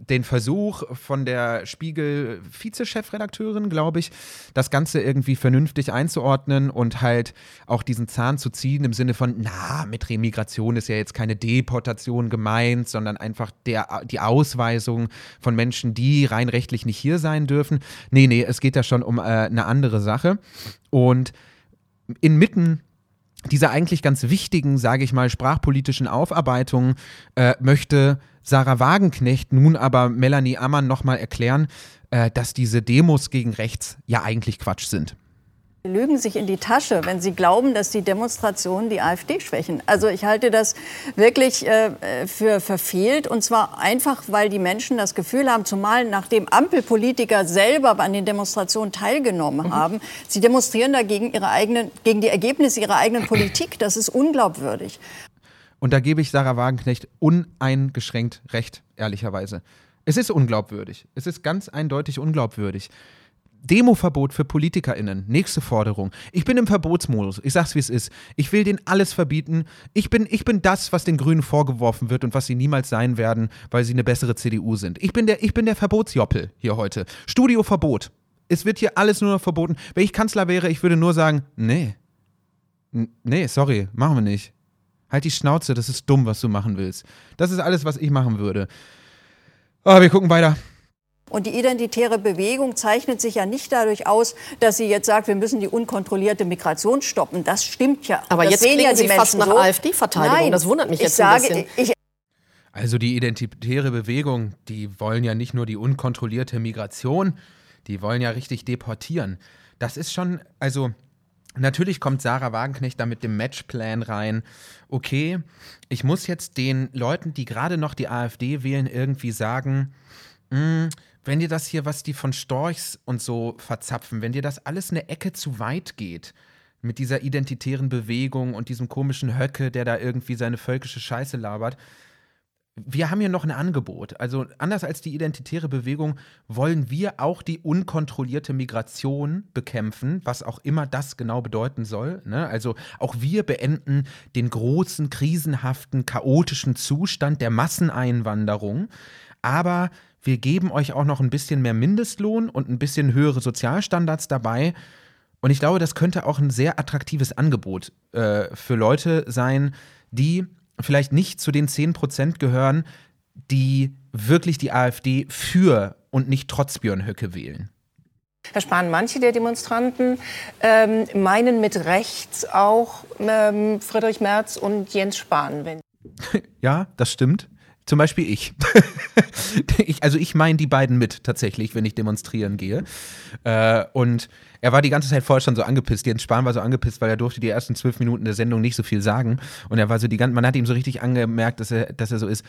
den 0.09 0.23
Versuch 0.23 0.83
von 0.95 1.25
der 1.25 1.65
Spiegel-Vize-Chefredakteurin, 1.65 3.69
glaube 3.69 3.99
ich, 3.99 4.11
das 4.53 4.69
Ganze 4.69 5.01
irgendwie 5.01 5.35
vernünftig 5.35 5.91
einzuordnen 5.91 6.69
und 6.69 7.01
halt 7.01 7.33
auch 7.67 7.83
diesen 7.83 8.07
Zahn 8.07 8.37
zu 8.37 8.49
ziehen 8.49 8.83
im 8.83 8.93
Sinne 8.93 9.13
von, 9.13 9.35
na, 9.37 9.85
mit 9.85 10.09
Remigration 10.09 10.75
ist 10.75 10.89
ja 10.89 10.95
jetzt 10.95 11.13
keine 11.13 11.35
Deportation 11.35 12.29
gemeint, 12.29 12.89
sondern 12.89 13.17
einfach 13.17 13.51
der, 13.65 14.01
die 14.05 14.19
Ausweisung 14.19 15.09
von 15.39 15.55
Menschen, 15.55 15.93
die 15.93 16.25
rein 16.25 16.49
rechtlich 16.49 16.85
nicht 16.85 16.97
hier 16.97 17.19
sein 17.19 17.47
dürfen. 17.47 17.79
Nee, 18.11 18.27
nee, 18.27 18.43
es 18.43 18.59
geht 18.59 18.75
ja 18.75 18.83
schon 18.83 19.03
um 19.03 19.17
äh, 19.17 19.21
eine 19.21 19.65
andere 19.65 20.01
Sache. 20.01 20.39
Und 20.89 21.33
inmitten 22.21 22.81
dieser 23.51 23.71
eigentlich 23.71 24.01
ganz 24.01 24.23
wichtigen, 24.23 24.77
sage 24.77 25.03
ich 25.03 25.13
mal, 25.13 25.29
sprachpolitischen 25.29 26.07
Aufarbeitung 26.07 26.95
äh, 27.35 27.55
möchte 27.59 28.19
Sarah 28.43 28.79
Wagenknecht 28.79 29.53
nun 29.53 29.75
aber 29.75 30.09
Melanie 30.09 30.57
Ammann 30.57 30.85
nochmal 30.85 31.17
erklären, 31.17 31.67
äh, 32.11 32.29
dass 32.29 32.53
diese 32.53 32.81
Demos 32.81 33.29
gegen 33.29 33.53
rechts 33.53 33.97
ja 34.05 34.21
eigentlich 34.23 34.59
Quatsch 34.59 34.85
sind. 34.85 35.15
Sie 35.85 35.91
lügen 35.91 36.17
sich 36.17 36.37
in 36.37 36.47
die 36.47 36.55
Tasche, 36.55 37.01
wenn 37.03 37.19
sie 37.19 37.33
glauben, 37.33 37.73
dass 37.73 37.89
die 37.89 38.03
Demonstrationen 38.03 38.89
die 38.89 39.01
AfD 39.01 39.41
schwächen. 39.41 39.83
Also 39.85 40.07
ich 40.07 40.23
halte 40.23 40.49
das 40.49 40.75
wirklich 41.17 41.67
äh, 41.67 42.25
für 42.25 42.61
verfehlt 42.61 43.27
und 43.27 43.43
zwar 43.43 43.79
einfach, 43.79 44.23
weil 44.27 44.47
die 44.47 44.59
Menschen 44.59 44.97
das 44.97 45.13
Gefühl 45.13 45.51
haben, 45.51 45.65
zumal 45.65 46.05
nachdem 46.05 46.47
Ampelpolitiker 46.47 47.43
selber 47.43 47.99
an 47.99 48.13
den 48.13 48.23
Demonstrationen 48.23 48.93
teilgenommen 48.93 49.67
mhm. 49.67 49.75
haben, 49.75 50.01
sie 50.29 50.39
demonstrieren 50.39 50.93
dagegen 50.93 51.33
ihre 51.33 51.49
eigenen, 51.49 51.91
gegen 52.05 52.21
die 52.21 52.29
Ergebnisse 52.29 52.79
ihrer 52.79 52.95
eigenen 52.95 53.25
Politik. 53.27 53.77
Das 53.77 53.97
ist 53.97 54.07
unglaubwürdig. 54.07 55.01
Und 55.83 55.91
da 55.91 55.99
gebe 55.99 56.21
ich 56.21 56.31
Sarah 56.31 56.55
Wagenknecht 56.55 57.09
uneingeschränkt 57.19 58.41
recht, 58.51 58.83
ehrlicherweise. 58.95 59.61
Es 60.05 60.15
ist 60.15 60.31
unglaubwürdig. 60.31 61.09
Es 61.13 61.27
ist 61.27 61.43
ganz 61.43 61.67
eindeutig 61.67 62.19
unglaubwürdig. 62.19 62.89
Demoverbot 63.63 64.31
für 64.31 64.45
PolitikerInnen. 64.45 65.25
Nächste 65.27 65.59
Forderung. 65.59 66.11
Ich 66.31 66.45
bin 66.45 66.55
im 66.55 66.67
Verbotsmodus. 66.67 67.41
Ich 67.43 67.51
sag's 67.51 67.75
wie 67.75 67.79
es 67.79 67.89
ist. 67.89 68.13
Ich 68.37 68.53
will 68.53 68.63
denen 68.63 68.79
alles 68.85 69.11
verbieten. 69.11 69.65
Ich 69.93 70.09
bin, 70.09 70.25
ich 70.29 70.45
bin 70.45 70.61
das, 70.61 70.93
was 70.93 71.03
den 71.03 71.17
Grünen 71.17 71.41
vorgeworfen 71.41 72.09
wird 72.09 72.23
und 72.23 72.33
was 72.33 72.45
sie 72.45 72.55
niemals 72.55 72.87
sein 72.87 73.17
werden, 73.17 73.49
weil 73.69 73.83
sie 73.83 73.91
eine 73.91 74.05
bessere 74.05 74.35
CDU 74.35 74.77
sind. 74.77 75.03
Ich 75.03 75.11
bin 75.11 75.27
der, 75.27 75.43
ich 75.43 75.53
bin 75.53 75.65
der 75.65 75.75
Verbotsjoppel 75.75 76.53
hier 76.59 76.77
heute. 76.77 77.05
Studioverbot. 77.27 78.09
Es 78.47 78.63
wird 78.63 78.79
hier 78.79 78.97
alles 78.97 79.19
nur 79.19 79.33
noch 79.33 79.41
verboten. 79.41 79.75
Wenn 79.95 80.05
ich 80.05 80.13
Kanzler 80.13 80.47
wäre, 80.47 80.69
ich 80.69 80.81
würde 80.81 80.95
nur 80.95 81.13
sagen, 81.13 81.43
nee. 81.57 81.97
Nee, 83.25 83.47
sorry, 83.47 83.89
machen 83.91 84.15
wir 84.15 84.21
nicht. 84.21 84.53
Halt 85.13 85.25
die 85.25 85.31
Schnauze, 85.31 85.75
das 85.75 85.89
ist 85.89 86.09
dumm, 86.09 86.25
was 86.25 86.41
du 86.41 86.49
machen 86.49 86.75
willst. 86.75 87.05
Das 87.37 87.51
ist 87.51 87.59
alles, 87.59 87.85
was 87.85 87.97
ich 87.97 88.09
machen 88.09 88.39
würde. 88.39 88.67
Aber 89.83 89.99
oh, 89.99 90.01
wir 90.01 90.09
gucken 90.09 90.27
weiter. 90.31 90.57
Und 91.29 91.45
die 91.45 91.51
identitäre 91.51 92.17
Bewegung 92.17 92.75
zeichnet 92.75 93.21
sich 93.21 93.35
ja 93.35 93.45
nicht 93.45 93.71
dadurch 93.71 94.07
aus, 94.07 94.33
dass 94.59 94.77
sie 94.77 94.85
jetzt 94.85 95.05
sagt, 95.05 95.27
wir 95.27 95.35
müssen 95.35 95.59
die 95.59 95.67
unkontrollierte 95.67 96.45
Migration 96.45 97.03
stoppen. 97.03 97.43
Das 97.43 97.63
stimmt 97.63 98.07
ja. 98.07 98.23
Aber 98.29 98.43
das 98.43 98.53
jetzt 98.53 98.63
sehen 98.63 98.79
ja 98.79 98.95
Sie 98.95 99.07
fast 99.07 99.37
nach 99.37 99.45
so. 99.45 99.57
AfD-Verteidigung. 99.57 100.51
Das 100.51 100.65
wundert 100.65 100.89
mich 100.89 100.99
jetzt 100.99 101.15
sage, 101.15 101.43
ein 101.43 101.65
bisschen. 101.65 101.65
Ich, 101.77 101.93
also 102.71 102.97
die 102.97 103.15
identitäre 103.15 103.91
Bewegung, 103.91 104.55
die 104.67 104.99
wollen 104.99 105.23
ja 105.23 105.35
nicht 105.35 105.53
nur 105.53 105.67
die 105.67 105.77
unkontrollierte 105.77 106.59
Migration, 106.59 107.37
die 107.85 108.01
wollen 108.01 108.21
ja 108.21 108.31
richtig 108.31 108.65
deportieren. 108.65 109.37
Das 109.77 109.95
ist 109.95 110.11
schon, 110.11 110.39
also 110.59 110.91
natürlich 111.55 111.99
kommt 111.99 112.21
Sarah 112.21 112.51
Wagenknecht 112.51 112.99
da 112.99 113.05
mit 113.05 113.23
dem 113.23 113.37
Matchplan 113.37 114.01
rein. 114.01 114.43
Okay, 114.93 115.39
ich 115.89 116.03
muss 116.03 116.27
jetzt 116.27 116.55
den 116.55 116.89
Leuten, 116.93 117.33
die 117.33 117.45
gerade 117.45 117.79
noch 117.79 117.95
die 117.95 118.09
AfD 118.09 118.61
wählen, 118.61 118.85
irgendwie 118.85 119.31
sagen, 119.31 119.91
mh, 120.51 120.59
hm, 120.59 120.89
wenn 121.23 121.39
dir 121.39 121.47
das 121.47 121.65
hier, 121.65 121.83
was 121.83 122.03
die 122.03 122.13
von 122.13 122.31
Storchs 122.31 122.99
und 123.03 123.19
so 123.19 123.55
verzapfen, 123.57 124.21
wenn 124.21 124.33
dir 124.33 124.43
das 124.43 124.67
alles 124.67 124.91
eine 124.91 125.09
Ecke 125.09 125.33
zu 125.33 125.57
weit 125.57 125.97
geht, 125.97 126.35
mit 126.83 126.99
dieser 126.99 127.23
identitären 127.23 127.89
Bewegung 127.89 128.53
und 128.53 128.69
diesem 128.69 128.87
komischen 128.87 129.35
Höcke, 129.35 129.71
der 129.71 129.83
da 129.83 129.97
irgendwie 129.97 130.35
seine 130.35 130.57
völkische 130.57 130.99
Scheiße 130.99 131.37
labert, 131.37 131.75
wir 132.75 133.11
haben 133.11 133.19
hier 133.19 133.29
noch 133.29 133.43
ein 133.43 133.51
Angebot. 133.51 134.19
Also 134.19 134.45
anders 134.57 134.83
als 134.83 135.01
die 135.01 135.13
identitäre 135.13 135.69
Bewegung 135.69 136.15
wollen 136.47 136.89
wir 136.89 137.15
auch 137.19 137.43
die 137.43 137.59
unkontrollierte 137.59 138.51
Migration 138.53 139.43
bekämpfen, 139.53 140.21
was 140.23 140.41
auch 140.41 140.59
immer 140.59 140.87
das 140.87 141.15
genau 141.15 141.41
bedeuten 141.41 141.85
soll. 141.85 142.23
Ne? 142.25 142.47
Also 142.47 142.75
auch 142.99 143.15
wir 143.19 143.43
beenden 143.43 144.05
den 144.35 144.49
großen, 144.49 145.11
krisenhaften, 145.11 146.05
chaotischen 146.07 146.75
Zustand 146.75 147.41
der 147.41 147.51
Masseneinwanderung. 147.51 148.89
Aber 149.43 149.91
wir 150.23 150.39
geben 150.39 150.71
euch 150.71 150.93
auch 150.93 151.05
noch 151.05 151.19
ein 151.19 151.29
bisschen 151.29 151.61
mehr 151.61 151.75
Mindestlohn 151.75 152.49
und 152.49 152.69
ein 152.69 152.79
bisschen 152.79 153.13
höhere 153.13 153.41
Sozialstandards 153.41 154.27
dabei. 154.27 154.73
Und 155.41 155.51
ich 155.51 155.59
glaube, 155.59 155.77
das 155.77 155.93
könnte 155.93 156.25
auch 156.25 156.39
ein 156.39 156.49
sehr 156.49 156.79
attraktives 156.79 157.37
Angebot 157.37 157.91
äh, 158.13 158.45
für 158.55 158.75
Leute 158.75 159.25
sein, 159.27 159.75
die 160.11 160.47
vielleicht 160.79 161.11
nicht 161.11 161.39
zu 161.39 161.51
den 161.51 161.67
10% 161.67 162.39
gehören, 162.39 162.85
die 163.51 163.95
wirklich 164.11 164.57
die 164.57 164.71
AfD 164.71 165.25
für 165.29 165.95
und 166.11 166.29
nicht 166.29 166.49
trotz 166.49 166.79
Björn 166.79 167.05
Höcke 167.05 167.33
wählen. 167.33 167.69
Herr 168.51 168.61
Spahn, 168.61 168.91
manche 168.91 169.19
der 169.19 169.31
Demonstranten 169.31 170.19
ähm, 170.59 171.05
meinen 171.15 171.61
mit 171.61 171.85
rechts 171.85 172.45
auch 172.45 173.05
ähm, 173.19 173.79
Friedrich 173.79 174.19
Merz 174.19 174.57
und 174.57 174.93
Jens 174.93 175.17
Spahn. 175.17 175.65
Ja, 176.61 176.87
das 176.97 177.11
stimmt. 177.11 177.49
Zum 177.85 177.97
Beispiel 177.97 178.29
ich. 178.29 178.53
ich 179.77 180.03
also 180.03 180.17
ich 180.17 180.35
meine 180.35 180.57
die 180.57 180.67
beiden 180.67 180.97
mit 180.97 181.23
tatsächlich, 181.23 181.75
wenn 181.75 181.85
ich 181.85 181.95
demonstrieren 181.95 182.57
gehe. 182.57 182.83
Äh, 183.43 183.83
und 183.93 184.29
er 184.61 184.71
war 184.71 184.81
die 184.81 184.89
ganze 184.89 185.09
Zeit 185.09 185.23
vorher 185.23 185.41
schon 185.41 185.55
so 185.55 185.63
angepisst. 185.63 186.05
Jens 186.05 186.23
Spahn 186.23 186.45
war 186.45 186.53
so 186.53 186.61
angepisst, 186.61 187.01
weil 187.01 187.09
er 187.09 187.17
durfte 187.17 187.41
die 187.41 187.49
ersten 187.49 187.75
zwölf 187.75 187.99
Minuten 187.99 188.23
der 188.23 188.33
Sendung 188.33 188.61
nicht 188.61 188.75
so 188.75 188.83
viel 188.83 189.01
sagen. 189.01 189.39
Und 189.69 189.79
er 189.79 189.89
war 189.89 189.99
so 189.99 190.07
die 190.07 190.17
ganze, 190.17 190.33
man 190.33 190.45
hat 190.45 190.55
ihm 190.55 190.65
so 190.65 190.73
richtig 190.73 191.01
angemerkt, 191.01 191.59
dass 191.59 191.71
er, 191.71 191.91
dass 191.91 192.11
er 192.11 192.19
so 192.19 192.27
ist 192.27 192.45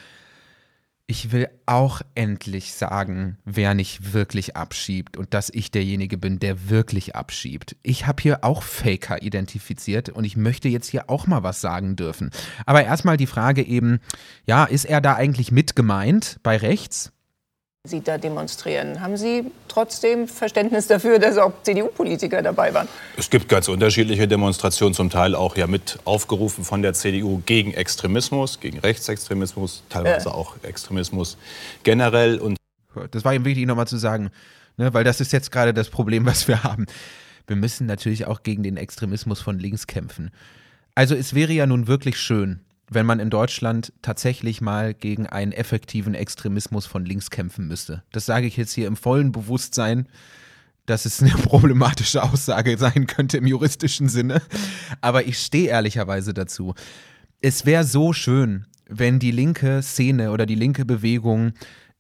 ich 1.07 1.33
will 1.33 1.49
auch 1.67 2.01
endlich 2.15 2.73
sagen, 2.73 3.37
wer 3.45 3.75
nicht 3.75 4.15
wirklich 4.15 4.57
abschiebt 4.57 5.19
und 5.19 5.35
dass 5.35 5.51
ich 5.51 5.71
derjenige 5.71 6.17
bin, 6.17 6.39
der 6.39 6.71
wirklich 6.71 7.15
abschiebt. 7.15 7.77
Ich 7.83 8.07
habe 8.07 8.23
hier 8.23 8.43
auch 8.43 8.63
Faker 8.63 9.23
identifiziert 9.23 10.09
und 10.09 10.25
ich 10.25 10.37
möchte 10.37 10.69
jetzt 10.69 10.89
hier 10.89 11.11
auch 11.11 11.27
mal 11.27 11.43
was 11.43 11.61
sagen 11.61 11.97
dürfen. 11.97 12.31
Aber 12.65 12.85
erstmal 12.85 13.19
die 13.19 13.27
Frage 13.27 13.63
eben, 13.63 14.01
ja, 14.47 14.65
ist 14.65 14.87
er 14.87 15.03
da 15.03 15.15
eigentlich 15.15 15.53
mit 15.53 15.77
gemeint 15.77 16.41
bei 16.43 16.57
rechts? 16.57 17.13
Sie 17.87 18.01
da 18.01 18.17
demonstrieren. 18.17 19.03
Haben 19.03 19.19
Sie 19.19 19.53
trotzdem 19.69 20.27
Verständnis 20.27 20.87
dafür, 20.87 21.19
dass 21.19 21.37
auch 21.37 21.53
CDU-Politiker 21.65 22.41
dabei 22.41 22.73
waren? 22.73 22.89
Es 23.19 23.29
gibt 23.29 23.47
ganz 23.47 23.69
unterschiedliche 23.69 24.27
Demonstrationen, 24.27 24.95
zum 24.95 25.11
Teil 25.11 25.35
auch 25.35 25.55
ja 25.59 25.67
mit 25.67 25.99
aufgerufen 26.07 26.65
von 26.65 26.81
der 26.81 26.95
CDU 26.95 27.43
gegen 27.45 27.75
Extremismus, 27.75 28.59
gegen 28.59 28.79
Rechtsextremismus, 28.79 29.83
teilweise 29.91 30.31
äh. 30.31 30.33
auch 30.33 30.57
Extremismus 30.63 31.37
generell. 31.83 32.39
Und 32.39 32.57
das 33.11 33.23
war 33.23 33.35
ihm 33.35 33.45
wichtig, 33.45 33.67
nochmal 33.67 33.87
zu 33.87 33.99
sagen, 33.99 34.31
ne, 34.79 34.95
weil 34.95 35.05
das 35.05 35.21
ist 35.21 35.35
jetzt 35.35 35.53
gerade 35.53 35.75
das 35.75 35.91
Problem, 35.91 36.25
was 36.25 36.49
wir 36.49 36.65
haben. 36.65 36.87
Wir 37.47 37.57
müssen 37.57 37.87
natürlich 37.87 38.25
auch 38.25 38.45
gegen 38.45 38.63
den 38.63 38.79
Extremismus 38.79 39.43
von 39.43 39.59
links 39.59 39.87
kämpfen. 39.87 40.31
Also 40.95 41.15
es 41.15 41.35
wäre 41.35 41.53
ja 41.53 41.67
nun 41.67 41.87
wirklich 41.87 42.17
schön, 42.17 42.61
wenn 42.95 43.07
man 43.07 43.21
in 43.21 43.31
Deutschland 43.31 43.93
tatsächlich 44.03 44.61
mal 44.61 44.95
gegen 44.95 45.27
einen 45.27 45.53
effektiven 45.53 46.15
Extremismus 46.15 46.87
von 46.87 47.05
links 47.05 47.31
kämpfen 47.31 47.67
müsste. 47.67 48.03
Das 48.13 48.27
sage 48.27 48.47
ich 48.47 48.57
jetzt 48.57 48.73
hier 48.73 48.87
im 48.87 48.97
vollen 48.97 49.33
Bewusstsein, 49.33 50.09
dass 50.87 51.05
es 51.05 51.23
eine 51.23 51.31
problematische 51.43 52.23
Aussage 52.23 52.79
sein 52.79 53.07
könnte 53.07 53.39
im 53.39 53.47
juristischen 53.47 54.09
Sinne. 54.09 54.43
Aber 55.01 55.27
ich 55.27 55.39
stehe 55.39 55.69
ehrlicherweise 55.69 56.35
dazu. 56.35 56.75
Es 57.41 57.67
wäre 57.67 57.85
so 57.85 58.13
schön, 58.13 58.67
wenn 58.89 59.19
die 59.19 59.31
linke 59.31 59.83
Szene 59.83 60.31
oder 60.31 60.47
die 60.47 60.55
linke 60.55 60.85
Bewegung 60.85 61.53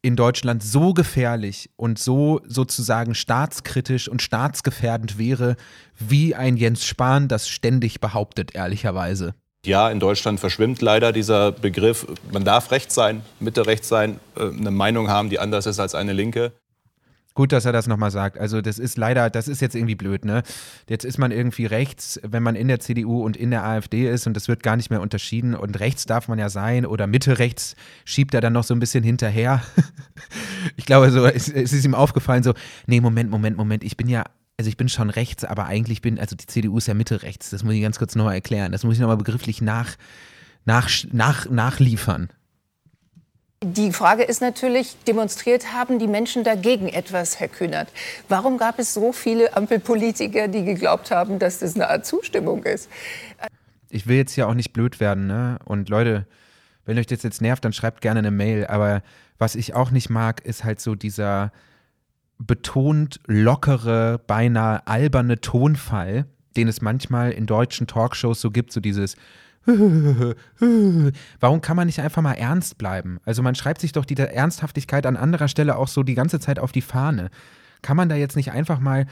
in 0.02 0.16
Deutschland 0.16 0.62
so 0.62 0.92
gefährlich 0.92 1.70
und 1.76 1.98
so 1.98 2.42
sozusagen 2.46 3.14
staatskritisch 3.14 4.06
und 4.06 4.20
staatsgefährdend 4.20 5.16
wäre, 5.16 5.56
wie 5.98 6.34
ein 6.34 6.58
Jens 6.58 6.84
Spahn 6.84 7.26
das 7.26 7.48
ständig 7.48 8.00
behauptet, 8.00 8.54
ehrlicherweise. 8.54 9.34
Ja, 9.64 9.90
in 9.90 9.98
Deutschland 9.98 10.40
verschwimmt 10.40 10.82
leider 10.82 11.12
dieser 11.12 11.52
Begriff. 11.52 12.06
Man 12.30 12.44
darf 12.44 12.70
rechts 12.70 12.94
sein, 12.94 13.22
Mitte 13.40 13.66
rechts 13.66 13.88
sein, 13.88 14.20
äh, 14.36 14.42
eine 14.42 14.70
Meinung 14.70 15.08
haben, 15.08 15.30
die 15.30 15.38
anders 15.38 15.66
ist 15.66 15.80
als 15.80 15.94
eine 15.94 16.12
Linke. 16.12 16.52
Gut, 17.36 17.50
dass 17.50 17.64
er 17.64 17.72
das 17.72 17.88
nochmal 17.88 18.12
sagt. 18.12 18.38
Also 18.38 18.60
das 18.60 18.78
ist 18.78 18.96
leider, 18.96 19.28
das 19.28 19.48
ist 19.48 19.60
jetzt 19.60 19.74
irgendwie 19.74 19.96
blöd, 19.96 20.24
ne? 20.24 20.44
Jetzt 20.88 21.04
ist 21.04 21.18
man 21.18 21.32
irgendwie 21.32 21.66
rechts, 21.66 22.20
wenn 22.22 22.44
man 22.44 22.54
in 22.54 22.68
der 22.68 22.78
CDU 22.78 23.24
und 23.24 23.36
in 23.36 23.50
der 23.50 23.64
AfD 23.64 24.08
ist 24.08 24.28
und 24.28 24.34
das 24.34 24.46
wird 24.46 24.62
gar 24.62 24.76
nicht 24.76 24.90
mehr 24.90 25.00
unterschieden 25.00 25.56
und 25.56 25.80
rechts 25.80 26.06
darf 26.06 26.28
man 26.28 26.38
ja 26.38 26.48
sein 26.48 26.86
oder 26.86 27.08
Mitte 27.08 27.40
rechts 27.40 27.74
schiebt 28.04 28.34
er 28.34 28.40
dann 28.40 28.52
noch 28.52 28.62
so 28.62 28.72
ein 28.72 28.78
bisschen 28.78 29.02
hinterher. 29.02 29.62
ich 30.76 30.86
glaube, 30.86 31.10
so 31.10 31.26
es, 31.26 31.48
es 31.48 31.72
ist 31.72 31.84
ihm 31.84 31.96
aufgefallen 31.96 32.44
so, 32.44 32.54
nee, 32.86 33.00
Moment, 33.00 33.30
Moment, 33.30 33.56
Moment, 33.56 33.82
ich 33.82 33.96
bin 33.96 34.08
ja 34.08 34.24
also 34.56 34.68
ich 34.68 34.76
bin 34.76 34.88
schon 34.88 35.10
rechts, 35.10 35.44
aber 35.44 35.66
eigentlich 35.66 36.00
bin, 36.00 36.18
also 36.18 36.36
die 36.36 36.46
CDU 36.46 36.78
ist 36.78 36.86
ja 36.86 36.94
Mitte 36.94 37.22
rechts. 37.22 37.50
Das 37.50 37.64
muss 37.64 37.74
ich 37.74 37.82
ganz 37.82 37.98
kurz 37.98 38.14
nochmal 38.14 38.34
erklären. 38.34 38.72
Das 38.72 38.84
muss 38.84 38.94
ich 38.94 39.00
nochmal 39.00 39.16
begrifflich 39.16 39.60
nach, 39.60 39.96
nach, 40.64 40.88
nach, 41.12 41.50
nachliefern. 41.50 42.30
Die 43.62 43.92
Frage 43.92 44.24
ist 44.24 44.42
natürlich, 44.42 44.94
demonstriert 45.06 45.72
haben 45.72 45.98
die 45.98 46.06
Menschen 46.06 46.44
dagegen 46.44 46.88
etwas, 46.88 47.40
Herr 47.40 47.48
Kühnert. 47.48 47.88
Warum 48.28 48.58
gab 48.58 48.78
es 48.78 48.92
so 48.92 49.12
viele 49.12 49.56
Ampelpolitiker, 49.56 50.48
die 50.48 50.64
geglaubt 50.64 51.10
haben, 51.10 51.38
dass 51.38 51.60
das 51.60 51.74
eine 51.74 51.88
Art 51.88 52.04
Zustimmung 52.04 52.62
ist? 52.64 52.90
Ich 53.88 54.06
will 54.06 54.16
jetzt 54.16 54.36
ja 54.36 54.46
auch 54.46 54.54
nicht 54.54 54.72
blöd 54.74 55.00
werden, 55.00 55.26
ne? 55.26 55.58
Und 55.64 55.88
Leute, 55.88 56.26
wenn 56.84 56.98
euch 56.98 57.06
das 57.06 57.22
jetzt 57.22 57.40
nervt, 57.40 57.64
dann 57.64 57.72
schreibt 57.72 58.02
gerne 58.02 58.18
eine 58.18 58.30
Mail. 58.30 58.66
Aber 58.66 59.02
was 59.38 59.54
ich 59.54 59.72
auch 59.72 59.90
nicht 59.90 60.10
mag, 60.10 60.44
ist 60.44 60.64
halt 60.64 60.80
so 60.80 60.94
dieser 60.94 61.50
betont 62.46 63.20
lockere, 63.26 64.20
beinahe 64.26 64.86
alberne 64.86 65.40
Tonfall, 65.40 66.26
den 66.56 66.68
es 66.68 66.80
manchmal 66.80 67.32
in 67.32 67.46
deutschen 67.46 67.86
Talkshows 67.86 68.40
so 68.40 68.50
gibt, 68.50 68.72
so 68.72 68.80
dieses 68.80 69.16
Warum 69.66 71.60
kann 71.62 71.76
man 71.76 71.86
nicht 71.86 72.00
einfach 72.00 72.20
mal 72.20 72.34
ernst 72.34 72.76
bleiben? 72.76 73.18
Also 73.24 73.42
man 73.42 73.54
schreibt 73.54 73.80
sich 73.80 73.92
doch 73.92 74.04
die 74.04 74.16
Ernsthaftigkeit 74.16 75.06
an 75.06 75.16
anderer 75.16 75.48
Stelle 75.48 75.78
auch 75.78 75.88
so 75.88 76.02
die 76.02 76.14
ganze 76.14 76.38
Zeit 76.38 76.58
auf 76.58 76.70
die 76.70 76.82
Fahne. 76.82 77.30
Kann 77.80 77.96
man 77.96 78.10
da 78.10 78.14
jetzt 78.14 78.36
nicht 78.36 78.52
einfach 78.52 78.78
mal 78.78 79.06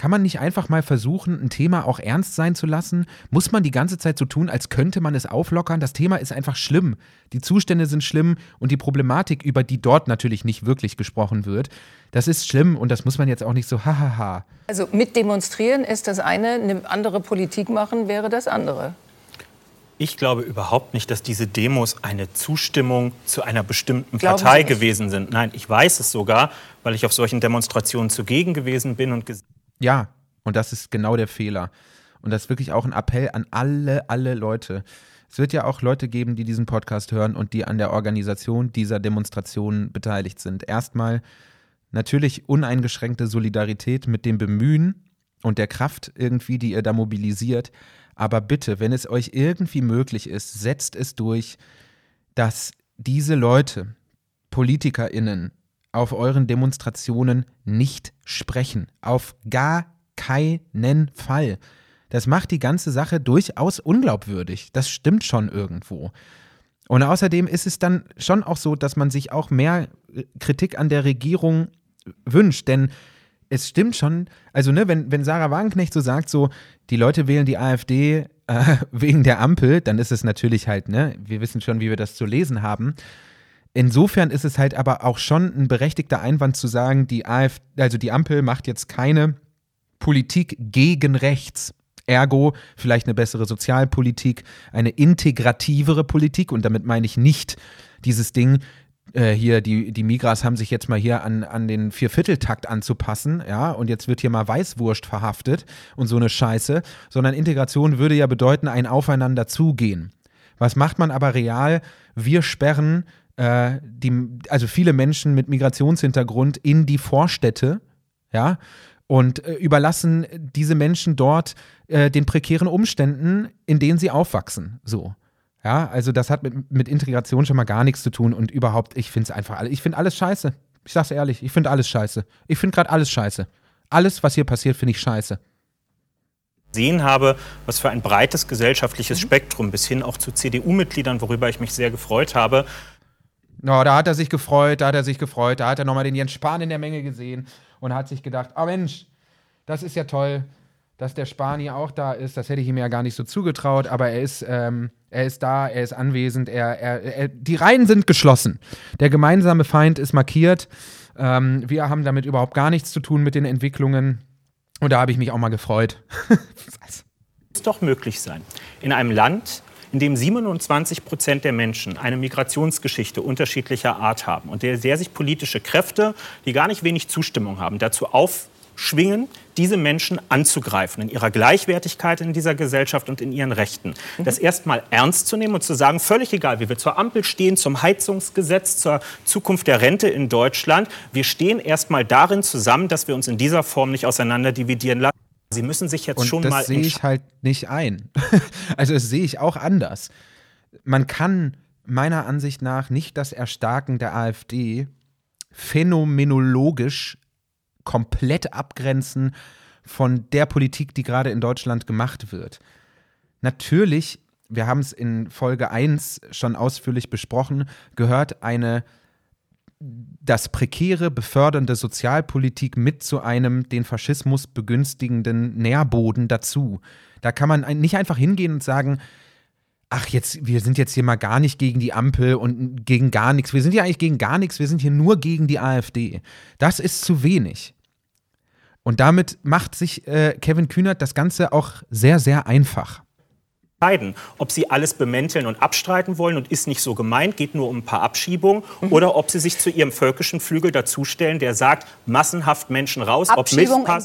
kann 0.00 0.10
man 0.10 0.22
nicht 0.22 0.40
einfach 0.40 0.70
mal 0.70 0.80
versuchen, 0.80 1.38
ein 1.42 1.50
Thema 1.50 1.86
auch 1.86 1.98
ernst 1.98 2.34
sein 2.34 2.54
zu 2.54 2.64
lassen? 2.64 3.04
Muss 3.28 3.52
man 3.52 3.62
die 3.62 3.70
ganze 3.70 3.98
Zeit 3.98 4.18
so 4.18 4.24
tun, 4.24 4.48
als 4.48 4.70
könnte 4.70 5.02
man 5.02 5.14
es 5.14 5.26
auflockern? 5.26 5.78
Das 5.78 5.92
Thema 5.92 6.16
ist 6.16 6.32
einfach 6.32 6.56
schlimm. 6.56 6.96
Die 7.34 7.42
Zustände 7.42 7.84
sind 7.84 8.02
schlimm 8.02 8.36
und 8.60 8.72
die 8.72 8.78
Problematik, 8.78 9.42
über 9.42 9.62
die 9.62 9.78
dort 9.78 10.08
natürlich 10.08 10.42
nicht 10.42 10.64
wirklich 10.64 10.96
gesprochen 10.96 11.44
wird, 11.44 11.68
das 12.12 12.28
ist 12.28 12.48
schlimm 12.48 12.78
und 12.78 12.90
das 12.90 13.04
muss 13.04 13.18
man 13.18 13.28
jetzt 13.28 13.42
auch 13.42 13.52
nicht 13.52 13.68
so 13.68 13.84
hahaha. 13.84 14.46
Also 14.68 14.88
mit 14.90 15.16
demonstrieren 15.16 15.84
ist 15.84 16.08
das 16.08 16.18
eine, 16.18 16.52
eine 16.52 16.88
andere 16.88 17.20
Politik 17.20 17.68
machen 17.68 18.08
wäre 18.08 18.30
das 18.30 18.48
andere. 18.48 18.94
Ich 19.98 20.16
glaube 20.16 20.40
überhaupt 20.40 20.94
nicht, 20.94 21.10
dass 21.10 21.22
diese 21.22 21.46
Demos 21.46 22.02
eine 22.02 22.32
Zustimmung 22.32 23.12
zu 23.26 23.42
einer 23.42 23.62
bestimmten 23.62 24.16
Glauben 24.16 24.42
Partei 24.42 24.62
gewesen 24.62 25.10
sind. 25.10 25.30
Nein, 25.30 25.50
ich 25.52 25.68
weiß 25.68 26.00
es 26.00 26.10
sogar, 26.10 26.52
weil 26.84 26.94
ich 26.94 27.04
auf 27.04 27.12
solchen 27.12 27.40
Demonstrationen 27.40 28.08
zugegen 28.08 28.54
gewesen 28.54 28.96
bin 28.96 29.12
und 29.12 29.26
ja, 29.80 30.14
und 30.44 30.56
das 30.56 30.72
ist 30.72 30.90
genau 30.90 31.16
der 31.16 31.28
Fehler. 31.28 31.70
Und 32.22 32.30
das 32.30 32.42
ist 32.42 32.48
wirklich 32.48 32.72
auch 32.72 32.84
ein 32.84 32.92
Appell 32.92 33.30
an 33.32 33.46
alle, 33.50 34.08
alle 34.08 34.34
Leute. 34.34 34.84
Es 35.30 35.38
wird 35.38 35.52
ja 35.52 35.64
auch 35.64 35.80
Leute 35.82 36.08
geben, 36.08 36.36
die 36.36 36.44
diesen 36.44 36.66
Podcast 36.66 37.12
hören 37.12 37.36
und 37.36 37.52
die 37.52 37.64
an 37.64 37.78
der 37.78 37.92
Organisation 37.92 38.72
dieser 38.72 39.00
Demonstrationen 39.00 39.92
beteiligt 39.92 40.38
sind. 40.38 40.68
Erstmal 40.68 41.22
natürlich 41.92 42.48
uneingeschränkte 42.48 43.26
Solidarität 43.26 44.06
mit 44.06 44.24
dem 44.24 44.38
Bemühen 44.38 45.04
und 45.42 45.58
der 45.58 45.66
Kraft 45.66 46.12
irgendwie, 46.14 46.58
die 46.58 46.72
ihr 46.72 46.82
da 46.82 46.92
mobilisiert. 46.92 47.72
Aber 48.14 48.40
bitte, 48.40 48.80
wenn 48.80 48.92
es 48.92 49.08
euch 49.08 49.30
irgendwie 49.32 49.82
möglich 49.82 50.28
ist, 50.28 50.60
setzt 50.60 50.94
es 50.94 51.14
durch, 51.14 51.56
dass 52.34 52.72
diese 52.96 53.34
Leute, 53.34 53.94
PolitikerInnen, 54.50 55.52
auf 55.92 56.12
euren 56.12 56.46
Demonstrationen 56.46 57.46
nicht 57.64 58.12
sprechen. 58.24 58.86
Auf 59.00 59.34
gar 59.48 59.86
keinen 60.16 61.10
Fall. 61.14 61.58
Das 62.10 62.26
macht 62.26 62.50
die 62.50 62.58
ganze 62.58 62.90
Sache 62.90 63.20
durchaus 63.20 63.80
unglaubwürdig. 63.80 64.72
Das 64.72 64.88
stimmt 64.88 65.24
schon 65.24 65.48
irgendwo. 65.48 66.12
Und 66.88 67.02
außerdem 67.04 67.46
ist 67.46 67.66
es 67.66 67.78
dann 67.78 68.04
schon 68.16 68.42
auch 68.42 68.56
so, 68.56 68.74
dass 68.74 68.96
man 68.96 69.10
sich 69.10 69.30
auch 69.30 69.50
mehr 69.50 69.88
äh, 70.12 70.24
Kritik 70.40 70.78
an 70.78 70.88
der 70.88 71.04
Regierung 71.04 71.68
wünscht. 72.24 72.66
Denn 72.66 72.90
es 73.48 73.68
stimmt 73.68 73.94
schon, 73.94 74.26
also 74.52 74.72
ne, 74.72 74.88
wenn, 74.88 75.12
wenn 75.12 75.24
Sarah 75.24 75.50
Wagenknecht 75.50 75.92
so 75.92 76.00
sagt, 76.00 76.28
so, 76.28 76.50
die 76.90 76.96
Leute 76.96 77.28
wählen 77.28 77.46
die 77.46 77.58
AfD 77.58 78.26
äh, 78.48 78.76
wegen 78.90 79.22
der 79.22 79.40
Ampel, 79.40 79.80
dann 79.80 79.98
ist 79.98 80.10
es 80.10 80.24
natürlich 80.24 80.66
halt, 80.66 80.88
ne, 80.88 81.14
wir 81.24 81.40
wissen 81.40 81.60
schon, 81.60 81.80
wie 81.80 81.88
wir 81.88 81.96
das 81.96 82.16
zu 82.16 82.24
lesen 82.24 82.62
haben. 82.62 82.94
Insofern 83.72 84.30
ist 84.30 84.44
es 84.44 84.58
halt 84.58 84.74
aber 84.74 85.04
auch 85.04 85.18
schon 85.18 85.54
ein 85.56 85.68
berechtigter 85.68 86.20
Einwand 86.20 86.56
zu 86.56 86.66
sagen, 86.66 87.06
die 87.06 87.26
AfD, 87.26 87.62
also 87.78 87.98
die 87.98 88.10
Ampel 88.10 88.42
macht 88.42 88.66
jetzt 88.66 88.88
keine 88.88 89.36
Politik 90.00 90.56
gegen 90.58 91.14
rechts. 91.14 91.72
Ergo 92.06 92.54
vielleicht 92.76 93.06
eine 93.06 93.14
bessere 93.14 93.46
Sozialpolitik, 93.46 94.42
eine 94.72 94.90
integrativere 94.90 96.02
Politik. 96.02 96.50
Und 96.50 96.64
damit 96.64 96.84
meine 96.84 97.06
ich 97.06 97.16
nicht 97.16 97.56
dieses 98.04 98.32
Ding, 98.32 98.58
äh, 99.12 99.32
hier, 99.32 99.60
die, 99.60 99.92
die 99.92 100.02
Migras 100.02 100.44
haben 100.44 100.56
sich 100.56 100.70
jetzt 100.70 100.88
mal 100.88 100.98
hier 100.98 101.22
an, 101.22 101.44
an 101.44 101.68
den 101.68 101.92
Viervierteltakt 101.92 102.68
anzupassen, 102.68 103.42
ja, 103.46 103.70
und 103.70 103.88
jetzt 103.88 104.08
wird 104.08 104.20
hier 104.20 104.30
mal 104.30 104.46
Weißwurst 104.46 105.06
verhaftet 105.06 105.64
und 105.96 106.06
so 106.06 106.16
eine 106.16 106.28
Scheiße, 106.28 106.82
sondern 107.08 107.34
Integration 107.34 107.98
würde 107.98 108.14
ja 108.14 108.26
bedeuten, 108.26 108.68
ein 108.68 108.86
Aufeinander 108.86 109.46
zugehen. 109.46 110.12
Was 110.58 110.76
macht 110.76 110.98
man 110.98 111.10
aber 111.10 111.34
real? 111.34 111.80
Wir 112.14 112.42
sperren 112.42 113.04
äh, 113.36 113.78
die, 113.82 114.12
also 114.48 114.66
viele 114.66 114.92
Menschen 114.92 115.34
mit 115.34 115.48
Migrationshintergrund 115.48 116.56
in 116.58 116.86
die 116.86 116.98
Vorstädte, 116.98 117.80
ja, 118.32 118.58
und 119.06 119.44
äh, 119.44 119.54
überlassen 119.54 120.26
diese 120.54 120.76
Menschen 120.76 121.16
dort 121.16 121.54
äh, 121.88 122.10
den 122.10 122.26
prekären 122.26 122.68
Umständen, 122.68 123.48
in 123.66 123.80
denen 123.80 123.98
sie 123.98 124.10
aufwachsen. 124.10 124.78
So. 124.84 125.14
Ja, 125.64 125.88
also 125.88 126.12
das 126.12 126.30
hat 126.30 126.42
mit, 126.42 126.70
mit 126.70 126.88
Integration 126.88 127.44
schon 127.44 127.56
mal 127.56 127.64
gar 127.64 127.82
nichts 127.82 128.02
zu 128.02 128.10
tun 128.10 128.32
und 128.32 128.50
überhaupt, 128.50 128.96
ich 128.96 129.10
finde 129.10 129.24
es 129.24 129.30
einfach 129.32 129.58
alles, 129.58 129.72
ich 129.72 129.82
finde 129.82 129.98
alles 129.98 130.16
scheiße. 130.16 130.54
Ich 130.84 130.92
sag's 130.92 131.10
ehrlich, 131.10 131.42
ich 131.42 131.52
finde 131.52 131.70
alles 131.70 131.88
scheiße. 131.88 132.24
Ich 132.46 132.58
finde 132.58 132.74
gerade 132.74 132.90
alles 132.90 133.10
scheiße. 133.10 133.48
Alles, 133.90 134.22
was 134.22 134.34
hier 134.36 134.44
passiert, 134.44 134.76
finde 134.76 134.92
ich 134.92 135.00
scheiße 135.00 135.40
sehen 136.72 137.02
habe, 137.02 137.36
was 137.66 137.80
für 137.80 137.90
ein 137.90 138.00
breites 138.00 138.46
gesellschaftliches. 138.46 139.18
Spektrum 139.20 139.70
bis 139.70 139.86
hin 139.86 140.02
auch 140.02 140.16
zu 140.16 140.32
CDU-Mitgliedern, 140.32 141.20
worüber 141.20 141.48
ich 141.48 141.60
mich 141.60 141.72
sehr 141.72 141.90
gefreut 141.90 142.34
habe, 142.34 142.64
No, 143.62 143.84
da 143.84 143.96
hat 143.96 144.06
er 144.06 144.14
sich 144.14 144.30
gefreut, 144.30 144.80
da 144.80 144.88
hat 144.88 144.94
er 144.94 145.04
sich 145.04 145.18
gefreut, 145.18 145.60
da 145.60 145.68
hat 145.68 145.78
er 145.78 145.84
nochmal 145.84 146.04
den 146.04 146.14
Jens 146.14 146.32
Spahn 146.32 146.60
in 146.60 146.68
der 146.68 146.78
Menge 146.78 147.02
gesehen 147.02 147.46
und 147.80 147.94
hat 147.94 148.08
sich 148.08 148.22
gedacht, 148.22 148.50
oh 148.56 148.64
Mensch, 148.64 149.06
das 149.66 149.82
ist 149.82 149.96
ja 149.96 150.04
toll, 150.04 150.44
dass 150.96 151.14
der 151.14 151.26
Spahn 151.26 151.60
hier 151.60 151.76
auch 151.76 151.90
da 151.90 152.12
ist. 152.12 152.36
Das 152.36 152.48
hätte 152.48 152.60
ich 152.60 152.68
ihm 152.68 152.76
ja 152.76 152.88
gar 152.88 153.02
nicht 153.02 153.14
so 153.14 153.24
zugetraut, 153.24 153.86
aber 153.86 154.10
er 154.10 154.22
ist, 154.22 154.44
ähm, 154.48 154.90
er 155.10 155.26
ist 155.26 155.42
da, 155.42 155.68
er 155.68 155.82
ist 155.82 155.92
anwesend, 155.92 156.48
er, 156.48 156.78
er, 156.78 157.02
er, 157.02 157.28
die 157.28 157.56
Reihen 157.56 157.86
sind 157.86 158.06
geschlossen. 158.06 158.60
Der 158.98 159.10
gemeinsame 159.10 159.64
Feind 159.64 159.98
ist 159.98 160.12
markiert. 160.12 160.68
Ähm, 161.16 161.64
wir 161.68 161.88
haben 161.88 162.04
damit 162.04 162.26
überhaupt 162.26 162.54
gar 162.54 162.70
nichts 162.70 162.92
zu 162.92 163.00
tun 163.00 163.22
mit 163.22 163.34
den 163.34 163.44
Entwicklungen. 163.44 164.24
Und 164.80 164.92
da 164.92 165.00
habe 165.00 165.12
ich 165.12 165.18
mich 165.18 165.30
auch 165.30 165.38
mal 165.38 165.48
gefreut. 165.48 166.02
es 167.54 167.62
doch 167.62 167.80
möglich 167.82 168.20
sein, 168.20 168.42
in 168.80 168.92
einem 168.92 169.10
Land, 169.10 169.62
in 169.92 169.98
dem 169.98 170.16
27 170.16 171.04
Prozent 171.04 171.44
der 171.44 171.52
Menschen 171.52 171.98
eine 171.98 172.16
Migrationsgeschichte 172.16 173.22
unterschiedlicher 173.22 173.96
Art 173.96 174.26
haben 174.26 174.48
und 174.48 174.62
der 174.62 174.78
sehr 174.78 174.96
sich 174.96 175.12
politische 175.12 175.60
Kräfte, 175.60 176.14
die 176.44 176.52
gar 176.52 176.68
nicht 176.68 176.84
wenig 176.84 177.08
Zustimmung 177.08 177.58
haben, 177.58 177.78
dazu 177.78 178.06
aufschwingen, 178.06 179.28
diese 179.56 179.76
Menschen 179.76 180.20
anzugreifen 180.28 181.02
in 181.02 181.08
ihrer 181.10 181.30
Gleichwertigkeit 181.30 182.20
in 182.20 182.32
dieser 182.32 182.54
Gesellschaft 182.54 183.08
und 183.08 183.20
in 183.20 183.32
ihren 183.32 183.52
Rechten. 183.52 183.94
Mhm. 184.16 184.24
Das 184.24 184.38
erstmal 184.38 184.84
ernst 184.90 185.26
zu 185.26 185.36
nehmen 185.36 185.54
und 185.54 185.62
zu 185.62 185.74
sagen, 185.74 185.98
völlig 185.98 186.32
egal, 186.32 186.60
wie 186.60 186.68
wir 186.68 186.78
zur 186.78 186.96
Ampel 186.96 187.24
stehen, 187.24 187.56
zum 187.56 187.82
Heizungsgesetz, 187.82 188.78
zur 188.78 189.00
Zukunft 189.24 189.66
der 189.66 189.80
Rente 189.80 190.08
in 190.08 190.28
Deutschland, 190.28 190.88
wir 191.12 191.24
stehen 191.24 191.58
erstmal 191.58 192.04
darin 192.04 192.42
zusammen, 192.42 192.88
dass 192.88 193.08
wir 193.08 193.14
uns 193.14 193.28
in 193.28 193.38
dieser 193.38 193.62
Form 193.64 193.90
nicht 193.90 194.06
auseinander 194.06 194.52
dividieren 194.52 195.00
lassen. 195.00 195.29
Sie 195.52 195.62
müssen 195.62 195.88
sich 195.88 196.06
jetzt 196.06 196.18
und 196.18 196.26
schon 196.26 196.42
das 196.42 196.50
mal. 196.50 196.58
Das 196.58 196.66
sehe 196.68 196.80
ich 196.80 197.02
halt 197.02 197.22
nicht 197.42 197.68
ein. 197.68 198.08
also, 198.76 198.94
das 198.94 199.08
sehe 199.08 199.24
ich 199.24 199.38
auch 199.40 199.56
anders. 199.56 200.10
Man 200.84 201.06
kann 201.08 201.56
meiner 201.84 202.26
Ansicht 202.26 202.62
nach 202.62 202.88
nicht 202.88 203.16
das 203.16 203.32
Erstarken 203.32 203.98
der 203.98 204.14
AfD 204.14 204.86
phänomenologisch 205.50 207.18
komplett 207.82 208.52
abgrenzen 208.52 209.34
von 209.84 210.30
der 210.30 210.46
Politik, 210.46 210.94
die 210.94 211.02
gerade 211.02 211.30
in 211.30 211.40
Deutschland 211.40 211.88
gemacht 211.88 212.30
wird. 212.30 212.60
Natürlich, 213.40 214.20
wir 214.48 214.68
haben 214.68 214.80
es 214.80 214.92
in 214.92 215.30
Folge 215.30 215.72
1 215.72 216.20
schon 216.30 216.54
ausführlich 216.54 217.10
besprochen, 217.10 217.68
gehört 217.96 218.44
eine 218.44 218.84
das 219.80 220.50
prekäre, 220.50 221.10
befördernde 221.10 221.74
Sozialpolitik 221.74 222.76
mit 222.76 223.02
zu 223.02 223.20
einem 223.20 223.68
den 223.68 223.84
Faschismus 223.84 224.46
begünstigenden 224.46 225.56
Nährboden 225.56 226.28
dazu. 226.28 226.80
Da 227.22 227.32
kann 227.32 227.48
man 227.48 227.80
nicht 227.80 227.96
einfach 227.96 228.18
hingehen 228.18 228.52
und 228.52 228.62
sagen, 228.62 229.00
ach 229.88 230.06
jetzt, 230.08 230.46
wir 230.46 230.60
sind 230.60 230.76
jetzt 230.76 230.92
hier 230.92 231.02
mal 231.02 231.16
gar 231.16 231.40
nicht 231.40 231.58
gegen 231.58 231.80
die 231.80 231.94
Ampel 231.94 232.34
und 232.34 232.84
gegen 232.84 233.10
gar 233.10 233.32
nichts. 233.32 233.54
Wir 233.54 233.62
sind 233.62 233.74
ja 233.74 233.82
eigentlich 233.82 233.98
gegen 233.98 234.18
gar 234.18 234.38
nichts, 234.38 234.58
wir 234.58 234.68
sind 234.68 234.82
hier 234.82 234.90
nur 234.90 235.18
gegen 235.18 235.46
die 235.46 235.58
AfD. 235.58 236.20
Das 236.58 236.78
ist 236.78 237.02
zu 237.02 237.22
wenig. 237.22 237.74
Und 238.82 239.00
damit 239.00 239.38
macht 239.42 239.74
sich 239.74 240.06
äh, 240.06 240.36
Kevin 240.40 240.68
Kühnert 240.68 241.02
das 241.02 241.14
Ganze 241.14 241.52
auch 241.52 241.82
sehr, 241.90 242.18
sehr 242.18 242.46
einfach 242.46 243.02
entscheiden, 243.80 244.14
ob 244.36 244.52
sie 244.52 244.70
alles 244.70 244.92
bemänteln 244.92 245.46
und 245.46 245.62
abstreiten 245.62 246.18
wollen 246.18 246.36
und 246.36 246.48
ist 246.52 246.66
nicht 246.66 246.82
so 246.82 246.94
gemeint, 246.94 247.38
geht 247.38 247.54
nur 247.54 247.66
um 247.68 247.78
ein 247.78 247.82
paar 247.82 248.02
Abschiebungen, 248.02 248.62
mhm. 248.82 248.92
oder 248.92 249.16
ob 249.16 249.30
sie 249.30 249.38
sich 249.38 249.58
zu 249.58 249.70
ihrem 249.70 249.90
völkischen 249.90 250.38
Flügel 250.38 250.70
dazustellen, 250.70 251.38
der 251.38 251.54
sagt, 251.54 251.88
massenhaft 252.04 252.68
Menschen 252.68 253.02
raus, 253.02 253.28
ob 253.34 253.50
Misspass. 253.52 254.04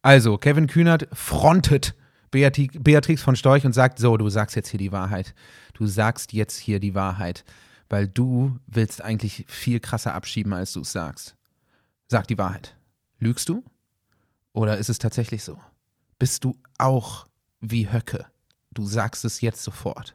Also, 0.00 0.38
Kevin 0.38 0.68
Kühnert 0.68 1.06
frontet 1.12 1.94
Beatrix 2.30 3.22
von 3.22 3.36
Storch 3.36 3.66
und 3.66 3.74
sagt, 3.74 3.98
so, 3.98 4.16
du 4.16 4.30
sagst 4.30 4.56
jetzt 4.56 4.68
hier 4.68 4.78
die 4.78 4.92
Wahrheit. 4.92 5.34
Du 5.74 5.86
sagst 5.86 6.32
jetzt 6.32 6.56
hier 6.58 6.80
die 6.80 6.94
Wahrheit. 6.94 7.44
weil 7.88 8.08
du 8.08 8.58
willst 8.66 9.02
eigentlich 9.02 9.44
viel 9.48 9.80
krasser 9.80 10.14
abschieben, 10.14 10.52
als 10.52 10.72
du 10.72 10.80
es 10.80 10.92
sagst. 10.92 11.36
Sag 12.08 12.26
die 12.26 12.38
Wahrheit. 12.38 12.76
Lügst 13.18 13.48
du? 13.48 13.64
Oder 14.52 14.78
ist 14.78 14.88
es 14.88 14.98
tatsächlich 14.98 15.44
so? 15.44 15.58
Bist 16.18 16.44
du 16.44 16.56
auch 16.78 17.26
wie 17.60 17.92
Höcke? 17.92 18.26
Du 18.76 18.84
sagst 18.86 19.24
es 19.24 19.40
jetzt 19.40 19.64
sofort. 19.64 20.14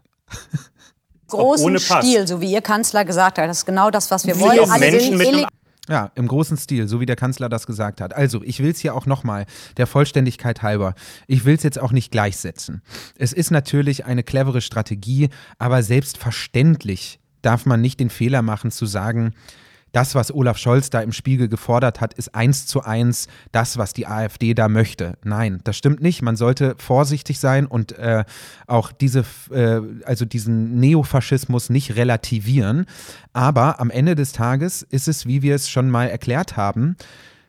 Großen 1.28 1.80
Stil, 1.80 2.28
so 2.28 2.42
wie 2.42 2.52
Ihr 2.52 2.62
Kanzler 2.62 3.06
gesagt 3.06 3.40
hat. 3.40 3.50
Das 3.50 3.60
ist 3.60 3.66
genau 3.66 3.90
das, 3.90 4.12
was 4.12 4.28
wir 4.28 4.40
wollen. 4.40 4.70
Alle 4.70 4.92
Menschen 4.92 5.18
sind 5.18 5.48
ja, 5.90 6.12
im 6.14 6.28
großen 6.28 6.58
Stil, 6.58 6.88
so 6.88 7.00
wie 7.00 7.08
der 7.08 7.16
Kanzler 7.16 7.50
das 7.50 7.66
gesagt 7.66 8.02
hat. 8.02 8.14
Also, 8.14 8.44
ich 8.44 8.62
will 8.62 8.70
es 8.70 8.80
hier 8.80 8.94
auch 8.94 9.08
nochmal, 9.08 9.48
der 9.78 9.88
Vollständigkeit 9.88 10.62
halber, 10.62 10.94
ich 11.28 11.44
will 11.44 11.56
es 11.56 11.64
jetzt 11.64 11.80
auch 11.80 11.92
nicht 11.92 12.12
gleichsetzen. 12.12 12.84
Es 13.18 13.34
ist 13.34 13.50
natürlich 13.50 14.06
eine 14.06 14.22
clevere 14.22 14.62
Strategie, 14.62 15.30
aber 15.58 15.82
selbstverständlich 15.82 17.20
darf 17.42 17.66
man 17.66 17.82
nicht 17.82 18.00
den 18.00 18.12
Fehler 18.12 18.44
machen 18.44 18.70
zu 18.70 18.86
sagen, 18.86 19.34
das, 19.92 20.16
was 20.16 20.34
Olaf 20.34 20.58
Scholz 20.58 20.90
da 20.90 21.02
im 21.02 21.12
Spiegel 21.12 21.48
gefordert 21.48 22.02
hat, 22.02 22.14
ist 22.14 22.34
eins 22.34 22.66
zu 22.66 22.82
eins 22.82 23.28
das, 23.52 23.78
was 23.78 23.94
die 23.94 24.08
AfD 24.08 24.54
da 24.54 24.70
möchte. 24.70 25.18
Nein, 25.24 25.60
das 25.64 25.78
stimmt 25.78 26.02
nicht. 26.02 26.22
Man 26.22 26.36
sollte 26.36 26.76
vorsichtig 26.78 27.40
sein 27.40 27.66
und 27.66 27.92
äh, 27.94 28.24
auch 28.68 28.92
diese, 28.92 29.26
äh, 29.52 29.82
also 30.06 30.26
diesen 30.26 30.80
Neofaschismus 30.80 31.70
nicht 31.70 31.96
relativieren. 31.96 32.86
Aber 33.34 33.80
am 33.80 33.90
Ende 33.90 34.16
des 34.16 34.32
Tages 34.32 34.82
ist 34.84 35.08
es, 35.08 35.26
wie 35.26 35.42
wir 35.42 35.56
es 35.56 35.70
schon 35.70 35.90
mal 35.90 36.08
erklärt 36.08 36.58
haben, 36.58 36.96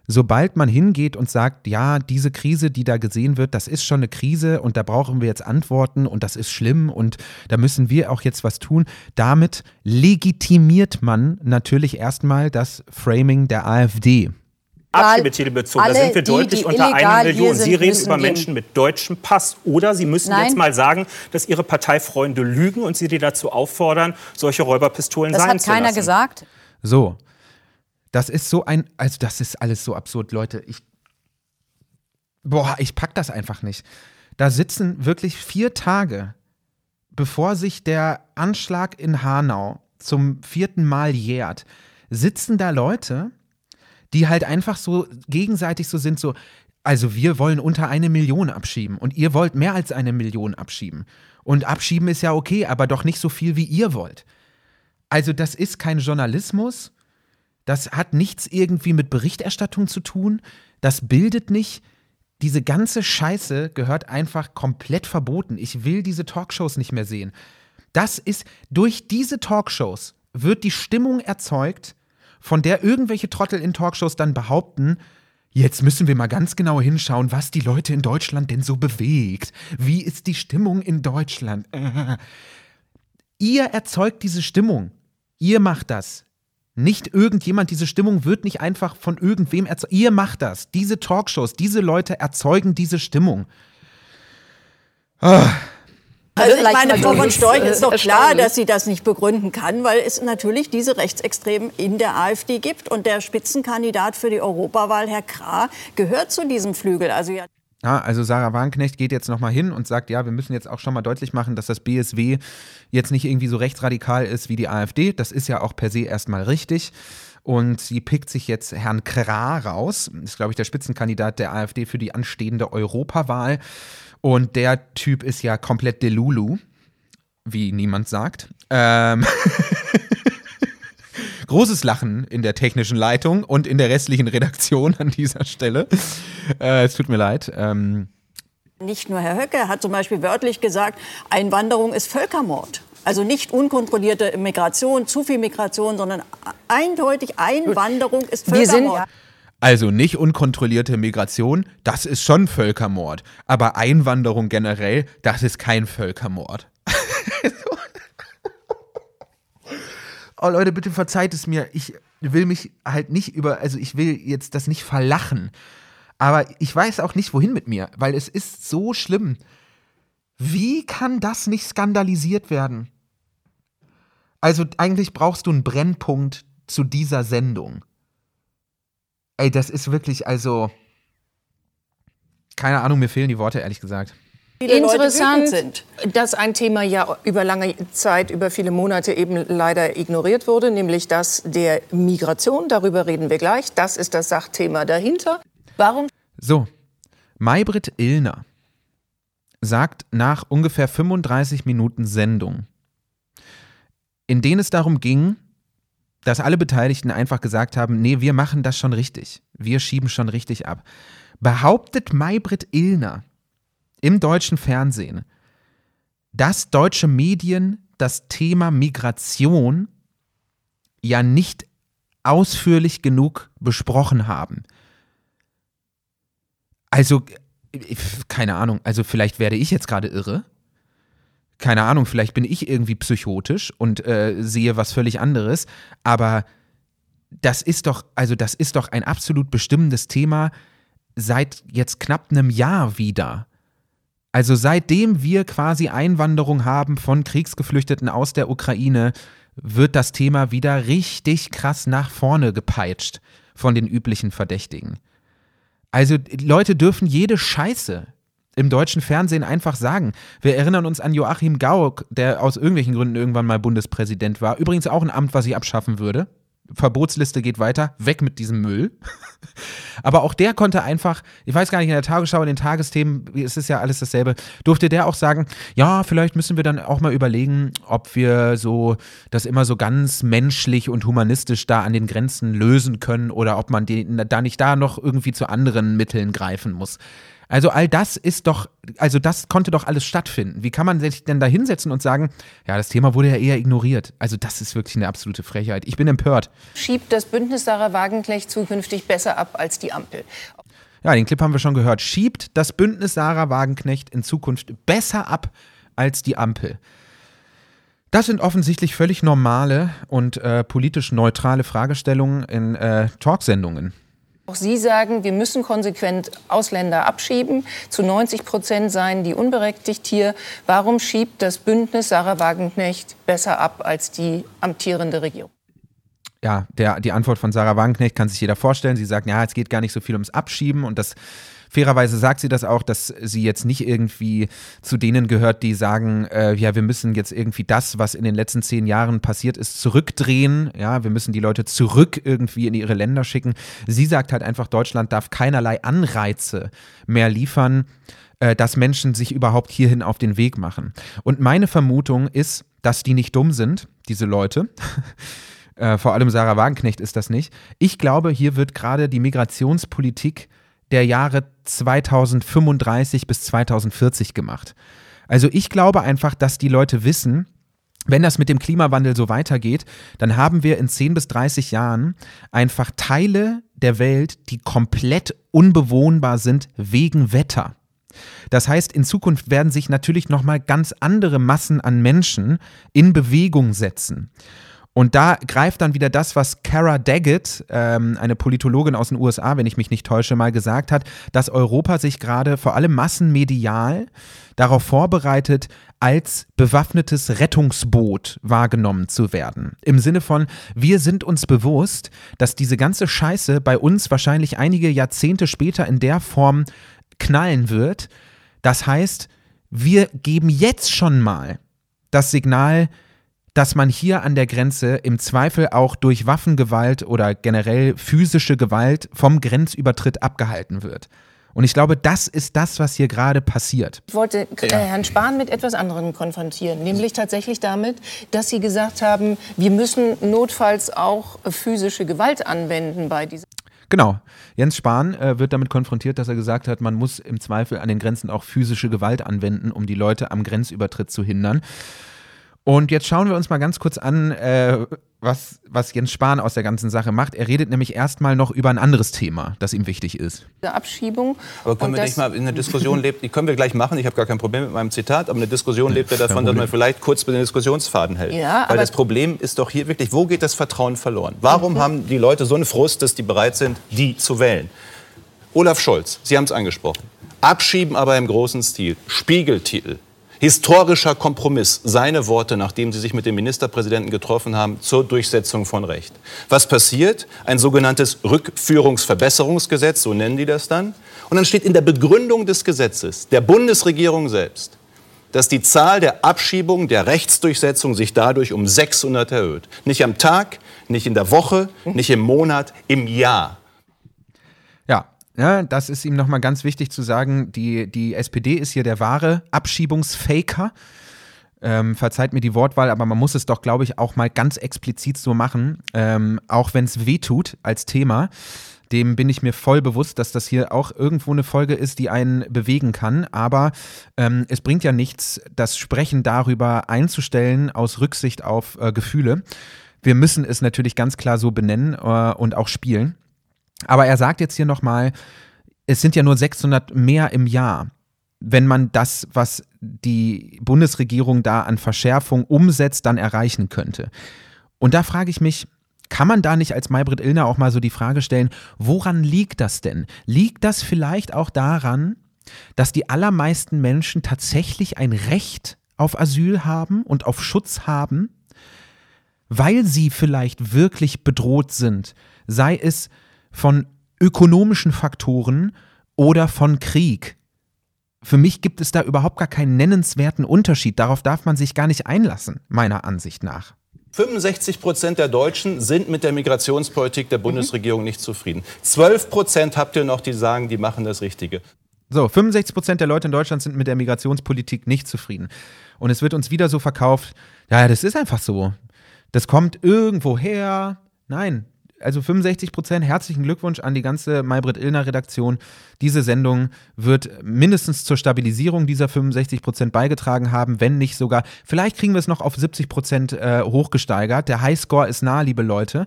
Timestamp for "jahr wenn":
527.46-528.66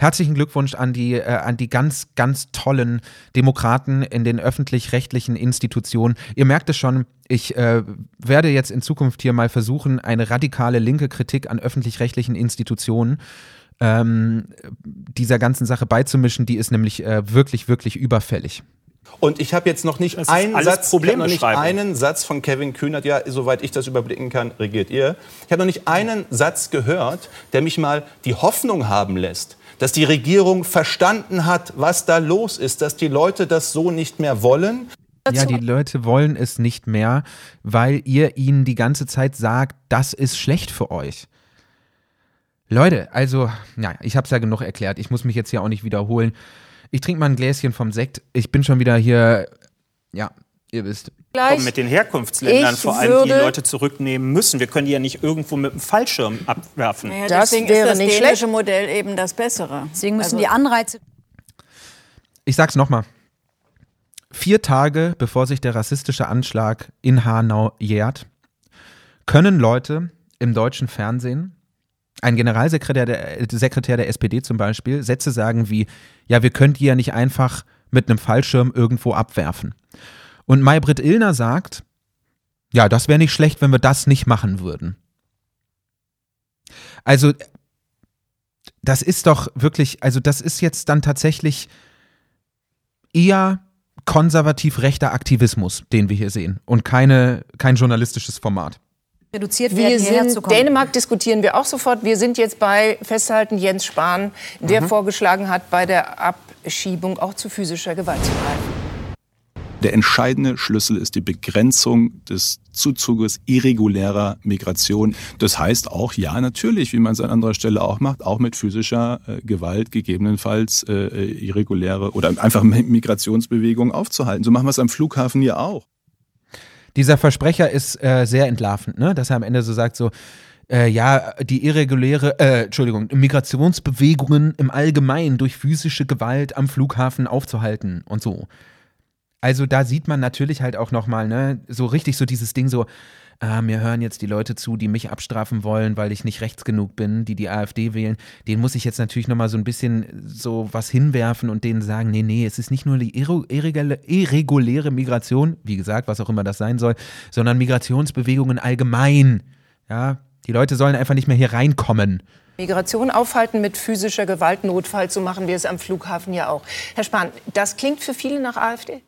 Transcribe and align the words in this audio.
Herzlichen 0.00 0.34
Glückwunsch 0.34 0.74
an 0.74 0.92
die, 0.92 1.14
äh, 1.14 1.24
an 1.24 1.56
die 1.56 1.68
ganz, 1.68 2.06
ganz 2.14 2.52
tollen 2.52 3.00
Demokraten 3.34 4.04
in 4.04 4.22
den 4.22 4.38
öffentlich-rechtlichen 4.38 5.34
Institutionen. 5.34 6.14
Ihr 6.36 6.44
merkt 6.44 6.70
es 6.70 6.76
schon, 6.76 7.04
ich 7.26 7.56
äh, 7.56 7.82
werde 8.18 8.48
jetzt 8.48 8.70
in 8.70 8.80
Zukunft 8.80 9.22
hier 9.22 9.32
mal 9.32 9.48
versuchen, 9.48 9.98
eine 9.98 10.30
radikale 10.30 10.78
linke 10.78 11.08
Kritik 11.08 11.50
an 11.50 11.58
öffentlich-rechtlichen 11.58 12.36
Institutionen 12.36 13.18
ähm, 13.80 14.48
dieser 14.84 15.38
ganzen 15.38 15.66
Sache 15.66 15.86
beizumischen. 15.86 16.46
Die 16.46 16.56
ist 16.56 16.70
nämlich 16.70 17.04
äh, 17.04 17.32
wirklich, 17.32 17.68
wirklich 17.68 17.96
überfällig. 17.96 18.62
Und 19.20 19.40
ich 19.40 19.54
habe 19.54 19.68
jetzt 19.68 19.84
noch 19.84 19.98
nicht 19.98 20.18
einen 20.28 20.62
Satz, 20.62 20.92
noch 20.92 21.26
nicht 21.26 21.42
einen 21.42 21.94
Satz 21.94 22.24
von 22.24 22.42
Kevin 22.42 22.72
Kühnert, 22.72 23.04
ja, 23.04 23.20
soweit 23.26 23.62
ich 23.62 23.70
das 23.70 23.86
überblicken 23.86 24.30
kann, 24.30 24.52
regiert 24.58 24.90
ihr. 24.90 25.16
Ich 25.46 25.52
habe 25.52 25.58
noch 25.58 25.66
nicht 25.66 25.88
einen 25.88 26.24
Satz 26.30 26.70
gehört, 26.70 27.28
der 27.52 27.62
mich 27.62 27.78
mal 27.78 28.04
die 28.24 28.34
Hoffnung 28.34 28.88
haben 28.88 29.16
lässt, 29.16 29.56
dass 29.78 29.92
die 29.92 30.04
Regierung 30.04 30.62
verstanden 30.64 31.46
hat, 31.46 31.72
was 31.76 32.04
da 32.04 32.18
los 32.18 32.58
ist, 32.58 32.82
dass 32.82 32.96
die 32.96 33.08
Leute 33.08 33.46
das 33.46 33.72
so 33.72 33.90
nicht 33.90 34.20
mehr 34.20 34.42
wollen. 34.42 34.88
Ja, 35.32 35.44
die 35.44 35.56
Leute 35.56 36.04
wollen 36.04 36.36
es 36.36 36.58
nicht 36.58 36.86
mehr, 36.86 37.22
weil 37.62 38.00
ihr 38.04 38.36
ihnen 38.36 38.64
die 38.64 38.74
ganze 38.74 39.06
Zeit 39.06 39.36
sagt, 39.36 39.76
das 39.88 40.12
ist 40.12 40.38
schlecht 40.38 40.70
für 40.70 40.90
euch. 40.90 41.26
Leute, 42.68 43.12
also, 43.12 43.50
ja, 43.76 43.94
ich 44.00 44.16
habe 44.16 44.24
es 44.24 44.30
ja 44.30 44.38
genug 44.38 44.60
erklärt. 44.60 44.98
Ich 44.98 45.10
muss 45.10 45.24
mich 45.24 45.34
jetzt 45.34 45.50
hier 45.50 45.62
auch 45.62 45.68
nicht 45.68 45.84
wiederholen. 45.84 46.32
Ich 46.90 47.00
trinke 47.00 47.20
mal 47.20 47.26
ein 47.26 47.36
Gläschen 47.36 47.72
vom 47.72 47.92
Sekt. 47.92 48.22
Ich 48.32 48.52
bin 48.52 48.62
schon 48.62 48.78
wieder 48.78 48.96
hier, 48.96 49.48
ja, 50.12 50.30
ihr 50.70 50.84
wisst. 50.84 51.12
Gleich. 51.32 51.62
mit 51.62 51.76
den 51.76 51.86
Herkunftsländern 51.86 52.74
ich 52.74 52.80
vor 52.80 52.98
allem 52.98 53.24
die 53.24 53.30
Leute 53.30 53.62
zurücknehmen 53.62 54.32
müssen. 54.32 54.60
Wir 54.60 54.66
können 54.66 54.86
die 54.86 54.92
ja 54.92 54.98
nicht 54.98 55.22
irgendwo 55.22 55.56
mit 55.56 55.72
dem 55.72 55.80
Fallschirm 55.80 56.38
abwerfen. 56.46 57.10
Naja, 57.10 57.28
das 57.28 57.50
deswegen 57.50 57.68
wäre 57.68 57.88
ist 57.88 57.90
das 57.90 57.98
nicht 57.98 58.20
dänische 58.20 58.46
Modell 58.46 58.88
eben 58.88 59.14
das 59.14 59.34
bessere. 59.34 59.86
Deswegen 59.92 60.16
müssen 60.16 60.36
also, 60.36 60.38
die 60.38 60.48
Anreize. 60.48 61.00
Ich 62.44 62.56
sag's 62.56 62.76
nochmal. 62.76 63.04
Vier 64.30 64.62
Tage 64.62 65.14
bevor 65.18 65.46
sich 65.46 65.60
der 65.60 65.74
rassistische 65.74 66.28
Anschlag 66.28 66.92
in 67.02 67.24
Hanau 67.24 67.72
jährt, 67.78 68.26
können 69.26 69.58
Leute 69.58 70.10
im 70.38 70.54
deutschen 70.54 70.88
Fernsehen, 70.88 71.57
ein 72.22 72.36
Generalsekretär 72.36 73.06
der, 73.06 73.46
Sekretär 73.50 73.96
der 73.96 74.08
SPD 74.08 74.42
zum 74.42 74.56
Beispiel, 74.56 75.02
Sätze 75.02 75.30
sagen 75.30 75.70
wie, 75.70 75.86
ja, 76.26 76.42
wir 76.42 76.50
können 76.50 76.74
die 76.74 76.84
ja 76.84 76.94
nicht 76.94 77.12
einfach 77.12 77.64
mit 77.90 78.08
einem 78.08 78.18
Fallschirm 78.18 78.72
irgendwo 78.74 79.14
abwerfen. 79.14 79.74
Und 80.46 80.62
Maybrit 80.62 81.00
Illner 81.00 81.34
sagt, 81.34 81.84
ja, 82.72 82.88
das 82.88 83.08
wäre 83.08 83.18
nicht 83.18 83.32
schlecht, 83.32 83.60
wenn 83.60 83.70
wir 83.70 83.78
das 83.78 84.06
nicht 84.06 84.26
machen 84.26 84.60
würden. 84.60 84.96
Also, 87.04 87.32
das 88.82 89.02
ist 89.02 89.26
doch 89.26 89.48
wirklich, 89.54 90.02
also 90.02 90.20
das 90.20 90.40
ist 90.40 90.60
jetzt 90.60 90.88
dann 90.88 91.02
tatsächlich 91.02 91.68
eher 93.12 93.60
konservativ 94.04 94.80
rechter 94.80 95.12
Aktivismus, 95.12 95.84
den 95.92 96.08
wir 96.08 96.16
hier 96.16 96.30
sehen 96.30 96.60
und 96.64 96.84
keine, 96.84 97.44
kein 97.58 97.76
journalistisches 97.76 98.38
Format 98.38 98.80
reduziert 99.32 99.76
werden, 99.76 100.04
wir 100.04 100.30
sind, 100.30 100.50
Dänemark 100.50 100.92
diskutieren 100.92 101.42
wir 101.42 101.56
auch 101.56 101.64
sofort. 101.64 102.04
Wir 102.04 102.16
sind 102.16 102.38
jetzt 102.38 102.58
bei 102.58 102.98
Festhalten 103.02 103.58
Jens 103.58 103.84
Spahn, 103.84 104.32
der 104.60 104.82
mhm. 104.82 104.88
vorgeschlagen 104.88 105.48
hat, 105.48 105.70
bei 105.70 105.86
der 105.86 106.20
Abschiebung 106.20 107.18
auch 107.18 107.34
zu 107.34 107.48
physischer 107.48 107.94
Gewalt 107.94 108.24
zu 108.24 108.30
greifen. 108.30 108.78
Der 109.82 109.92
entscheidende 109.92 110.58
Schlüssel 110.58 110.96
ist 110.96 111.14
die 111.14 111.20
Begrenzung 111.20 112.24
des 112.24 112.58
Zuzuges 112.72 113.38
irregulärer 113.46 114.38
Migration. 114.42 115.14
Das 115.38 115.56
heißt 115.56 115.92
auch, 115.92 116.14
ja, 116.14 116.40
natürlich, 116.40 116.92
wie 116.92 116.98
man 116.98 117.12
es 117.12 117.20
an 117.20 117.30
anderer 117.30 117.54
Stelle 117.54 117.80
auch 117.80 118.00
macht, 118.00 118.24
auch 118.24 118.40
mit 118.40 118.56
physischer 118.56 119.20
äh, 119.28 119.40
Gewalt 119.42 119.92
gegebenenfalls 119.92 120.84
äh, 120.88 120.92
äh 120.92 121.30
irreguläre 121.30 122.10
oder 122.10 122.32
einfach 122.38 122.64
Migrationsbewegungen 122.64 123.94
aufzuhalten. 123.94 124.42
So 124.42 124.50
machen 124.50 124.66
wir 124.66 124.70
es 124.70 124.80
am 124.80 124.88
Flughafen 124.88 125.42
ja 125.42 125.58
auch. 125.58 125.86
Dieser 126.96 127.16
Versprecher 127.16 127.70
ist 127.70 128.02
äh, 128.02 128.24
sehr 128.24 128.46
entlarvend, 128.46 128.98
ne? 128.98 129.14
dass 129.14 129.30
er 129.30 129.36
am 129.36 129.42
Ende 129.42 129.62
so 129.62 129.72
sagt, 129.72 129.96
so, 129.96 130.10
äh, 130.70 130.88
ja, 130.88 131.32
die 131.42 131.64
irreguläre, 131.64 132.38
äh, 132.38 132.64
Entschuldigung, 132.64 133.08
Migrationsbewegungen 133.12 134.54
im 134.58 134.70
Allgemeinen 134.70 135.38
durch 135.38 135.56
physische 135.56 136.06
Gewalt 136.06 136.56
am 136.56 136.68
Flughafen 136.68 137.26
aufzuhalten 137.26 138.02
und 138.06 138.22
so. 138.22 138.46
Also 139.40 139.66
da 139.66 139.84
sieht 139.84 140.08
man 140.08 140.20
natürlich 140.20 140.62
halt 140.62 140.76
auch 140.76 140.90
nochmal, 140.90 141.28
ne, 141.28 141.60
so 141.68 141.86
richtig 141.86 142.16
so 142.16 142.24
dieses 142.24 142.54
Ding 142.54 142.68
so, 142.68 142.86
ah, 143.40 143.62
mir 143.62 143.80
hören 143.80 144.02
jetzt 144.02 144.22
die 144.22 144.26
Leute 144.26 144.54
zu, 144.54 144.76
die 144.76 144.88
mich 144.88 145.10
abstrafen 145.10 145.62
wollen, 145.62 145.96
weil 145.96 146.12
ich 146.12 146.24
nicht 146.24 146.40
rechts 146.40 146.64
genug 146.64 146.96
bin, 146.96 147.24
die 147.24 147.34
die 147.34 147.48
AfD 147.48 147.94
wählen. 147.94 148.16
Den 148.46 148.60
muss 148.60 148.74
ich 148.74 148.84
jetzt 148.84 148.98
natürlich 148.98 149.28
nochmal 149.28 149.48
so 149.48 149.56
ein 149.56 149.64
bisschen 149.64 150.24
so 150.26 150.68
was 150.72 150.90
hinwerfen 150.90 151.50
und 151.50 151.64
denen 151.64 151.82
sagen, 151.82 152.10
nee, 152.10 152.22
nee, 152.22 152.44
es 152.44 152.58
ist 152.58 152.70
nicht 152.70 152.86
nur 152.86 152.98
die 152.98 153.16
irreguläre 153.16 154.90
Migration, 154.90 155.56
wie 155.62 155.76
gesagt, 155.76 156.08
was 156.08 156.20
auch 156.20 156.28
immer 156.28 156.44
das 156.44 156.58
sein 156.58 156.78
soll, 156.78 156.94
sondern 157.30 157.58
Migrationsbewegungen 157.58 158.58
allgemein. 158.58 159.42
Ja, 159.88 160.18
die 160.46 160.52
Leute 160.52 160.76
sollen 160.76 160.96
einfach 160.96 161.14
nicht 161.14 161.28
mehr 161.28 161.36
hier 161.36 161.52
reinkommen. 161.52 162.22
Migration 162.58 163.12
aufhalten 163.12 163.60
mit 163.60 163.76
physischer 163.76 164.26
Gewalt, 164.26 164.64
Notfall, 164.64 165.10
so 165.10 165.20
machen 165.20 165.46
wir 165.46 165.54
es 165.54 165.64
am 165.64 165.78
Flughafen 165.78 166.34
ja 166.34 166.48
auch. 166.48 166.62
Herr 166.96 167.04
Spahn, 167.04 167.28
das 167.54 167.76
klingt 167.76 168.00
für 168.00 168.14
viele 168.14 168.40
nach 168.40 168.56
AfD? 168.56 169.02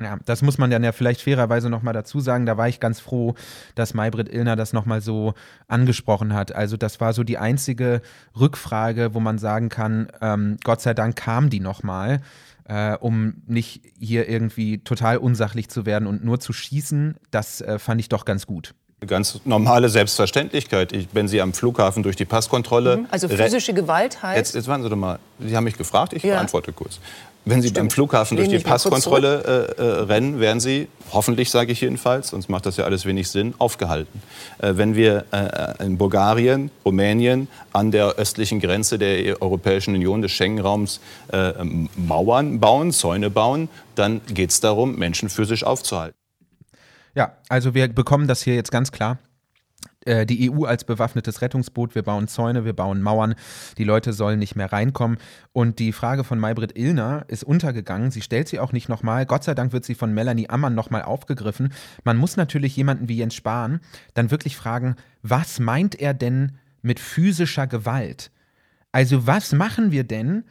Ja, 0.00 0.18
das 0.26 0.42
muss 0.42 0.58
man 0.58 0.70
dann 0.70 0.84
ja 0.84 0.92
vielleicht 0.92 1.22
fairerweise 1.22 1.70
nochmal 1.70 1.94
dazu 1.94 2.20
sagen. 2.20 2.44
Da 2.44 2.56
war 2.58 2.68
ich 2.68 2.80
ganz 2.80 3.00
froh, 3.00 3.34
dass 3.74 3.94
Maybrit 3.94 4.28
Illner 4.28 4.54
das 4.54 4.72
nochmal 4.72 5.00
so 5.00 5.34
angesprochen 5.68 6.34
hat. 6.34 6.54
Also 6.54 6.76
das 6.76 7.00
war 7.00 7.14
so 7.14 7.24
die 7.24 7.38
einzige 7.38 8.02
Rückfrage, 8.38 9.14
wo 9.14 9.20
man 9.20 9.38
sagen 9.38 9.68
kann, 9.68 10.08
ähm, 10.20 10.58
Gott 10.64 10.82
sei 10.82 10.92
Dank 10.92 11.16
kam 11.16 11.48
die 11.48 11.60
nochmal, 11.60 12.20
äh, 12.68 12.96
um 12.96 13.42
nicht 13.46 13.82
hier 13.98 14.28
irgendwie 14.28 14.78
total 14.78 15.16
unsachlich 15.16 15.70
zu 15.70 15.86
werden 15.86 16.06
und 16.06 16.22
nur 16.22 16.40
zu 16.40 16.52
schießen. 16.52 17.16
Das 17.30 17.62
äh, 17.62 17.78
fand 17.78 18.00
ich 18.00 18.10
doch 18.10 18.26
ganz 18.26 18.46
gut. 18.46 18.74
Ganz 19.06 19.40
normale 19.44 19.90
Selbstverständlichkeit. 19.90 20.92
Ich, 20.92 21.08
wenn 21.12 21.28
Sie 21.28 21.42
am 21.42 21.52
Flughafen 21.52 22.02
durch 22.02 22.16
die 22.16 22.24
Passkontrolle. 22.24 22.98
Mhm. 22.98 23.06
Also 23.10 23.28
physische 23.28 23.74
Gewalt 23.74 24.22
heißt. 24.22 24.38
Jetzt, 24.38 24.54
jetzt 24.54 24.68
warten 24.68 24.82
Sie 24.82 24.88
doch 24.88 24.96
mal. 24.96 25.18
Sie 25.38 25.54
haben 25.54 25.64
mich 25.64 25.76
gefragt, 25.76 26.14
ich 26.14 26.22
ja. 26.22 26.34
beantworte 26.34 26.72
kurz. 26.72 26.98
Wenn 27.48 27.62
Sie 27.62 27.68
Stimmt. 27.68 27.84
beim 27.84 27.90
Flughafen 27.90 28.36
durch 28.36 28.48
die 28.48 28.58
Passkontrolle 28.58 29.76
äh, 29.78 29.80
äh, 29.80 29.84
rennen, 30.02 30.40
werden 30.40 30.58
Sie, 30.58 30.88
hoffentlich 31.12 31.48
sage 31.48 31.70
ich 31.70 31.80
jedenfalls, 31.80 32.30
sonst 32.30 32.48
macht 32.48 32.66
das 32.66 32.76
ja 32.76 32.84
alles 32.84 33.06
wenig 33.06 33.28
Sinn, 33.30 33.54
aufgehalten. 33.58 34.20
Äh, 34.58 34.72
wenn 34.74 34.96
wir 34.96 35.26
äh, 35.30 35.84
in 35.84 35.96
Bulgarien, 35.96 36.72
Rumänien 36.84 37.46
an 37.72 37.92
der 37.92 38.16
östlichen 38.16 38.58
Grenze 38.58 38.98
der 38.98 39.40
Europäischen 39.40 39.94
Union, 39.94 40.22
des 40.22 40.32
Schengen-Raums, 40.32 40.98
äh, 41.32 41.52
Mauern 41.94 42.58
bauen, 42.58 42.90
Zäune 42.90 43.30
bauen, 43.30 43.68
dann 43.94 44.22
geht 44.26 44.50
es 44.50 44.58
darum, 44.58 44.96
Menschen 44.96 45.28
physisch 45.28 45.62
aufzuhalten. 45.62 46.18
Ja, 47.14 47.36
also 47.48 47.74
wir 47.74 47.86
bekommen 47.86 48.26
das 48.26 48.42
hier 48.42 48.56
jetzt 48.56 48.72
ganz 48.72 48.90
klar 48.90 49.18
äh, 50.06 50.24
die 50.24 50.50
EU 50.50 50.64
als 50.64 50.84
bewaffnetes 50.84 51.42
Rettungsboot, 51.42 51.94
wir 51.94 52.02
bauen 52.02 52.28
Zäune, 52.28 52.64
wir 52.64 52.72
bauen 52.72 53.02
Mauern, 53.02 53.34
die 53.76 53.84
Leute 53.84 54.12
sollen 54.12 54.38
nicht 54.38 54.56
mehr 54.56 54.72
reinkommen. 54.72 55.18
Und 55.52 55.78
die 55.78 55.92
Frage 55.92 56.24
von 56.24 56.38
Maybrit 56.38 56.78
Illner 56.78 57.24
ist 57.28 57.44
untergegangen. 57.44 58.10
Sie 58.10 58.22
stellt 58.22 58.48
sie 58.48 58.60
auch 58.60 58.72
nicht 58.72 58.88
nochmal. 58.88 59.26
Gott 59.26 59.44
sei 59.44 59.54
Dank 59.54 59.72
wird 59.72 59.84
sie 59.84 59.94
von 59.94 60.14
Melanie 60.14 60.48
Ammann 60.48 60.74
nochmal 60.74 61.02
aufgegriffen. 61.02 61.72
Man 62.04 62.16
muss 62.16 62.36
natürlich 62.36 62.76
jemanden 62.76 63.08
wie 63.08 63.16
Jens 63.16 63.34
Spahn 63.34 63.80
dann 64.14 64.30
wirklich 64.30 64.56
fragen, 64.56 64.96
was 65.22 65.58
meint 65.58 65.94
er 65.94 66.14
denn 66.14 66.52
mit 66.82 67.00
physischer 67.00 67.66
Gewalt? 67.66 68.30
Also 68.92 69.26
was 69.26 69.52
machen 69.52 69.90
wir 69.90 70.04
denn, 70.04 70.44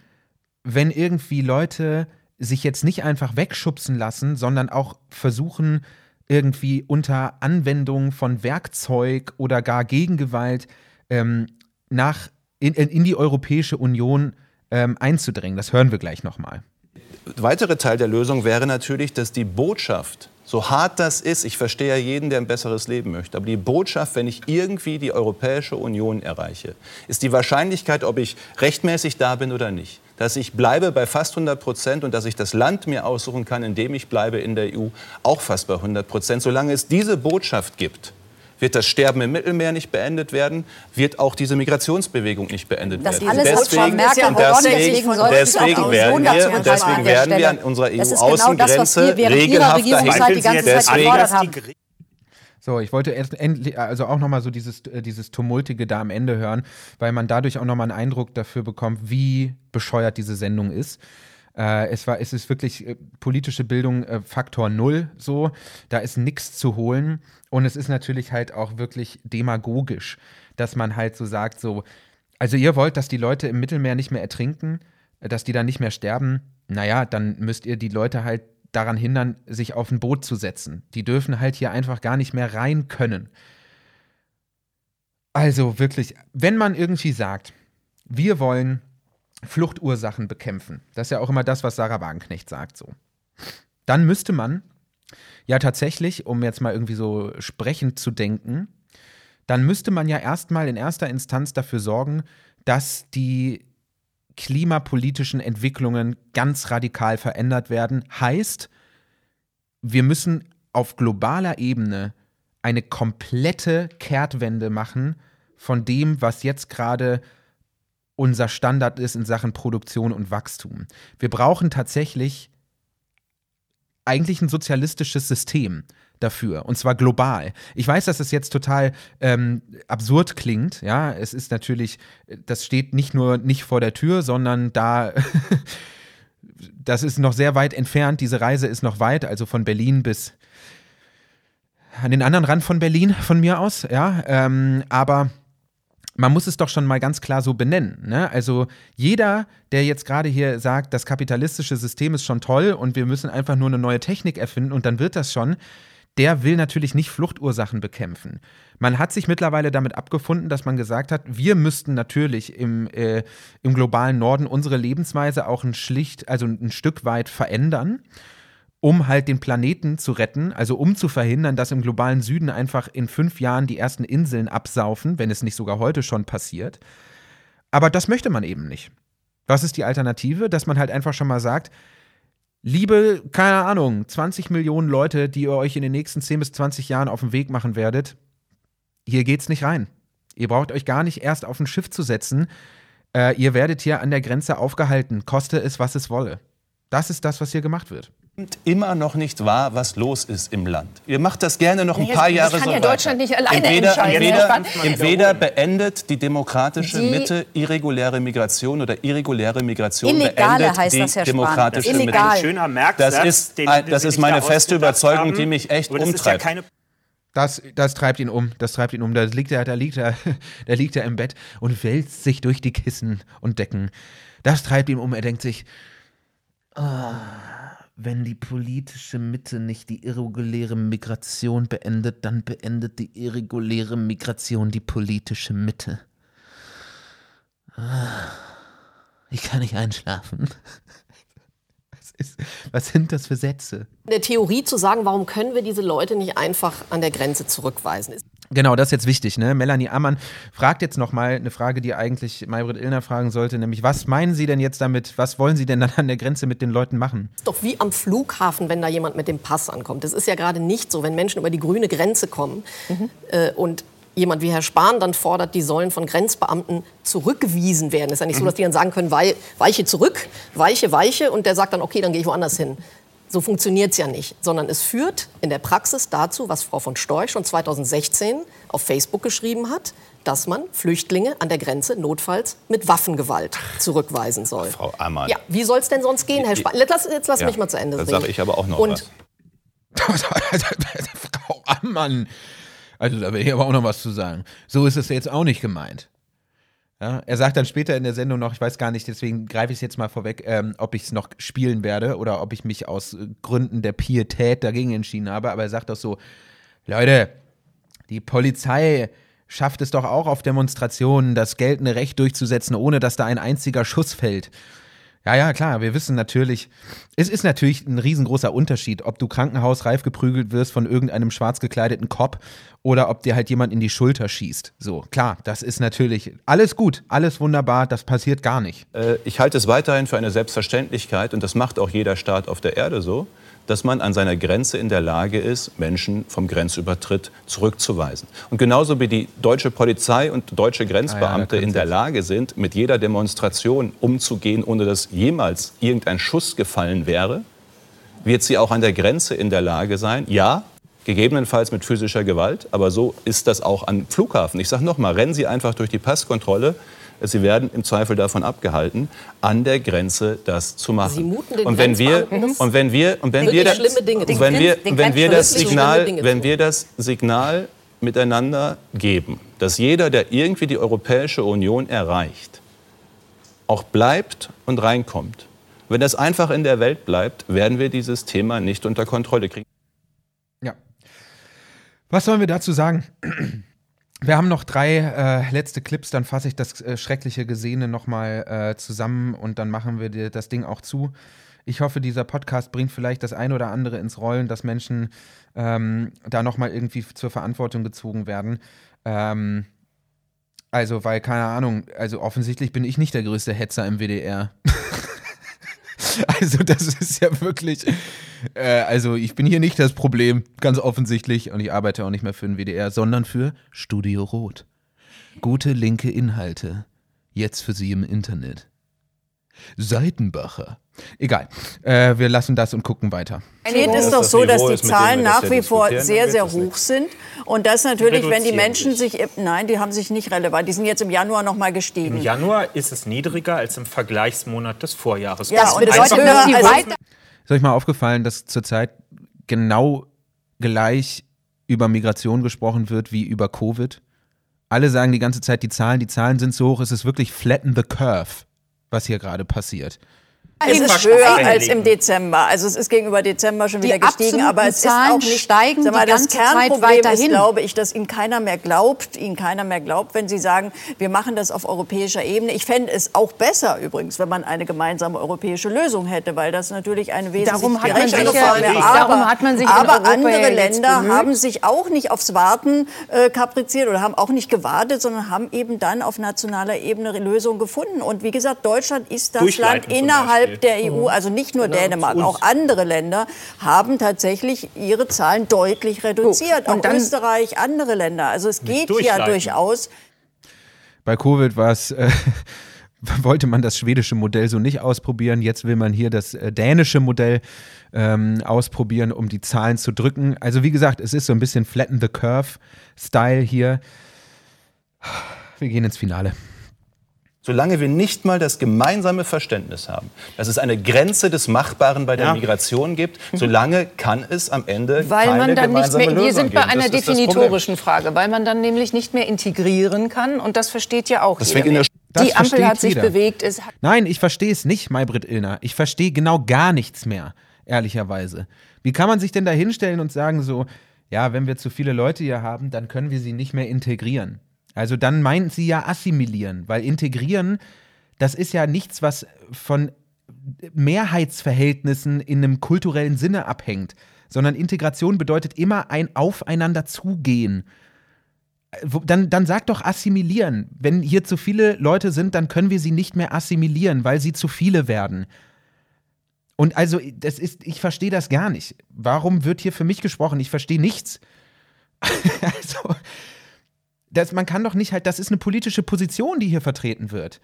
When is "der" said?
17.97-18.07, 22.29-22.39, 34.55-34.77, 133.81-133.93, 149.71-149.85, 156.17-156.43, 194.09-194.19, 244.11-244.21, 247.01-247.11, 256.07-256.17, 271.45-271.55, 275.49-275.59, 281.49-281.57, 298.03-298.13, 303.81-303.91, 332.61-332.77, 334.89-335.01, 341.73-341.85, 348.81-348.93, 349.49-349.61, 359.63-359.79, 370.09-370.31, 376.63-376.79, 403.13-403.21, 480.61-480.91, 512.15-512.25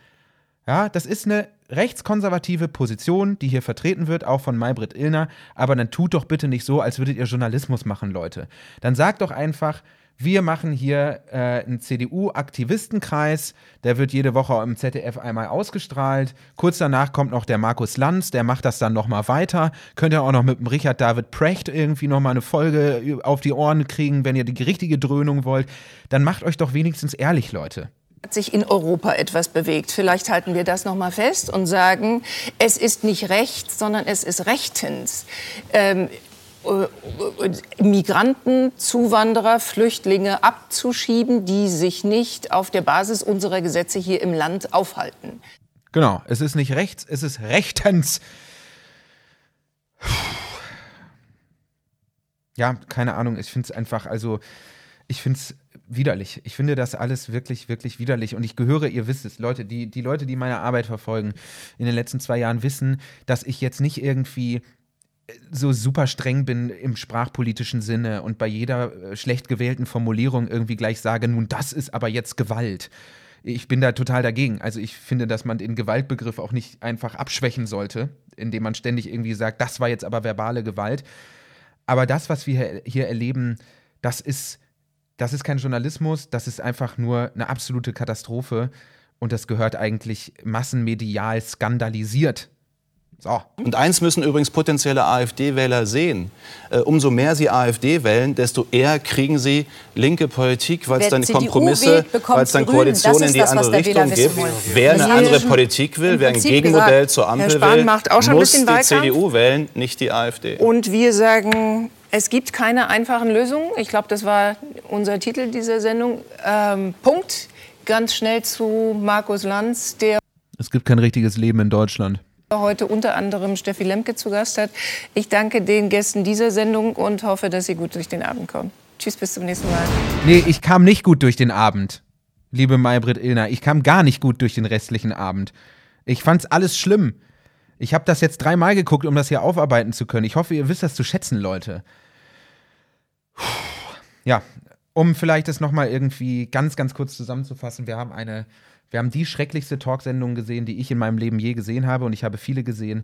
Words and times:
Ja, 0.68 0.90
das 0.90 1.06
ist 1.06 1.26
eine 1.26 1.48
rechtskonservative 1.70 2.68
Position, 2.68 3.40
die 3.40 3.48
hier 3.48 3.62
vertreten 3.62 4.08
wird, 4.08 4.26
auch 4.26 4.42
von 4.42 4.58
Maybrit 4.58 4.94
Illner. 4.94 5.28
Aber 5.56 5.76
dann 5.76 5.90
tut 5.90 6.14
doch 6.14 6.26
bitte 6.26 6.48
nicht 6.48 6.66
so, 6.66 6.82
als 6.82 7.00
würdet 7.00 7.18
ihr 7.18 7.26
Journalismus 7.26 7.86
machen, 7.86 8.12
Leute. 8.12 8.48
Dann 8.80 8.94
sagt 8.94 9.22
doch 9.22 9.32
einfach, 9.32 9.82
wir 10.24 10.42
machen 10.42 10.72
hier 10.72 11.22
äh, 11.32 11.64
einen 11.66 11.80
CDU-Aktivistenkreis, 11.80 13.54
der 13.84 13.98
wird 13.98 14.14
jede 14.14 14.34
Woche 14.34 14.62
im 14.64 14.76
ZDF 14.76 15.18
einmal 15.18 15.48
ausgestrahlt. 15.48 16.34
Kurz 16.56 16.78
danach 16.78 17.12
kommt 17.12 17.32
noch 17.32 17.46
der 17.46 17.58
Markus 17.58 17.98
Lanz, 17.98 18.32
der 18.32 18.44
macht 18.44 18.66
das 18.66 18.80
dann 18.80 18.94
nochmal 18.94 19.28
weiter. 19.28 19.72
Könnt 19.96 20.14
ihr 20.14 20.22
auch 20.22 20.32
noch 20.32 20.44
mit 20.44 20.60
dem 20.60 20.68
Richard 20.68 21.02
David 21.02 21.32
Precht 21.32 21.70
irgendwie 21.70 22.08
nochmal 22.08 22.32
eine 22.32 22.42
Folge 22.42 23.20
auf 23.24 23.42
die 23.42 23.54
Ohren 23.54 23.88
kriegen, 23.88 24.26
wenn 24.26 24.36
ihr 24.36 24.44
die 24.44 24.64
richtige 24.64 24.98
Dröhnung 24.98 25.46
wollt. 25.46 25.68
Dann 26.10 26.24
macht 26.24 26.44
euch 26.44 26.58
doch 26.58 26.74
wenigstens 26.74 27.14
ehrlich, 27.14 27.52
Leute 27.52 27.90
hat 28.24 28.34
sich 28.36 28.54
in 28.54 28.64
Europa 28.64 29.14
etwas 29.14 29.48
bewegt. 29.48 29.92
Vielleicht 29.92 30.30
halten 30.30 30.54
wir 30.54 30.64
das 30.64 30.86
noch 30.86 30.94
mal 30.94 31.12
fest 31.12 31.50
und 31.50 31.66
sagen, 31.66 32.22
es 32.60 32.78
ist 32.78 33.04
nicht 33.04 33.30
rechts, 33.30 33.80
sondern 33.80 34.06
es 34.06 34.24
ist 34.24 34.46
rechtens. 34.46 35.26
Ähm, 35.74 36.08
äh, 36.08 36.10
Migranten, 37.80 38.72
Zuwanderer, 38.78 39.60
Flüchtlinge 39.60 40.44
abzuschieben, 40.44 41.46
die 41.46 41.68
sich 41.70 42.04
nicht 42.04 42.52
auf 42.52 42.70
der 42.70 42.82
Basis 42.82 43.24
unserer 43.24 43.62
Gesetze 43.62 44.00
hier 44.00 44.22
im 44.22 44.34
Land 44.34 44.74
aufhalten. 44.74 45.42
Genau, 45.92 46.22
es 46.28 46.40
ist 46.42 46.56
nicht 46.56 46.74
rechts, 46.74 47.06
es 47.08 47.24
ist 47.24 47.42
rechtens. 47.42 48.22
Ja, 52.56 52.76
keine 52.90 53.16
Ahnung, 53.16 53.38
ich 53.38 53.50
finde 53.50 53.68
es 53.68 53.72
einfach, 53.72 54.06
also 54.06 54.40
ich 55.08 55.22
finde 55.22 55.40
es 55.40 55.56
widerlich. 55.88 56.42
Ich 56.46 56.56
finde 56.56 56.76
das 56.76 56.96
alles 56.96 57.32
wirklich, 57.32 57.68
wirklich 57.68 58.00
widerlich. 58.00 58.36
Und 58.36 58.44
ich 58.44 58.56
gehöre, 58.56 58.88
ihr 58.88 59.08
wisst 59.08 59.26
es, 59.26 59.40
Leute, 59.40 59.66
die, 59.66 59.88
die 59.88 60.02
Leute, 60.02 60.26
die 60.26 60.36
meine 60.36 60.60
Arbeit 60.60 60.86
verfolgen 60.86 61.34
in 61.78 61.86
den 61.86 61.96
letzten 61.96 62.20
zwei 62.20 62.38
Jahren, 62.38 62.64
wissen, 62.64 63.02
dass 63.26 63.44
ich 63.44 63.62
jetzt 63.62 63.82
nicht 63.82 64.02
irgendwie 64.02 64.62
so 65.52 65.74
super 65.74 66.08
streng 66.08 66.46
bin 66.46 66.70
im 66.70 66.96
sprachpolitischen 66.96 67.82
Sinne 67.82 68.22
und 68.22 68.38
bei 68.38 68.48
jeder 68.48 68.94
äh, 68.94 69.16
schlecht 69.16 69.48
gewählten 69.48 69.86
Formulierung 69.86 70.48
irgendwie 70.48 70.76
gleich 70.76 71.02
sage, 71.02 71.28
nun 71.28 71.48
das 71.48 71.74
ist 71.74 71.94
aber 71.94 72.08
jetzt 72.08 72.38
Gewalt. 72.38 72.90
Ich 73.44 73.68
bin 73.68 73.82
da 73.82 73.92
total 73.92 74.22
dagegen. 74.22 74.62
Also 74.62 74.80
ich 74.80 74.96
finde, 74.96 75.26
dass 75.28 75.46
man 75.46 75.58
den 75.58 75.76
Gewaltbegriff 75.76 76.38
auch 76.38 76.52
nicht 76.52 76.84
einfach 76.84 77.16
abschwächen 77.16 77.66
sollte, 77.66 78.10
indem 78.36 78.64
man 78.64 78.76
ständig 78.76 79.10
irgendwie 79.10 79.34
sagt, 79.34 79.62
das 79.62 79.80
war 79.80 79.90
jetzt 79.90 80.06
aber 80.06 80.24
verbale 80.24 80.64
Gewalt. 80.64 81.04
Aber 81.88 82.06
das, 82.06 82.30
was 82.30 82.46
wir 82.46 82.82
hier 82.86 83.08
erleben, 83.08 83.58
das 84.02 84.22
ist, 84.22 84.60
das 85.18 85.34
ist 85.34 85.44
kein 85.44 85.58
Journalismus, 85.58 86.30
das 86.30 86.48
ist 86.48 86.62
einfach 86.62 86.98
nur 86.98 87.32
eine 87.34 87.50
absolute 87.50 87.94
Katastrophe 87.94 88.70
und 89.20 89.32
das 89.32 89.48
gehört 89.48 89.76
eigentlich 89.76 90.34
massenmedial 90.44 91.42
skandalisiert 91.42 92.50
so. 93.24 93.40
Und 93.58 93.76
eins 93.76 94.02
müssen 94.02 94.24
übrigens 94.24 94.50
potenzielle 94.50 95.06
AfD-Wähler 95.06 95.86
sehen. 95.86 96.32
Äh, 96.72 96.80
umso 96.80 97.12
mehr 97.12 97.36
sie 97.36 97.52
AfD 97.52 98.04
wählen, 98.04 98.34
desto 98.34 98.66
eher 98.72 98.98
kriegen 98.98 99.38
sie 99.38 99.68
linke 99.94 100.28
Politik, 100.28 100.90
weil 100.90 101.02
es 101.02 101.10
dann 101.10 101.24
Kompromisse, 101.24 102.04
weil 102.26 102.44
es 102.44 102.52
dann 102.52 102.66
Koalitionen 102.66 103.28
in 103.28 103.34
die 103.34 103.40
das, 103.40 103.52
andere 103.52 103.74
Richtung 103.74 104.12
gibt. 104.12 104.32
Wer 104.74 104.94
eine 104.94 105.12
andere 105.12 105.40
Politik 105.42 106.00
will, 106.00 106.20
wer 106.20 106.30
ein 106.30 106.42
Gegenmodell 106.42 107.08
zur 107.08 107.30
Ampel 107.30 107.62
will, 107.62 107.84
muss 108.34 108.54
die 108.54 108.66
Wahlkampf. 108.66 108.88
CDU 108.88 109.32
wählen, 109.32 109.70
nicht 109.76 110.00
die 110.00 110.12
AfD. 110.12 110.58
Und 110.58 110.92
wir 110.92 111.14
sagen, 111.14 111.92
es 112.10 112.30
gibt 112.30 112.54
keine 112.54 112.90
einfachen 112.90 113.30
Lösungen. 113.30 113.70
Ich 113.78 113.90
glaube, 113.90 114.08
das 114.08 114.26
war 114.26 114.56
unser 114.90 115.20
Titel 115.20 115.52
dieser 115.52 115.80
Sendung. 115.80 116.22
Ähm, 116.44 116.96
Punkt. 117.04 117.50
Ganz 117.86 118.16
schnell 118.16 118.44
zu 118.44 118.96
Markus 119.00 119.44
Lanz, 119.44 119.98
der. 119.98 120.20
Es 120.58 120.72
gibt 120.72 120.86
kein 120.86 121.00
richtiges 121.00 121.38
Leben 121.38 121.60
in 121.60 121.70
Deutschland 121.70 122.20
heute 122.60 122.88
unter 122.88 123.16
anderem 123.16 123.56
Steffi 123.56 123.84
Lemke 123.84 124.16
zu 124.16 124.30
Gast 124.30 124.58
hat. 124.58 124.72
Ich 125.14 125.30
danke 125.30 125.62
den 125.62 125.90
Gästen 125.90 126.24
dieser 126.24 126.52
Sendung 126.52 126.96
und 126.96 127.24
hoffe, 127.24 127.50
dass 127.50 127.66
Sie 127.66 127.76
gut 127.76 127.96
durch 127.96 128.10
den 128.10 128.22
Abend 128.22 128.48
kommen. 128.48 128.72
Tschüss, 129.00 129.16
bis 129.16 129.34
zum 129.34 129.46
nächsten 129.46 129.70
Mal. 129.72 129.88
Nee, 130.26 130.44
ich 130.46 130.62
kam 130.62 130.84
nicht 130.84 131.04
gut 131.04 131.24
durch 131.24 131.36
den 131.36 131.50
Abend, 131.50 132.04
liebe 132.52 132.78
Maybrit 132.78 133.18
Illner. 133.18 133.50
Ich 133.50 133.62
kam 133.62 133.84
gar 133.84 134.04
nicht 134.04 134.22
gut 134.22 134.42
durch 134.42 134.54
den 134.54 134.66
restlichen 134.66 135.14
Abend. 135.14 135.54
Ich 136.06 136.24
fand's 136.24 136.46
alles 136.46 136.78
schlimm. 136.78 137.16
Ich 137.80 137.94
habe 137.94 138.04
das 138.06 138.22
jetzt 138.22 138.40
dreimal 138.40 138.76
geguckt, 138.76 139.06
um 139.06 139.16
das 139.16 139.30
hier 139.30 139.42
aufarbeiten 139.42 139.94
zu 139.94 140.06
können. 140.06 140.26
Ich 140.26 140.36
hoffe, 140.36 140.54
ihr 140.54 140.68
wisst 140.68 140.84
das 140.84 140.94
zu 140.94 141.04
schätzen, 141.04 141.40
Leute. 141.40 141.84
Ja, 144.24 144.44
um 144.94 145.16
vielleicht 145.16 145.48
das 145.48 145.62
nochmal 145.62 145.88
irgendwie 145.88 146.48
ganz, 146.48 146.76
ganz 146.76 146.94
kurz 146.94 147.16
zusammenzufassen. 147.16 147.88
Wir 147.88 147.98
haben 147.98 148.12
eine 148.12 148.46
wir 148.92 149.00
haben 149.00 149.10
die 149.10 149.26
schrecklichste 149.26 149.80
Talksendung 149.80 150.36
gesehen, 150.36 150.66
die 150.66 150.80
ich 150.80 150.92
in 150.92 150.98
meinem 150.98 151.18
Leben 151.18 151.40
je 151.40 151.54
gesehen 151.54 151.88
habe 151.88 152.06
und 152.06 152.14
ich 152.14 152.24
habe 152.24 152.38
viele 152.38 152.64
gesehen. 152.64 153.04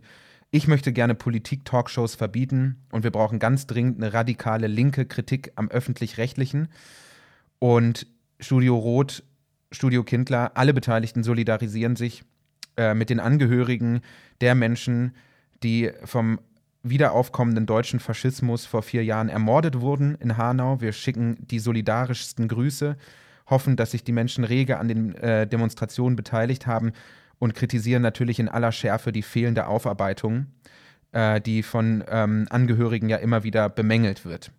Ich 0.50 0.68
möchte 0.68 0.92
gerne 0.92 1.14
Politik-Talkshows 1.14 2.14
verbieten 2.14 2.76
und 2.92 3.04
wir 3.04 3.10
brauchen 3.10 3.38
ganz 3.38 3.66
dringend 3.66 3.96
eine 3.96 4.12
radikale 4.12 4.66
linke 4.66 5.06
Kritik 5.06 5.52
am 5.56 5.68
öffentlich-rechtlichen. 5.68 6.68
Und 7.58 8.06
Studio 8.38 8.76
Rot, 8.76 9.24
Studio 9.72 10.04
Kindler, 10.04 10.52
alle 10.54 10.74
Beteiligten 10.74 11.22
solidarisieren 11.22 11.96
sich 11.96 12.22
äh, 12.76 12.94
mit 12.94 13.10
den 13.10 13.20
Angehörigen 13.20 14.02
der 14.40 14.54
Menschen, 14.54 15.14
die 15.62 15.90
vom 16.04 16.38
wiederaufkommenden 16.82 17.66
deutschen 17.66 17.98
Faschismus 17.98 18.66
vor 18.66 18.82
vier 18.82 19.04
Jahren 19.04 19.28
ermordet 19.28 19.80
wurden 19.80 20.14
in 20.16 20.36
Hanau. 20.36 20.80
Wir 20.80 20.92
schicken 20.92 21.36
die 21.40 21.58
solidarischsten 21.58 22.46
Grüße 22.46 22.96
hoffen, 23.50 23.76
dass 23.76 23.92
sich 23.92 24.04
die 24.04 24.12
Menschen 24.12 24.44
rege 24.44 24.78
an 24.78 24.88
den 24.88 25.14
äh, 25.16 25.46
Demonstrationen 25.46 26.16
beteiligt 26.16 26.66
haben 26.66 26.92
und 27.38 27.54
kritisieren 27.54 28.02
natürlich 28.02 28.40
in 28.40 28.48
aller 28.48 28.72
Schärfe 28.72 29.12
die 29.12 29.22
fehlende 29.22 29.66
Aufarbeitung, 29.66 30.46
äh, 31.12 31.40
die 31.40 31.62
von 31.62 32.04
ähm, 32.08 32.46
Angehörigen 32.50 33.08
ja 33.08 33.16
immer 33.16 33.44
wieder 33.44 33.68
bemängelt 33.68 34.24
wird. 34.24 34.52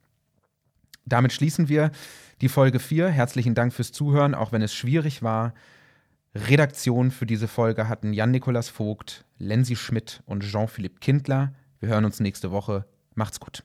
Damit 1.06 1.34
schließen 1.34 1.70
wir 1.70 1.92
die 2.42 2.50
Folge 2.50 2.80
4. 2.80 3.10
Herzlichen 3.10 3.56
Dank 3.56 3.74
fürs 3.74 3.92
Zuhören, 3.92 4.36
auch 4.36 4.52
wenn 4.52 4.62
es 4.62 4.74
schwierig 4.74 5.24
war. 5.24 5.54
Redaktion 6.36 7.12
für 7.12 7.26
diese 7.26 7.48
Folge 7.48 7.90
hatten 7.90 8.14
Jan-Nikolas 8.14 8.70
Vogt, 8.70 9.26
Lenzi 9.40 9.76
Schmidt 9.76 10.22
und 10.26 10.44
Jean-Philippe 10.44 11.00
Kindler. 11.00 11.54
Wir 11.80 11.90
hören 11.90 12.06
uns 12.06 12.20
nächste 12.20 12.52
Woche. 12.52 12.86
Macht's 13.16 13.40
gut. 13.40 13.64